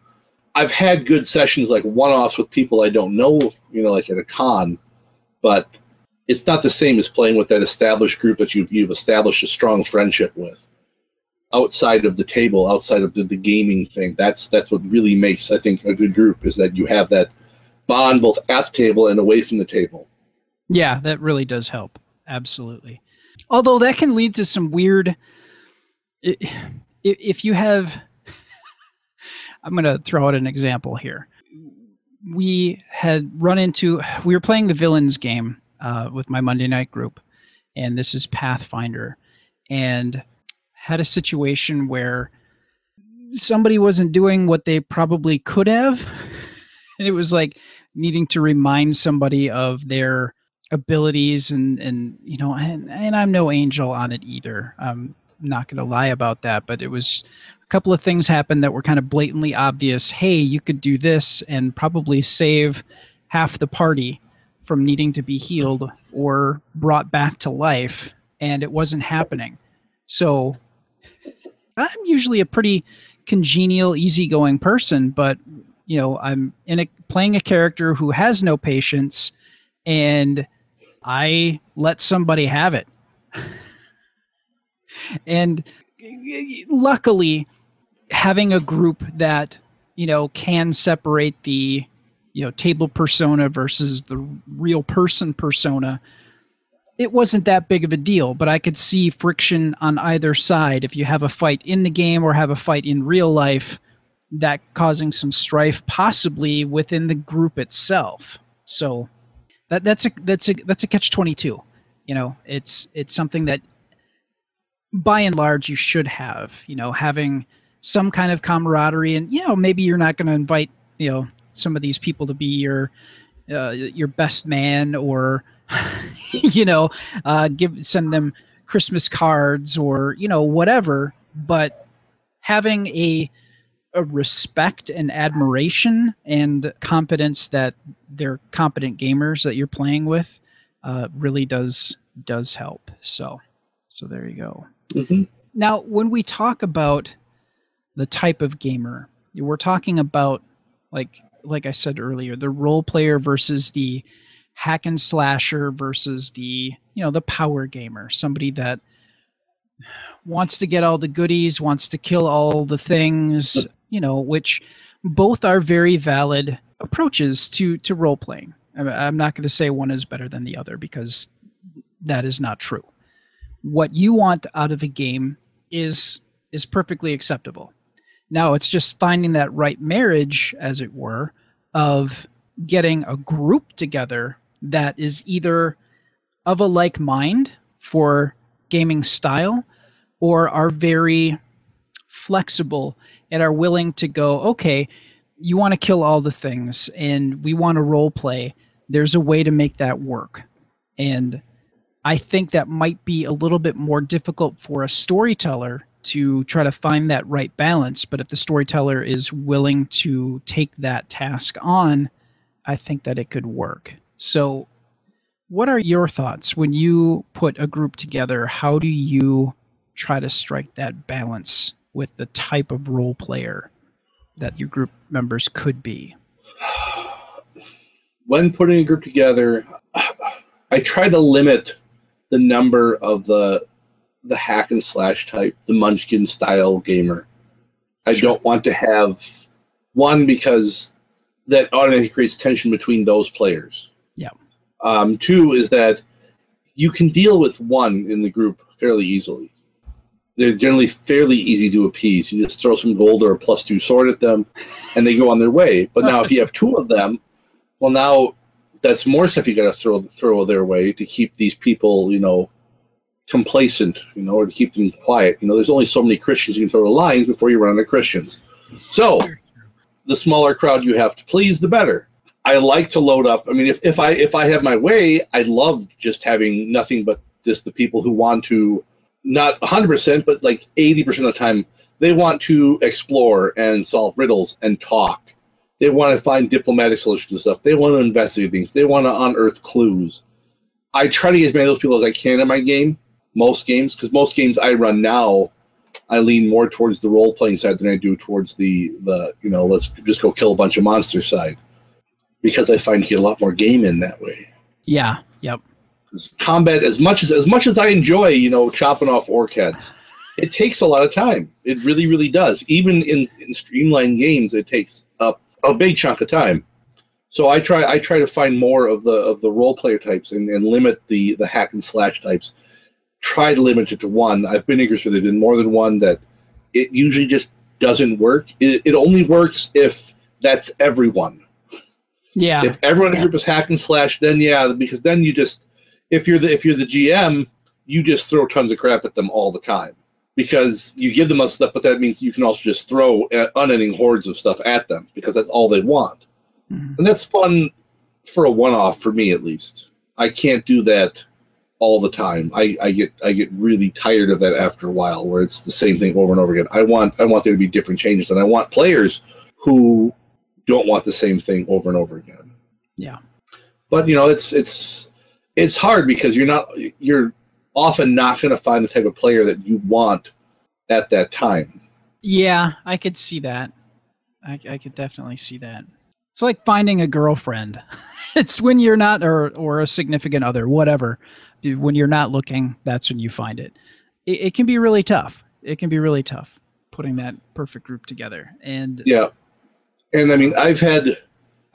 I've 0.55 0.71
had 0.71 1.07
good 1.07 1.27
sessions 1.27 1.69
like 1.69 1.83
one 1.83 2.13
offs 2.13 2.39
with 2.39 2.49
people 2.51 2.83
I 2.83 2.89
don't 2.89 3.17
know, 3.17 3.53
you 3.73 3.83
know, 3.83 3.91
like 3.91 4.09
at 4.11 4.19
a 4.19 4.25
con, 4.25 4.79
but 5.43 5.79
it's 6.29 6.47
not 6.47 6.63
the 6.63 6.71
same 6.71 7.01
as 7.01 7.09
playing 7.09 7.37
with 7.37 7.49
that 7.49 7.63
established 7.63 8.21
group 8.21 8.39
that 8.39 8.55
you've 8.55 8.73
you've 8.73 8.93
established 8.93 9.43
a 9.43 9.49
strong 9.49 9.83
friendship 9.83 10.33
with 10.37 10.69
outside 11.55 12.05
of 12.05 12.17
the 12.17 12.25
table, 12.25 12.69
outside 12.71 13.03
of 13.03 13.15
the, 13.15 13.23
the 13.23 13.37
gaming 13.37 13.87
thing. 13.87 14.15
That's 14.19 14.49
that's 14.49 14.71
what 14.71 14.85
really 14.85 15.15
makes 15.15 15.51
I 15.51 15.59
think 15.59 15.85
a 15.85 15.95
good 15.95 16.15
group 16.15 16.45
is 16.45 16.57
that 16.57 16.77
you 16.77 16.87
have 16.87 17.09
that 17.11 17.31
bond 17.87 18.21
both 18.21 18.39
at 18.49 18.67
the 18.67 18.73
table 18.73 19.07
and 19.07 19.19
away 19.19 19.43
from 19.43 19.59
the 19.59 19.65
table. 19.65 20.09
Yeah, 20.69 21.01
that 21.01 21.21
really 21.21 21.45
does 21.45 21.69
help. 21.69 21.99
Absolutely. 22.27 23.01
Although 23.51 23.79
that 23.79 23.97
can 23.97 24.15
lead 24.15 24.35
to 24.37 24.45
some 24.45 24.71
weird. 24.71 25.17
If 26.23 27.45
you 27.45 27.53
have, 27.53 28.03
I'm 29.63 29.73
going 29.73 29.85
to 29.85 30.03
throw 30.03 30.27
out 30.27 30.35
an 30.35 30.47
example 30.47 30.97
here. 30.97 31.29
We 32.35 32.83
had 32.89 33.31
run 33.35 33.59
into, 33.59 34.01
we 34.25 34.35
were 34.35 34.41
playing 34.41 34.69
the 34.69 34.75
villains 34.75 35.19
game 35.19 35.61
uh, 35.81 36.09
with 36.11 36.31
my 36.31 36.41
Monday 36.41 36.67
night 36.67 36.91
group, 36.91 37.21
and 37.77 37.99
this 37.99 38.15
is 38.15 38.27
Pathfinder, 38.27 39.19
and 39.69 40.23
had 40.85 41.01
a 41.01 41.05
situation 41.05 41.89
where 41.89 42.31
somebody 43.33 43.79
wasn't 43.79 44.13
doing 44.13 44.47
what 44.47 44.67
they 44.67 44.81
probably 44.81 45.39
could 45.39 45.67
have. 45.67 46.07
And 46.97 47.09
it 47.09 47.11
was 47.11 47.33
like 47.33 47.59
needing 47.97 48.25
to 48.29 48.41
remind 48.41 48.95
somebody 48.95 49.51
of 49.51 49.89
their 49.89 50.33
abilities 50.71 51.51
and 51.51 51.81
and 51.81 52.17
you 52.23 52.37
know 52.37 52.55
and, 52.55 52.89
and 52.89 53.17
i'm 53.17 53.33
no 53.33 53.51
angel 53.51 53.91
on 53.91 54.13
it 54.13 54.23
either. 54.23 54.77
I'm 54.79 55.17
not 55.41 55.67
going 55.67 55.79
to 55.79 55.85
lie 55.85 56.07
about 56.07 56.43
that 56.43 56.67
but 56.67 56.81
it 56.81 56.87
was 56.87 57.25
a 57.61 57.67
couple 57.67 57.93
of 57.93 58.01
things 58.01 58.29
happened 58.29 58.63
that 58.63 58.73
were 58.73 58.81
kind 58.81 59.01
of 59.01 59.11
blatantly 59.11 59.57
obvious. 59.57 60.13
Hey 60.13 60.37
you 60.37 60.61
could 60.61 60.81
do 60.81 60.97
this 60.97 61.43
and 61.49 61.75
probably 61.75 62.23
save 62.23 62.85
half 63.27 63.59
the 63.59 63.67
party 63.67 64.21
from 64.63 64.85
needing 64.85 65.13
to 65.15 65.23
be 65.23 65.37
healed 65.37 65.91
or 66.13 66.63
brought 66.77 67.11
back 67.11 67.41
to 67.41 67.51
life 67.51 68.15
and 68.39 68.63
it 68.63 68.71
wasn't 68.71 69.03
happening. 69.03 69.59
So 70.07 70.53
i'm 71.77 72.05
usually 72.05 72.41
a 72.41 72.47
pretty 72.47 72.85
congenial 73.27 73.97
easygoing 73.97 74.59
person 74.59 75.11
but 75.11 75.39
you 75.87 75.99
know 75.99 76.19
i'm 76.19 76.53
in 76.67 76.81
a 76.81 76.87
playing 77.09 77.37
a 77.37 77.41
character 77.41 77.95
who 77.95 78.11
has 78.11 78.43
no 78.43 78.57
patience 78.57 79.33
and 79.87 80.47
I 81.05 81.61
let 81.77 82.01
somebody 82.01 82.47
have 82.47 82.75
it. 82.75 82.89
and 85.27 85.63
luckily, 86.69 87.47
having 88.11 88.53
a 88.53 88.61
group 88.61 89.05
that, 89.15 89.59
you 89.97 90.07
know, 90.07 90.29
can 90.29 90.73
separate 90.73 91.43
the, 91.43 91.85
you 92.33 92.45
know, 92.45 92.51
table 92.53 92.89
persona 92.89 93.49
versus 93.49 94.05
the 94.05 94.17
real 94.57 94.83
person 94.83 95.35
persona, 95.35 96.01
it 96.97 97.13
wasn't 97.13 97.45
that 97.47 97.69
big 97.69 97.85
of 97.85 97.93
a 97.93 97.97
deal, 97.97 98.35
but 98.35 98.49
I 98.49 98.59
could 98.59 98.79
see 98.79 99.11
friction 99.11 99.75
on 99.81 99.99
either 99.99 100.35
side. 100.35 100.85
If 100.85 100.97
you 100.97 101.05
have 101.05 101.23
a 101.23 101.29
fight 101.29 101.63
in 101.65 101.83
the 101.83 101.91
game 101.91 102.23
or 102.23 102.33
have 102.33 102.51
a 102.51 102.57
fight 102.57 102.85
in 102.85 103.05
real 103.05 103.33
life, 103.33 103.81
that 104.31 104.61
causing 104.75 105.13
some 105.13 105.33
strife 105.33 105.85
possibly 105.87 106.65
within 106.65 107.07
the 107.07 107.15
group 107.15 107.59
itself. 107.59 108.39
So 108.65 109.09
that 109.71 109.85
that's 109.85 110.07
a 110.07 110.11
that's 110.23 110.49
a 110.49 110.55
that's 110.55 110.83
a 110.83 110.87
catch 110.87 111.11
twenty 111.11 111.35
two. 111.35 111.63
You 112.05 112.15
know, 112.15 112.37
it's 112.45 112.89
it's 112.95 113.15
something 113.15 113.47
that 113.47 113.61
by 114.93 115.21
and 115.21 115.35
large 115.35 115.69
you 115.69 115.77
should 115.77 116.07
have. 116.07 116.53
You 116.67 116.77
know, 116.77 116.93
having 116.93 117.47
some 117.81 118.11
kind 118.11 118.31
of 118.31 118.43
camaraderie, 118.43 119.17
and 119.17 119.31
you 119.33 119.47
know 119.47 119.57
maybe 119.57 119.83
you're 119.83 119.99
not 119.99 120.17
going 120.17 120.27
to 120.27 120.33
invite 120.33 120.71
you 120.99 121.11
know 121.11 121.29
some 121.51 121.77
of 121.77 121.83
these 121.83 121.99
people 121.99 122.27
to 122.27 122.35
be 122.35 122.47
your 122.47 122.91
uh, 123.51 123.71
your 123.71 124.09
best 124.09 124.47
man 124.47 124.95
or 124.95 125.45
you 126.43 126.65
know 126.65 126.91
uh, 127.25 127.49
give 127.49 127.87
send 127.87 128.13
them 128.13 128.33
Christmas 128.67 129.09
cards 129.09 129.77
or 129.77 130.15
you 130.19 130.29
know 130.29 130.43
whatever, 130.43 131.15
but 131.35 131.87
having 132.41 132.87
a 132.89 133.31
a 133.95 134.03
respect 134.03 134.91
and 134.91 135.11
admiration 135.11 136.15
and 136.25 136.73
confidence 136.81 137.49
that 137.49 137.75
they're 138.09 138.41
competent 138.51 138.99
gamers 138.99 139.45
that 139.45 139.55
you're 139.55 139.67
playing 139.69 140.05
with 140.05 140.41
uh, 140.83 141.09
really 141.17 141.47
does 141.47 141.97
does 142.25 142.55
help. 142.55 142.91
So, 143.01 143.41
so 143.89 144.07
there 144.07 144.29
you 144.29 144.37
go. 144.37 144.67
Mm-hmm. 144.93 145.23
Now, 145.55 145.81
when 145.83 146.11
we 146.11 146.23
talk 146.23 146.63
about 146.63 147.15
the 147.97 148.07
type 148.07 148.43
of 148.43 148.59
gamer, 148.59 149.09
we're 149.35 149.57
talking 149.57 149.99
about 149.99 150.43
like 150.91 151.23
like 151.43 151.67
I 151.67 151.73
said 151.73 152.01
earlier, 152.01 152.37
the 152.37 152.51
role 152.51 152.83
player 152.83 153.19
versus 153.19 153.73
the 153.73 154.05
hack 154.55 154.87
and 154.87 155.01
slasher 155.01 155.71
versus 155.71 156.31
the 156.31 156.73
you 156.95 157.05
know 157.05 157.11
the 157.11 157.21
power 157.23 157.67
gamer, 157.67 158.09
somebody 158.09 158.51
that 158.53 158.81
wants 160.25 160.59
to 160.59 160.67
get 160.67 160.85
all 160.85 160.99
the 160.99 161.09
goodies, 161.09 161.61
wants 161.61 161.89
to 161.89 161.99
kill 161.99 162.27
all 162.27 162.65
the 162.65 162.79
things, 162.79 163.67
you 163.91 164.01
know, 164.01 164.19
which 164.21 164.63
both 165.03 165.45
are 165.45 165.61
very 165.61 165.97
valid 165.97 166.59
approaches 166.81 167.49
to 167.51 167.79
to 167.79 167.95
role 167.95 168.17
playing. 168.17 168.55
I'm 168.77 169.17
not 169.17 169.35
going 169.35 169.45
to 169.45 169.49
say 169.49 169.71
one 169.71 169.91
is 169.91 170.05
better 170.05 170.29
than 170.29 170.45
the 170.45 170.57
other 170.57 170.77
because 170.77 171.29
that 172.03 172.25
is 172.25 172.41
not 172.41 172.59
true. 172.59 172.85
What 173.63 173.95
you 173.95 174.13
want 174.13 174.47
out 174.55 174.73
of 174.73 174.83
a 174.83 174.89
game 174.89 175.37
is 175.71 176.21
is 176.53 176.67
perfectly 176.67 177.13
acceptable. 177.13 177.73
Now 178.31 178.55
it's 178.55 178.69
just 178.69 178.99
finding 178.99 179.33
that 179.33 179.53
right 179.53 179.81
marriage, 179.81 180.55
as 180.59 180.81
it 180.81 180.95
were, 180.95 181.33
of 181.73 182.27
getting 182.67 183.05
a 183.05 183.17
group 183.17 183.73
together 183.75 184.39
that 184.71 184.99
is 184.99 185.23
either 185.27 185.77
of 186.47 186.61
a 186.61 186.67
like 186.67 186.99
mind 186.99 187.53
for 187.79 188.35
gaming 188.69 189.03
style 189.03 189.65
or 190.21 190.49
are 190.49 190.71
very 190.71 191.39
flexible 192.09 192.97
and 193.31 193.43
are 193.43 193.53
willing 193.53 193.93
to 193.95 194.09
go, 194.09 194.41
okay, 194.41 194.89
you 195.39 195.57
want 195.57 195.73
to 195.73 195.79
kill 195.79 196.03
all 196.03 196.21
the 196.21 196.31
things 196.31 196.89
and 196.97 197.43
we 197.45 197.55
want 197.55 197.77
to 197.77 197.83
role 197.83 198.11
play. 198.11 198.55
There's 198.89 199.15
a 199.15 199.21
way 199.21 199.43
to 199.43 199.51
make 199.51 199.77
that 199.79 200.01
work. 200.01 200.43
And 200.99 201.43
I 202.05 202.17
think 202.19 202.51
that 202.51 202.69
might 202.69 203.05
be 203.05 203.25
a 203.25 203.33
little 203.33 203.59
bit 203.59 203.77
more 203.77 204.01
difficult 204.01 204.59
for 204.59 204.83
a 204.83 204.89
storyteller 204.89 205.87
to 206.05 206.45
try 206.45 206.63
to 206.63 206.73
find 206.73 207.11
that 207.11 207.27
right 207.27 207.55
balance. 207.57 208.05
But 208.05 208.21
if 208.21 208.29
the 208.29 208.37
storyteller 208.37 209.03
is 209.03 209.33
willing 209.33 209.87
to 209.87 210.41
take 210.47 210.77
that 210.77 211.09
task 211.09 211.57
on, 211.61 212.11
I 212.67 212.77
think 212.77 213.03
that 213.05 213.19
it 213.19 213.31
could 213.31 213.47
work. 213.47 213.95
So, 214.17 214.69
what 215.49 215.69
are 215.69 215.79
your 215.79 216.09
thoughts 216.09 216.57
when 216.57 216.73
you 216.73 217.25
put 217.33 217.59
a 217.59 217.67
group 217.67 217.97
together? 217.97 218.47
How 218.47 218.79
do 218.79 218.89
you 218.89 219.55
try 219.95 220.21
to 220.21 220.31
strike 220.31 220.75
that 220.75 221.07
balance 221.07 221.75
with 221.93 222.17
the 222.17 222.27
type 222.27 222.71
of 222.71 222.89
role 222.89 223.15
player 223.15 223.71
that 224.37 224.59
your 224.59 224.69
group 224.69 224.91
members 225.11 225.49
could 225.49 225.83
be? 225.83 226.17
When 228.27 228.53
putting 228.53 228.79
a 228.79 228.85
group 228.85 229.03
together, 229.03 229.67
I 230.71 230.81
try 230.81 231.09
to 231.09 231.19
limit 231.19 231.77
the 232.31 232.39
number 232.39 232.97
of 232.97 233.27
the 233.27 233.67
the 234.25 234.37
hack 234.37 234.71
and 234.71 234.83
slash 234.83 235.27
type, 235.27 235.55
the 235.67 235.75
munchkin 235.75 236.27
style 236.27 236.79
gamer. 236.79 237.27
I 238.07 238.15
sure. 238.15 238.31
don't 238.31 238.45
want 238.45 238.65
to 238.65 238.73
have 238.73 239.47
one 239.93 240.27
because 240.27 240.97
that 241.47 241.73
automatically 241.75 242.09
creates 242.09 242.37
tension 242.37 242.71
between 242.71 243.05
those 243.05 243.29
players. 243.29 243.91
Um, 244.85 245.19
two 245.19 245.53
is 245.53 245.69
that 245.71 246.03
you 246.77 246.91
can 246.91 247.09
deal 247.09 247.41
with 247.41 247.61
one 247.61 248.07
in 248.09 248.23
the 248.23 248.31
group 248.31 248.61
fairly 248.79 249.05
easily 249.05 249.55
they're 250.37 250.55
generally 250.55 250.87
fairly 250.87 251.37
easy 251.37 251.71
to 251.71 251.87
appease. 251.87 252.33
You 252.33 252.45
just 252.45 252.61
throw 252.61 252.75
some 252.75 252.97
gold 252.97 253.23
or 253.23 253.33
a 253.33 253.39
plus 253.39 253.63
two 253.63 253.79
sword 253.79 254.09
at 254.09 254.21
them, 254.21 254.47
and 254.97 255.07
they 255.07 255.17
go 255.17 255.31
on 255.31 255.39
their 255.39 255.51
way. 255.51 255.89
But 255.95 256.05
now, 256.05 256.25
if 256.25 256.31
you 256.31 256.41
have 256.41 256.53
two 256.53 256.77
of 256.77 256.89
them, 256.89 257.21
well, 257.79 257.91
now 257.91 258.35
that's 258.83 259.07
more 259.07 259.29
stuff 259.29 259.47
you 259.47 259.55
got 259.55 259.65
to 259.65 259.73
throw 259.73 260.03
throw 260.03 260.45
their 260.45 260.65
way 260.65 260.93
to 260.93 261.07
keep 261.07 261.37
these 261.37 261.55
people, 261.55 262.11
you 262.11 262.19
know, 262.19 262.51
complacent, 263.29 264.01
you 264.15 264.23
know, 264.23 264.35
or 264.35 264.47
to 264.47 264.53
keep 264.53 264.75
them 264.75 264.91
quiet. 264.91 265.39
You 265.41 265.49
know, 265.49 265.55
there's 265.55 265.71
only 265.71 265.87
so 265.87 266.03
many 266.03 266.17
Christians 266.17 266.57
you 266.57 266.65
can 266.65 266.71
throw 266.71 266.85
the 266.85 266.91
lines 266.91 267.27
before 267.27 267.51
you 267.51 267.59
run 267.59 267.77
out 267.77 267.81
of 267.81 267.87
Christians. 267.87 268.45
So, 268.91 269.21
the 270.07 270.17
smaller 270.17 270.55
crowd 270.55 270.85
you 270.85 270.97
have 270.97 271.15
to 271.17 271.25
please, 271.27 271.61
the 271.61 271.69
better. 271.69 272.09
I 272.45 272.59
like 272.59 272.89
to 272.91 273.01
load 273.01 273.27
up. 273.27 273.49
I 273.49 273.53
mean, 273.53 273.67
if, 273.67 273.81
if 273.83 273.99
I 273.99 274.11
if 274.11 274.35
I 274.35 274.47
have 274.47 274.63
my 274.63 274.77
way, 274.77 275.23
I 275.33 275.43
love 275.43 275.87
just 275.97 276.25
having 276.25 276.71
nothing 276.71 277.05
but 277.05 277.21
just 277.45 277.65
the 277.65 277.73
people 277.73 278.03
who 278.03 278.13
want 278.13 278.45
to, 278.45 278.85
not 279.23 279.61
100 279.63 279.89
percent, 279.89 280.27
but 280.27 280.43
like 280.43 280.67
80 280.77 281.05
percent 281.05 281.29
of 281.29 281.35
the 281.35 281.39
time, 281.39 281.65
they 282.01 282.13
want 282.13 282.43
to 282.43 282.79
explore 282.83 283.55
and 283.57 283.87
solve 283.87 284.19
riddles 284.19 284.59
and 284.61 284.81
talk. 284.81 285.35
They 285.81 285.89
want 285.91 286.17
to 286.17 286.23
find 286.23 286.51
diplomatic 286.51 286.99
solutions 286.99 287.31
to 287.31 287.39
stuff. 287.39 287.63
They 287.63 287.75
want 287.75 287.95
to 287.95 288.01
investigate 288.01 288.51
things. 288.51 288.73
They 288.73 288.85
want 288.85 289.07
to 289.07 289.23
unearth 289.23 289.63
clues. 289.63 290.23
I 290.93 291.09
try 291.09 291.33
to 291.33 291.39
get 291.39 291.49
as 291.49 291.55
many 291.55 291.65
of 291.65 291.71
those 291.71 291.81
people 291.81 291.97
as 291.97 292.05
I 292.05 292.13
can 292.13 292.41
in 292.41 292.47
my 292.47 292.61
game, 292.61 292.99
most 293.35 293.67
games, 293.67 293.97
because 293.97 294.13
most 294.13 294.37
games 294.37 294.59
I 294.59 294.75
run 294.75 295.03
now, 295.03 295.51
I 296.09 296.21
lean 296.21 296.49
more 296.49 296.69
towards 296.69 297.01
the 297.01 297.09
role 297.09 297.33
playing 297.33 297.59
side 297.59 297.79
than 297.79 297.89
I 297.89 297.97
do 297.97 298.17
towards 298.17 298.55
the 298.55 298.93
the 299.03 299.33
you 299.41 299.49
know 299.49 299.65
let's 299.65 299.89
just 299.89 300.21
go 300.21 300.31
kill 300.31 300.53
a 300.53 300.57
bunch 300.57 300.77
of 300.77 300.85
monsters 300.85 301.27
side 301.27 301.57
because 302.45 302.69
I 302.69 302.77
find 302.77 303.03
you 303.03 303.09
get 303.09 303.19
a 303.19 303.23
lot 303.23 303.41
more 303.41 303.53
game 303.53 303.85
in 303.85 303.99
that 304.01 304.21
way. 304.21 304.51
Yeah. 304.85 305.21
Yep. 305.41 305.61
Combat, 306.39 306.85
as 306.85 307.01
much 307.01 307.25
as 307.25 307.33
as 307.33 307.49
much 307.49 307.67
as 307.67 307.77
I 307.77 307.89
enjoy, 307.89 308.29
you 308.29 308.51
know, 308.51 308.71
chopping 308.71 309.09
off 309.09 309.29
orc 309.29 309.55
heads, 309.55 309.93
it 310.39 310.53
takes 310.53 310.81
a 310.81 310.87
lot 310.87 311.03
of 311.03 311.13
time. 311.13 311.51
It 311.65 311.83
really, 311.83 312.07
really 312.07 312.29
does. 312.29 312.65
Even 312.69 313.03
in, 313.03 313.27
in 313.41 313.53
streamlined 313.53 314.19
games, 314.19 314.55
it 314.55 314.69
takes 314.69 315.07
a, 315.19 315.35
a 315.65 315.75
big 315.75 315.97
chunk 315.97 316.21
of 316.21 316.29
time. 316.29 316.65
So 317.31 317.49
I 317.49 317.59
try 317.59 317.85
I 317.85 317.99
try 317.99 318.21
to 318.21 318.29
find 318.29 318.57
more 318.57 318.87
of 318.87 319.03
the 319.03 319.17
of 319.17 319.41
the 319.41 319.51
role 319.51 319.75
player 319.75 319.99
types 319.99 320.31
and, 320.31 320.49
and 320.51 320.65
limit 320.65 321.03
the 321.09 321.35
the 321.37 321.49
hack 321.49 321.73
and 321.73 321.83
slash 321.83 322.21
types. 322.21 322.55
Try 323.21 323.55
to 323.55 323.63
limit 323.63 323.91
it 323.91 324.01
to 324.01 324.09
one. 324.09 324.45
I've 324.47 324.67
been 324.67 324.81
eager 324.81 324.99
for 324.99 325.11
there 325.11 325.23
been 325.23 325.41
more 325.41 325.57
than 325.57 325.73
one 325.73 325.99
that 326.01 326.21
it 326.75 326.93
usually 326.93 327.27
just 327.27 327.53
doesn't 327.81 328.21
work. 328.21 328.51
It, 328.61 328.83
it 328.85 328.95
only 328.95 329.25
works 329.25 329.73
if 329.75 330.13
that's 330.41 330.71
everyone 330.79 331.44
Yeah. 332.35 332.65
if 332.65 332.79
everyone 332.83 333.09
in 333.09 333.13
the 333.13 333.19
Yeah. 333.19 333.23
group 333.25 333.35
is 333.35 333.45
hack 333.45 333.71
and 333.71 333.79
slash, 333.79 334.19
then 334.21 334.41
yeah, 334.41 334.73
because 334.73 335.03
then 335.03 335.23
you 335.23 335.33
just 335.33 335.67
if 336.11 336.27
you're 336.29 336.39
the 336.39 336.53
if 336.53 336.65
you're 336.65 336.77
the 336.77 336.87
GM, 336.87 337.47
you 337.87 338.03
just 338.03 338.29
throw 338.31 338.47
tons 338.47 338.71
of 338.73 338.79
crap 338.79 339.05
at 339.05 339.15
them 339.15 339.31
all 339.31 339.53
the 339.53 339.61
time 339.61 339.95
because 340.37 340.93
you 340.97 341.15
give 341.15 341.29
them 341.29 341.41
a 341.41 341.49
stuff, 341.49 341.73
but 341.73 341.83
that 341.85 342.01
means 342.01 342.21
you 342.23 342.33
can 342.33 342.43
also 342.43 342.61
just 342.63 342.89
throw 342.89 343.25
uh, 343.27 343.47
unending 343.57 343.95
hordes 343.95 344.27
of 344.27 344.37
stuff 344.37 344.61
at 344.65 344.89
them 344.89 345.07
because 345.15 345.35
that's 345.35 345.49
all 345.49 345.69
they 345.69 345.81
want, 345.81 346.27
Mhm. 346.73 346.99
and 346.99 347.07
that's 347.07 347.25
fun 347.25 347.71
for 348.27 348.45
a 348.47 348.51
one-off 348.51 349.01
for 349.01 349.13
me 349.13 349.31
at 349.33 349.45
least. 349.45 349.89
I 350.17 350.29
can't 350.31 350.65
do 350.65 350.81
that 350.83 351.25
all 351.79 352.01
the 352.01 352.09
time. 352.11 352.51
I, 352.55 352.77
I 352.81 352.91
get 352.91 353.13
I 353.23 353.33
get 353.33 353.51
really 353.53 353.91
tired 353.91 354.31
of 354.31 354.41
that 354.41 354.55
after 354.57 354.87
a 354.89 354.93
while, 354.93 355.27
where 355.27 355.43
it's 355.43 355.61
the 355.61 355.71
same 355.73 355.99
thing 356.01 356.17
over 356.17 356.33
and 356.33 356.41
over 356.41 356.53
again. 356.55 356.69
I 356.71 356.83
want 356.83 357.15
I 357.19 357.25
want 357.27 357.45
there 357.45 357.53
to 357.53 357.59
be 357.59 357.67
different 357.69 358.01
changes, 358.01 358.31
and 358.31 358.41
I 358.41 358.45
want 358.45 358.71
players 358.71 359.23
who 359.57 360.13
don't 360.67 360.87
want 360.87 361.05
the 361.05 361.13
same 361.13 361.39
thing 361.39 361.67
over 361.69 361.89
and 361.89 361.97
over 361.97 362.17
again. 362.17 362.53
Yeah. 362.97 363.19
But 363.91 364.09
you 364.09 364.15
know, 364.15 364.29
it's 364.29 364.53
it's 364.53 365.11
it's 365.57 365.77
hard 365.77 366.07
because 366.07 366.37
you're 366.37 366.47
not 366.47 366.69
you're 366.99 367.33
often 367.75 368.15
not 368.15 368.41
going 368.41 368.51
to 368.51 368.57
find 368.57 368.85
the 368.85 368.89
type 368.89 369.05
of 369.05 369.15
player 369.15 369.45
that 369.45 369.67
you 369.67 369.79
want 369.87 370.33
at 370.89 371.11
that 371.11 371.31
time. 371.31 371.81
Yeah, 372.23 372.73
I 372.85 372.97
could 372.97 373.17
see 373.17 373.41
that. 373.41 373.73
I, 374.47 374.59
I 374.69 374.79
could 374.79 374.95
definitely 374.95 375.37
see 375.37 375.59
that. 375.59 375.85
It's 376.33 376.43
like 376.43 376.65
finding 376.65 377.01
a 377.01 377.07
girlfriend. 377.07 377.81
it's 378.35 378.61
when 378.61 378.79
you're 378.79 378.97
not, 378.97 379.23
or 379.23 379.49
or 379.57 379.81
a 379.81 379.87
significant 379.87 380.45
other, 380.45 380.69
whatever. 380.69 381.19
When 381.63 381.95
you're 381.95 382.07
not 382.07 382.31
looking, 382.31 382.77
that's 382.85 383.11
when 383.11 383.19
you 383.19 383.31
find 383.31 383.59
it. 383.59 383.77
it. 384.27 384.33
It 384.33 384.55
can 384.55 384.67
be 384.67 384.79
really 384.79 385.03
tough. 385.03 385.45
It 385.63 385.79
can 385.79 385.89
be 385.89 385.99
really 385.99 386.23
tough 386.23 386.61
putting 386.91 387.17
that 387.17 387.35
perfect 387.55 387.85
group 387.87 388.07
together. 388.07 388.55
And 388.61 389.03
Yeah, 389.05 389.29
and 390.15 390.33
I 390.33 390.37
mean, 390.37 390.55
I've 390.57 390.81
had 390.81 391.19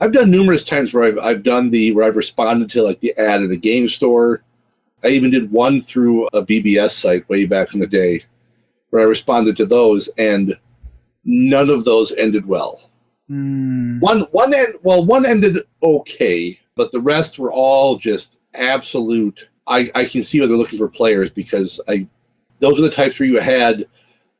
I've 0.00 0.12
done 0.12 0.30
numerous 0.30 0.64
times 0.64 0.92
where 0.92 1.04
I've 1.04 1.18
I've 1.18 1.42
done 1.42 1.70
the 1.70 1.92
where 1.92 2.04
I've 2.06 2.16
responded 2.16 2.70
to 2.70 2.82
like 2.82 3.00
the 3.00 3.14
ad 3.18 3.42
in 3.42 3.52
a 3.52 3.56
game 3.56 3.88
store. 3.88 4.42
I 5.04 5.08
even 5.08 5.30
did 5.30 5.52
one 5.52 5.80
through 5.80 6.26
a 6.28 6.42
BBS 6.44 6.90
site 6.90 7.28
way 7.28 7.46
back 7.46 7.72
in 7.74 7.80
the 7.80 7.86
day, 7.86 8.22
where 8.90 9.02
I 9.02 9.06
responded 9.06 9.56
to 9.58 9.66
those, 9.66 10.08
and 10.18 10.58
none 11.24 11.70
of 11.70 11.84
those 11.84 12.12
ended 12.12 12.46
well. 12.46 12.82
Mm, 13.30 14.00
One 14.00 14.20
one 14.32 14.54
end 14.54 14.74
well 14.82 15.04
one 15.04 15.24
ended 15.26 15.58
okay, 15.82 16.58
but 16.74 16.90
the 16.92 17.00
rest 17.00 17.38
were 17.38 17.52
all 17.52 17.96
just 17.96 18.40
absolute. 18.54 19.48
I 19.66 19.90
I 19.94 20.04
can 20.06 20.22
see 20.22 20.40
why 20.40 20.46
they're 20.46 20.56
looking 20.56 20.78
for 20.78 20.88
players 20.88 21.30
because 21.30 21.80
I 21.88 22.06
those 22.58 22.78
are 22.78 22.82
the 22.82 22.90
types 22.90 23.20
where 23.20 23.28
you 23.28 23.40
had 23.40 23.86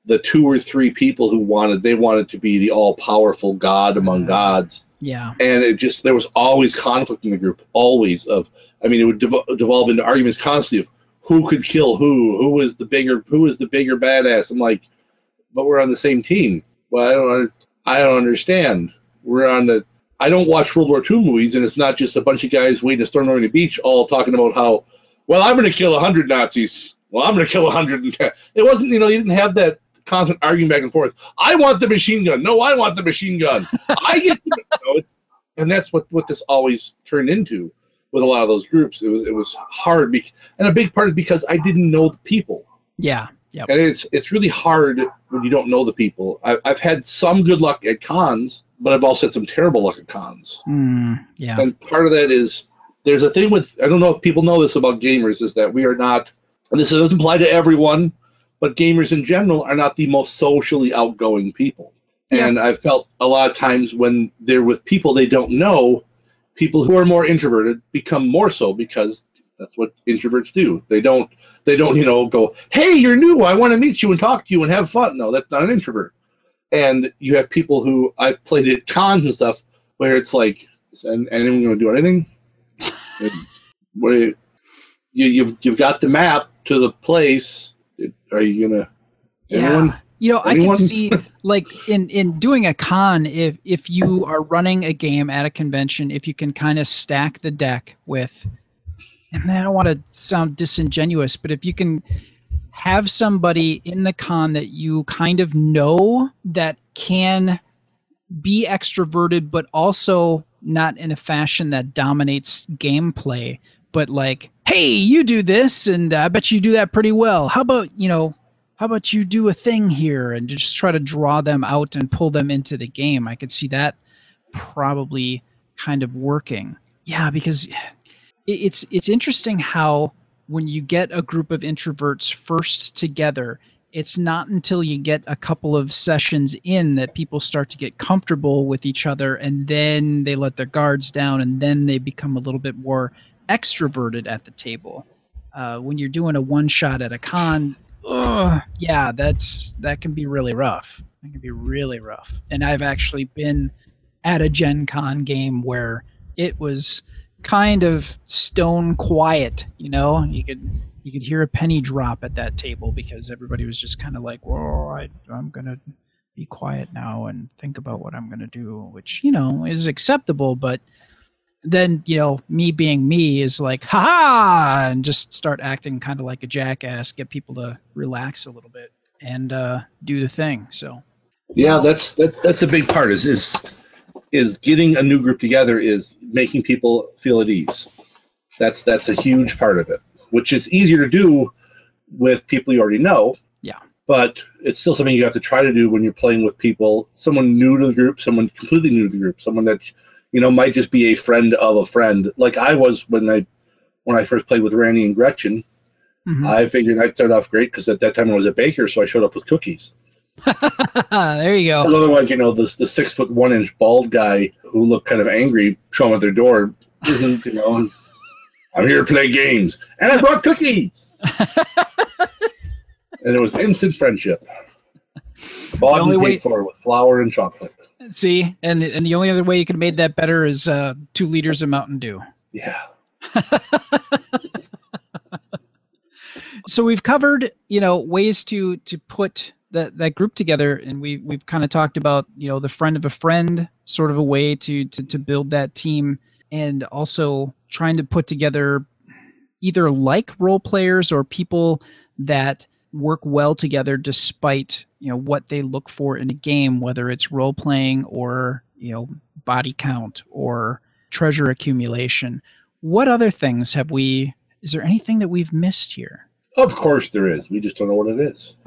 the 0.04 0.18
two 0.18 0.44
or 0.46 0.58
three 0.58 0.90
people 0.90 1.30
who 1.30 1.40
wanted 1.40 1.82
they 1.82 1.94
wanted 1.94 2.28
to 2.28 2.38
be 2.38 2.58
the 2.58 2.70
all 2.70 2.94
powerful 2.96 3.54
god 3.54 3.96
among 3.96 4.20
mm-hmm. 4.20 4.28
gods, 4.28 4.86
yeah. 5.00 5.34
and 5.40 5.62
it 5.62 5.76
just 5.76 6.02
there 6.02 6.14
was 6.14 6.26
always 6.34 6.78
conflict 6.78 7.24
in 7.24 7.30
the 7.30 7.36
group, 7.36 7.62
always 7.72 8.26
of 8.26 8.50
I 8.84 8.88
mean 8.88 9.00
it 9.00 9.04
would 9.04 9.20
devo- 9.20 9.58
devolve 9.58 9.90
into 9.90 10.04
arguments 10.04 10.40
constantly 10.40 10.86
of 10.86 10.90
who 11.22 11.48
could 11.48 11.64
kill 11.64 11.96
who, 11.96 12.38
who 12.38 12.50
was 12.50 12.76
the 12.76 12.86
bigger 12.86 13.24
who 13.28 13.42
was 13.42 13.58
the 13.58 13.68
bigger 13.68 13.96
badass. 13.96 14.50
I'm 14.50 14.58
like, 14.58 14.82
but 15.54 15.64
we're 15.64 15.80
on 15.80 15.90
the 15.90 15.96
same 15.96 16.22
team. 16.22 16.62
Well, 16.90 17.08
I 17.08 17.12
don't 17.12 17.52
I 17.86 17.98
don't 17.98 18.18
understand. 18.18 18.92
We're 19.22 19.48
on 19.48 19.66
the 19.66 19.84
I 20.18 20.28
don't 20.28 20.48
watch 20.48 20.76
World 20.76 20.90
War 20.90 21.02
II 21.08 21.24
movies, 21.24 21.54
and 21.54 21.64
it's 21.64 21.78
not 21.78 21.96
just 21.96 22.16
a 22.16 22.20
bunch 22.20 22.44
of 22.44 22.50
guys 22.50 22.82
waiting 22.82 23.00
to 23.00 23.06
storm 23.06 23.30
over 23.30 23.40
the 23.40 23.48
Beach, 23.48 23.78
all 23.78 24.06
talking 24.06 24.34
about 24.34 24.54
how, 24.54 24.84
well, 25.26 25.42
I'm 25.42 25.56
going 25.56 25.70
to 25.70 25.76
kill 25.76 25.98
hundred 25.98 26.28
Nazis. 26.28 26.96
Well, 27.10 27.26
I'm 27.26 27.34
going 27.34 27.46
to 27.46 27.50
kill 27.50 27.64
110. 27.64 28.30
It 28.54 28.62
wasn't, 28.62 28.92
you 28.92 28.98
know, 28.98 29.08
you 29.08 29.18
didn't 29.18 29.32
have 29.32 29.54
that 29.54 29.80
constant 30.10 30.38
arguing 30.42 30.68
back 30.68 30.82
and 30.82 30.92
forth. 30.92 31.14
I 31.38 31.54
want 31.54 31.78
the 31.80 31.88
machine 31.88 32.24
gun. 32.24 32.42
No, 32.42 32.60
I 32.60 32.74
want 32.74 32.96
the 32.96 33.02
machine 33.02 33.38
gun. 33.38 33.66
I 33.88 34.18
get, 34.18 34.40
you 34.44 34.52
know, 34.56 34.96
it's, 34.96 35.16
and 35.56 35.70
that's 35.70 35.92
what 35.92 36.06
what 36.10 36.26
this 36.26 36.42
always 36.42 36.96
turned 37.04 37.30
into 37.30 37.72
with 38.12 38.24
a 38.24 38.26
lot 38.26 38.42
of 38.42 38.48
those 38.48 38.66
groups. 38.66 39.02
It 39.02 39.08
was 39.08 39.26
it 39.26 39.34
was 39.34 39.56
hard, 39.70 40.10
bec- 40.12 40.32
and 40.58 40.66
a 40.66 40.72
big 40.72 40.92
part 40.92 41.10
is 41.10 41.14
because 41.14 41.44
I 41.48 41.56
didn't 41.58 41.90
know 41.90 42.08
the 42.08 42.18
people. 42.18 42.66
Yeah. 42.98 43.28
Yep. 43.52 43.66
And 43.68 43.80
it's 43.80 44.06
it's 44.12 44.30
really 44.32 44.48
hard 44.48 45.00
when 45.28 45.42
you 45.44 45.50
don't 45.50 45.68
know 45.68 45.84
the 45.84 45.92
people. 45.92 46.40
I, 46.44 46.58
I've 46.64 46.78
had 46.78 47.04
some 47.04 47.42
good 47.42 47.60
luck 47.60 47.84
at 47.84 48.00
cons, 48.00 48.64
but 48.78 48.92
I've 48.92 49.04
also 49.04 49.26
had 49.26 49.34
some 49.34 49.46
terrible 49.46 49.82
luck 49.84 49.98
at 49.98 50.08
cons. 50.08 50.62
Mm, 50.68 51.24
yeah. 51.36 51.60
And 51.60 51.78
part 51.80 52.06
of 52.06 52.12
that 52.12 52.30
is 52.30 52.64
there's 53.04 53.22
a 53.22 53.30
thing 53.30 53.50
with 53.50 53.76
I 53.82 53.88
don't 53.88 54.00
know 54.00 54.14
if 54.14 54.22
people 54.22 54.42
know 54.42 54.60
this 54.60 54.76
about 54.76 55.00
gamers 55.00 55.42
is 55.42 55.54
that 55.54 55.72
we 55.72 55.84
are 55.84 55.96
not, 55.96 56.32
and 56.70 56.80
this 56.80 56.90
doesn't 56.90 57.18
apply 57.18 57.38
to 57.38 57.52
everyone, 57.52 58.12
but 58.60 58.76
gamers 58.76 59.12
in 59.12 59.24
general 59.24 59.62
are 59.62 59.74
not 59.74 59.96
the 59.96 60.06
most 60.06 60.34
socially 60.34 60.94
outgoing 60.94 61.52
people. 61.52 61.92
Yeah. 62.30 62.46
And 62.46 62.58
I've 62.58 62.78
felt 62.78 63.08
a 63.18 63.26
lot 63.26 63.50
of 63.50 63.56
times 63.56 63.94
when 63.94 64.30
they're 64.38 64.62
with 64.62 64.84
people 64.84 65.12
they 65.12 65.26
don't 65.26 65.50
know, 65.50 66.04
people 66.54 66.84
who 66.84 66.96
are 66.96 67.06
more 67.06 67.26
introverted 67.26 67.82
become 67.90 68.28
more 68.28 68.50
so 68.50 68.72
because 68.72 69.26
that's 69.58 69.76
what 69.76 69.92
introverts 70.06 70.52
do. 70.52 70.84
They 70.88 71.00
don't 71.00 71.30
they 71.64 71.76
don't, 71.76 71.96
you 71.96 72.04
know, 72.04 72.26
go, 72.26 72.54
Hey, 72.70 72.94
you're 72.94 73.16
new, 73.16 73.42
I 73.42 73.54
want 73.54 73.72
to 73.72 73.78
meet 73.78 74.02
you 74.02 74.10
and 74.12 74.20
talk 74.20 74.46
to 74.46 74.54
you 74.54 74.62
and 74.62 74.70
have 74.70 74.90
fun. 74.90 75.16
No, 75.16 75.32
that's 75.32 75.50
not 75.50 75.62
an 75.62 75.70
introvert. 75.70 76.14
And 76.72 77.12
you 77.18 77.36
have 77.36 77.50
people 77.50 77.82
who 77.82 78.14
I've 78.16 78.42
played 78.44 78.68
at 78.68 78.86
cons 78.86 79.24
and 79.24 79.34
stuff 79.34 79.64
where 79.96 80.16
it's 80.16 80.32
like, 80.32 80.66
is 80.92 81.04
an- 81.04 81.28
anyone 81.30 81.62
going 81.62 81.78
to 81.78 81.84
do 81.84 81.90
anything? 81.90 82.26
Where 83.94 84.32
you, 85.12 85.26
you've 85.26 85.58
you've 85.62 85.76
got 85.76 86.00
the 86.00 86.08
map 86.08 86.48
to 86.66 86.78
the 86.78 86.92
place. 86.92 87.74
Are 88.32 88.40
you 88.40 88.68
gonna? 88.68 88.88
Anyone? 89.50 89.88
Yeah. 89.88 89.98
You 90.22 90.32
know, 90.34 90.42
I 90.44 90.54
can 90.54 90.76
see 90.76 91.10
like 91.42 91.88
in 91.88 92.10
in 92.10 92.38
doing 92.38 92.66
a 92.66 92.74
con 92.74 93.24
if 93.24 93.56
if 93.64 93.88
you 93.88 94.24
are 94.26 94.42
running 94.42 94.84
a 94.84 94.92
game 94.92 95.30
at 95.30 95.46
a 95.46 95.50
convention, 95.50 96.10
if 96.10 96.28
you 96.28 96.34
can 96.34 96.52
kind 96.52 96.78
of 96.78 96.86
stack 96.86 97.40
the 97.40 97.50
deck 97.50 97.96
with 98.04 98.46
and 99.32 99.50
I 99.50 99.62
don't 99.62 99.74
want 99.74 99.88
to 99.88 100.00
sound 100.10 100.56
disingenuous, 100.56 101.36
but 101.36 101.50
if 101.50 101.64
you 101.64 101.72
can 101.72 102.02
have 102.72 103.10
somebody 103.10 103.80
in 103.84 104.02
the 104.02 104.12
con 104.12 104.52
that 104.54 104.68
you 104.68 105.04
kind 105.04 105.40
of 105.40 105.54
know 105.54 106.30
that 106.44 106.78
can 106.94 107.60
be 108.40 108.66
extroverted 108.68 109.50
but 109.50 109.66
also 109.72 110.44
not 110.62 110.96
in 110.96 111.10
a 111.10 111.16
fashion 111.16 111.70
that 111.70 111.92
dominates 111.92 112.66
gameplay 112.66 113.58
but 113.92 114.08
like 114.08 114.50
hey 114.70 114.92
you 114.92 115.24
do 115.24 115.42
this 115.42 115.88
and 115.88 116.14
i 116.14 116.28
bet 116.28 116.52
you 116.52 116.60
do 116.60 116.70
that 116.70 116.92
pretty 116.92 117.10
well. 117.10 117.48
How 117.48 117.62
about 117.62 117.88
you 117.96 118.08
know 118.08 118.36
how 118.76 118.86
about 118.86 119.12
you 119.12 119.24
do 119.24 119.48
a 119.48 119.52
thing 119.52 119.90
here 119.90 120.30
and 120.30 120.48
just 120.48 120.76
try 120.76 120.92
to 120.92 121.00
draw 121.00 121.40
them 121.40 121.64
out 121.64 121.96
and 121.96 122.08
pull 122.10 122.30
them 122.30 122.52
into 122.52 122.76
the 122.76 122.86
game? 122.86 123.26
I 123.26 123.34
could 123.34 123.50
see 123.50 123.66
that 123.68 123.96
probably 124.52 125.42
kind 125.76 126.04
of 126.04 126.14
working. 126.14 126.76
Yeah 127.04 127.30
because 127.30 127.68
it's 128.46 128.86
it's 128.92 129.08
interesting 129.08 129.58
how 129.58 130.12
when 130.46 130.68
you 130.68 130.82
get 130.82 131.10
a 131.12 131.20
group 131.20 131.50
of 131.50 131.62
introverts 131.62 132.32
first 132.32 132.96
together 132.96 133.58
it's 133.92 134.16
not 134.16 134.46
until 134.46 134.84
you 134.84 134.98
get 134.98 135.24
a 135.26 135.34
couple 135.34 135.76
of 135.76 135.92
sessions 135.92 136.54
in 136.62 136.94
that 136.94 137.12
people 137.12 137.40
start 137.40 137.68
to 137.70 137.76
get 137.76 137.98
comfortable 137.98 138.66
with 138.66 138.86
each 138.86 139.04
other 139.04 139.34
and 139.34 139.66
then 139.66 140.22
they 140.22 140.36
let 140.36 140.56
their 140.56 140.64
guards 140.64 141.10
down 141.10 141.40
and 141.40 141.60
then 141.60 141.86
they 141.86 141.98
become 141.98 142.36
a 142.36 142.40
little 142.40 142.60
bit 142.60 142.76
more 142.76 143.10
extroverted 143.50 144.26
at 144.26 144.44
the 144.44 144.52
table. 144.52 145.06
Uh, 145.52 145.78
when 145.78 145.98
you're 145.98 146.08
doing 146.08 146.36
a 146.36 146.40
one 146.40 146.68
shot 146.68 147.02
at 147.02 147.12
a 147.12 147.18
con, 147.18 147.76
ugh, 148.06 148.62
yeah, 148.78 149.12
that's 149.12 149.72
that 149.80 150.00
can 150.00 150.12
be 150.12 150.24
really 150.24 150.54
rough. 150.54 151.02
It 151.24 151.32
can 151.32 151.40
be 151.40 151.50
really 151.50 152.00
rough. 152.00 152.32
And 152.50 152.64
I've 152.64 152.82
actually 152.82 153.24
been 153.24 153.70
at 154.24 154.40
a 154.40 154.48
Gen 154.48 154.86
Con 154.86 155.24
game 155.24 155.62
where 155.62 156.04
it 156.36 156.58
was 156.60 157.02
kind 157.42 157.82
of 157.82 158.18
stone 158.26 158.96
quiet, 158.96 159.66
you 159.78 159.90
know? 159.90 160.22
You 160.24 160.44
could 160.44 160.82
you 161.02 161.12
could 161.12 161.22
hear 161.22 161.42
a 161.42 161.48
penny 161.48 161.80
drop 161.80 162.22
at 162.22 162.34
that 162.34 162.56
table 162.56 162.92
because 162.92 163.30
everybody 163.30 163.64
was 163.64 163.80
just 163.80 163.98
kind 163.98 164.16
of 164.16 164.22
like, 164.22 164.44
"Whoa, 164.44 164.88
I, 164.88 165.08
I'm 165.32 165.50
gonna 165.50 165.78
be 166.36 166.46
quiet 166.46 166.88
now 166.92 167.26
and 167.26 167.48
think 167.58 167.78
about 167.78 168.00
what 168.00 168.14
I'm 168.14 168.28
gonna 168.28 168.46
do," 168.46 168.88
which 168.92 169.22
you 169.24 169.32
know 169.32 169.64
is 169.64 169.86
acceptable. 169.86 170.56
But 170.56 170.80
then 171.62 172.02
you 172.06 172.16
know, 172.16 172.40
me 172.48 172.72
being 172.72 173.06
me 173.06 173.42
is 173.42 173.60
like, 173.60 173.84
"Ha 173.84 173.98
ha!" 173.98 174.88
and 174.90 175.04
just 175.04 175.34
start 175.34 175.60
acting 175.62 176.00
kind 176.00 176.20
of 176.20 176.26
like 176.26 176.42
a 176.42 176.46
jackass, 176.46 177.12
get 177.12 177.28
people 177.28 177.54
to 177.56 177.78
relax 177.94 178.46
a 178.46 178.50
little 178.50 178.70
bit 178.70 178.92
and 179.20 179.52
uh, 179.52 179.80
do 180.04 180.20
the 180.20 180.28
thing. 180.28 180.66
So 180.70 181.02
Yeah, 181.54 181.78
that's 181.78 182.14
that's 182.14 182.40
that's 182.40 182.62
a 182.62 182.66
big 182.66 182.88
part. 182.88 183.10
Is 183.12 183.26
is 183.26 183.56
is 184.32 184.58
getting 184.58 184.96
a 184.96 185.02
new 185.02 185.20
group 185.20 185.40
together 185.40 185.78
is 185.78 186.16
making 186.22 186.62
people 186.62 187.08
feel 187.18 187.40
at 187.40 187.48
ease. 187.48 187.88
That's 188.58 188.82
that's 188.82 189.08
a 189.08 189.14
huge 189.14 189.58
part 189.58 189.78
of 189.78 189.88
it, 189.88 190.00
which 190.30 190.52
is 190.52 190.70
easier 190.70 190.98
to 190.98 191.08
do 191.08 191.52
with 192.16 192.46
people 192.46 192.72
you 192.72 192.80
already 192.80 192.98
know. 192.98 193.36
Yeah. 193.62 193.78
But 194.06 194.42
it's 194.62 194.80
still 194.80 194.94
something 194.94 195.14
you 195.14 195.24
have 195.24 195.32
to 195.34 195.40
try 195.40 195.62
to 195.62 195.72
do 195.72 195.90
when 195.90 196.02
you're 196.02 196.12
playing 196.12 196.44
with 196.44 196.58
people, 196.58 197.08
someone 197.14 197.54
new 197.54 197.78
to 197.78 197.86
the 197.86 197.94
group, 197.94 198.20
someone 198.20 198.48
completely 198.50 198.90
new 198.90 199.08
to 199.08 199.12
the 199.12 199.18
group, 199.18 199.40
someone 199.40 199.64
that 199.66 199.80
you 200.32 200.40
know 200.40 200.50
might 200.50 200.74
just 200.74 200.90
be 200.90 201.06
a 201.06 201.14
friend 201.14 201.54
of 201.54 201.76
a 201.76 201.86
friend, 201.86 202.30
like 202.36 202.56
I 202.56 202.74
was 202.74 203.08
when 203.08 203.28
I 203.30 203.46
when 204.04 204.16
I 204.16 204.24
first 204.24 204.46
played 204.46 204.62
with 204.62 204.72
Randy 204.74 205.04
and 205.06 205.14
Gretchen. 205.14 205.64
Mhm. 206.28 206.46
I 206.46 206.66
figured 206.68 206.98
I'd 206.98 207.14
start 207.14 207.30
off 207.32 207.50
great 207.50 207.70
because 207.70 207.88
at 207.88 208.00
that 208.00 208.14
time 208.14 208.30
I 208.30 208.34
was 208.34 208.46
a 208.46 208.52
baker, 208.52 208.86
so 208.88 209.02
I 209.02 209.06
showed 209.06 209.24
up 209.24 209.34
with 209.34 209.46
cookies. 209.46 209.92
there 211.10 211.56
you 211.56 211.70
go. 211.70 211.80
Otherwise, 211.82 212.30
you 212.30 212.36
know, 212.36 212.52
this 212.52 212.76
the 212.76 212.86
six 212.86 213.12
foot 213.14 213.30
one 213.30 213.52
inch 213.52 213.76
bald 213.78 214.10
guy 214.10 214.52
who 214.62 214.84
looked 214.84 215.06
kind 215.08 215.20
of 215.20 215.28
angry, 215.28 215.78
show 215.90 216.08
him 216.08 216.14
at 216.14 216.20
their 216.20 216.30
door, 216.30 216.72
isn't, 217.08 217.44
you 217.44 217.54
know, 217.54 217.90
I'm 218.74 218.86
here 218.88 219.04
to 219.04 219.04
play 219.12 219.30
games. 219.30 219.78
And 219.98 220.12
I 220.12 220.20
brought 220.20 220.42
cookies. 220.42 221.18
and 223.24 223.34
it 223.36 223.40
was 223.40 223.54
instant 223.54 223.94
friendship. 223.94 224.46
Bought 225.78 226.02
and 226.02 226.10
paid 226.10 226.16
way- 226.18 226.38
for 226.38 226.62
with 226.64 226.76
flour 226.76 227.20
and 227.22 227.32
chocolate. 227.32 227.74
See, 228.08 228.56
and 228.62 228.82
and 228.82 229.04
the 229.04 229.14
only 229.14 229.28
other 229.30 229.44
way 229.44 229.58
you 229.58 229.66
could 229.66 229.76
have 229.76 229.80
made 229.80 229.98
that 229.98 230.16
better 230.16 230.46
is 230.46 230.66
uh, 230.66 230.94
two 231.12 231.26
liters 231.26 231.60
of 231.60 231.68
Mountain 231.68 231.98
Dew. 231.98 232.22
Yeah. 232.50 232.80
so 236.66 236.82
we've 236.82 237.02
covered 237.02 237.52
you 237.68 237.80
know 237.80 237.98
ways 237.98 238.44
to 238.44 238.76
to 238.78 238.98
put 238.98 239.52
that 239.70 239.98
that 239.98 240.14
group 240.14 240.34
together 240.34 240.80
and 240.86 241.00
we 241.00 241.18
we've 241.18 241.46
kind 241.46 241.64
of 241.64 241.70
talked 241.70 241.96
about 241.96 242.26
you 242.36 242.48
know 242.48 242.58
the 242.58 242.68
friend 242.68 242.96
of 242.96 243.04
a 243.04 243.10
friend 243.10 243.68
sort 243.84 244.10
of 244.10 244.16
a 244.16 244.22
way 244.22 244.54
to 244.56 244.84
to 244.86 245.02
to 245.02 245.18
build 245.18 245.50
that 245.50 245.74
team 245.74 246.18
and 246.50 246.84
also 246.84 247.54
trying 247.68 247.96
to 247.96 248.04
put 248.04 248.26
together 248.26 248.84
either 249.60 249.90
like 249.90 250.32
role 250.38 250.60
players 250.60 251.12
or 251.12 251.22
people 251.22 251.82
that 252.18 252.66
work 252.92 253.20
well 253.24 253.54
together 253.54 253.96
despite 253.96 254.86
you 255.00 255.08
know 255.08 255.16
what 255.16 255.48
they 255.48 255.62
look 255.62 255.88
for 255.88 256.16
in 256.16 256.30
a 256.30 256.34
game 256.34 256.80
whether 256.80 257.10
it's 257.10 257.32
role 257.32 257.52
playing 257.52 258.04
or 258.04 258.62
you 258.78 258.92
know 258.92 259.08
body 259.44 259.72
count 259.72 260.22
or 260.30 260.80
treasure 261.10 261.50
accumulation 261.50 262.40
what 262.80 263.08
other 263.08 263.30
things 263.30 263.74
have 263.74 263.90
we 263.90 264.34
is 264.62 264.72
there 264.72 264.82
anything 264.82 265.18
that 265.18 265.28
we've 265.28 265.52
missed 265.52 265.94
here 265.94 266.28
Of 266.56 266.74
course 266.76 267.10
there 267.10 267.28
is. 267.28 267.48
We 267.50 267.60
just 267.60 267.76
don't 267.78 267.88
know 267.88 267.94
what 267.94 268.08
it 268.08 268.20
is. 268.20 268.56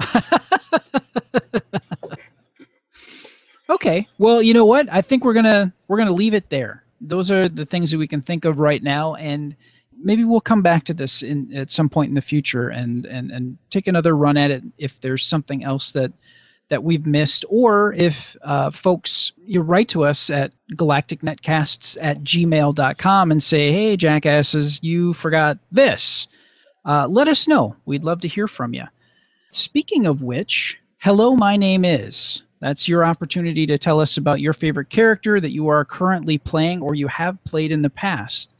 Okay. 3.70 4.06
Well, 4.18 4.42
you 4.42 4.52
know 4.54 4.66
what? 4.66 4.88
I 4.92 5.00
think 5.00 5.24
we're 5.24 5.32
gonna 5.32 5.72
we're 5.88 5.96
gonna 5.98 6.12
leave 6.12 6.34
it 6.34 6.50
there. 6.50 6.84
Those 7.00 7.30
are 7.30 7.48
the 7.48 7.64
things 7.64 7.90
that 7.90 7.98
we 7.98 8.06
can 8.06 8.20
think 8.20 8.44
of 8.44 8.58
right 8.58 8.82
now, 8.82 9.14
and 9.14 9.56
maybe 10.04 10.22
we'll 10.22 10.40
come 10.40 10.62
back 10.62 10.84
to 10.84 10.94
this 10.94 11.22
in 11.22 11.52
at 11.54 11.70
some 11.70 11.88
point 11.88 12.10
in 12.10 12.14
the 12.14 12.22
future 12.22 12.68
and 12.68 13.06
and 13.06 13.30
and 13.30 13.58
take 13.70 13.86
another 13.86 14.16
run 14.16 14.36
at 14.36 14.50
it 14.50 14.62
if 14.78 15.00
there's 15.00 15.26
something 15.26 15.64
else 15.64 15.92
that 15.92 16.12
that 16.68 16.82
we've 16.82 17.06
missed, 17.06 17.44
or 17.48 17.92
if 17.94 18.36
uh, 18.42 18.70
folks 18.70 19.32
you 19.44 19.60
write 19.60 19.88
to 19.88 20.04
us 20.04 20.30
at 20.30 20.52
galacticnetcasts 20.72 21.98
at 22.00 22.22
gmail.com 22.24 23.30
and 23.30 23.42
say, 23.42 23.70
hey, 23.70 23.96
jackasses, 23.96 24.82
you 24.82 25.12
forgot 25.12 25.58
this. 25.70 26.26
Uh, 26.84 27.06
let 27.08 27.28
us 27.28 27.46
know. 27.46 27.76
We'd 27.84 28.04
love 28.04 28.20
to 28.22 28.28
hear 28.28 28.48
from 28.48 28.74
you. 28.74 28.84
Speaking 29.50 30.06
of 30.06 30.22
which, 30.22 30.80
hello, 30.98 31.36
my 31.36 31.56
name 31.56 31.84
is. 31.84 32.42
That's 32.60 32.88
your 32.88 33.04
opportunity 33.04 33.66
to 33.66 33.76
tell 33.76 34.00
us 34.00 34.16
about 34.16 34.40
your 34.40 34.54
favorite 34.54 34.88
character 34.88 35.38
that 35.38 35.52
you 35.52 35.68
are 35.68 35.84
currently 35.84 36.38
playing 36.38 36.80
or 36.80 36.94
you 36.94 37.08
have 37.08 37.42
played 37.44 37.72
in 37.72 37.82
the 37.82 37.90
past. 37.90 38.53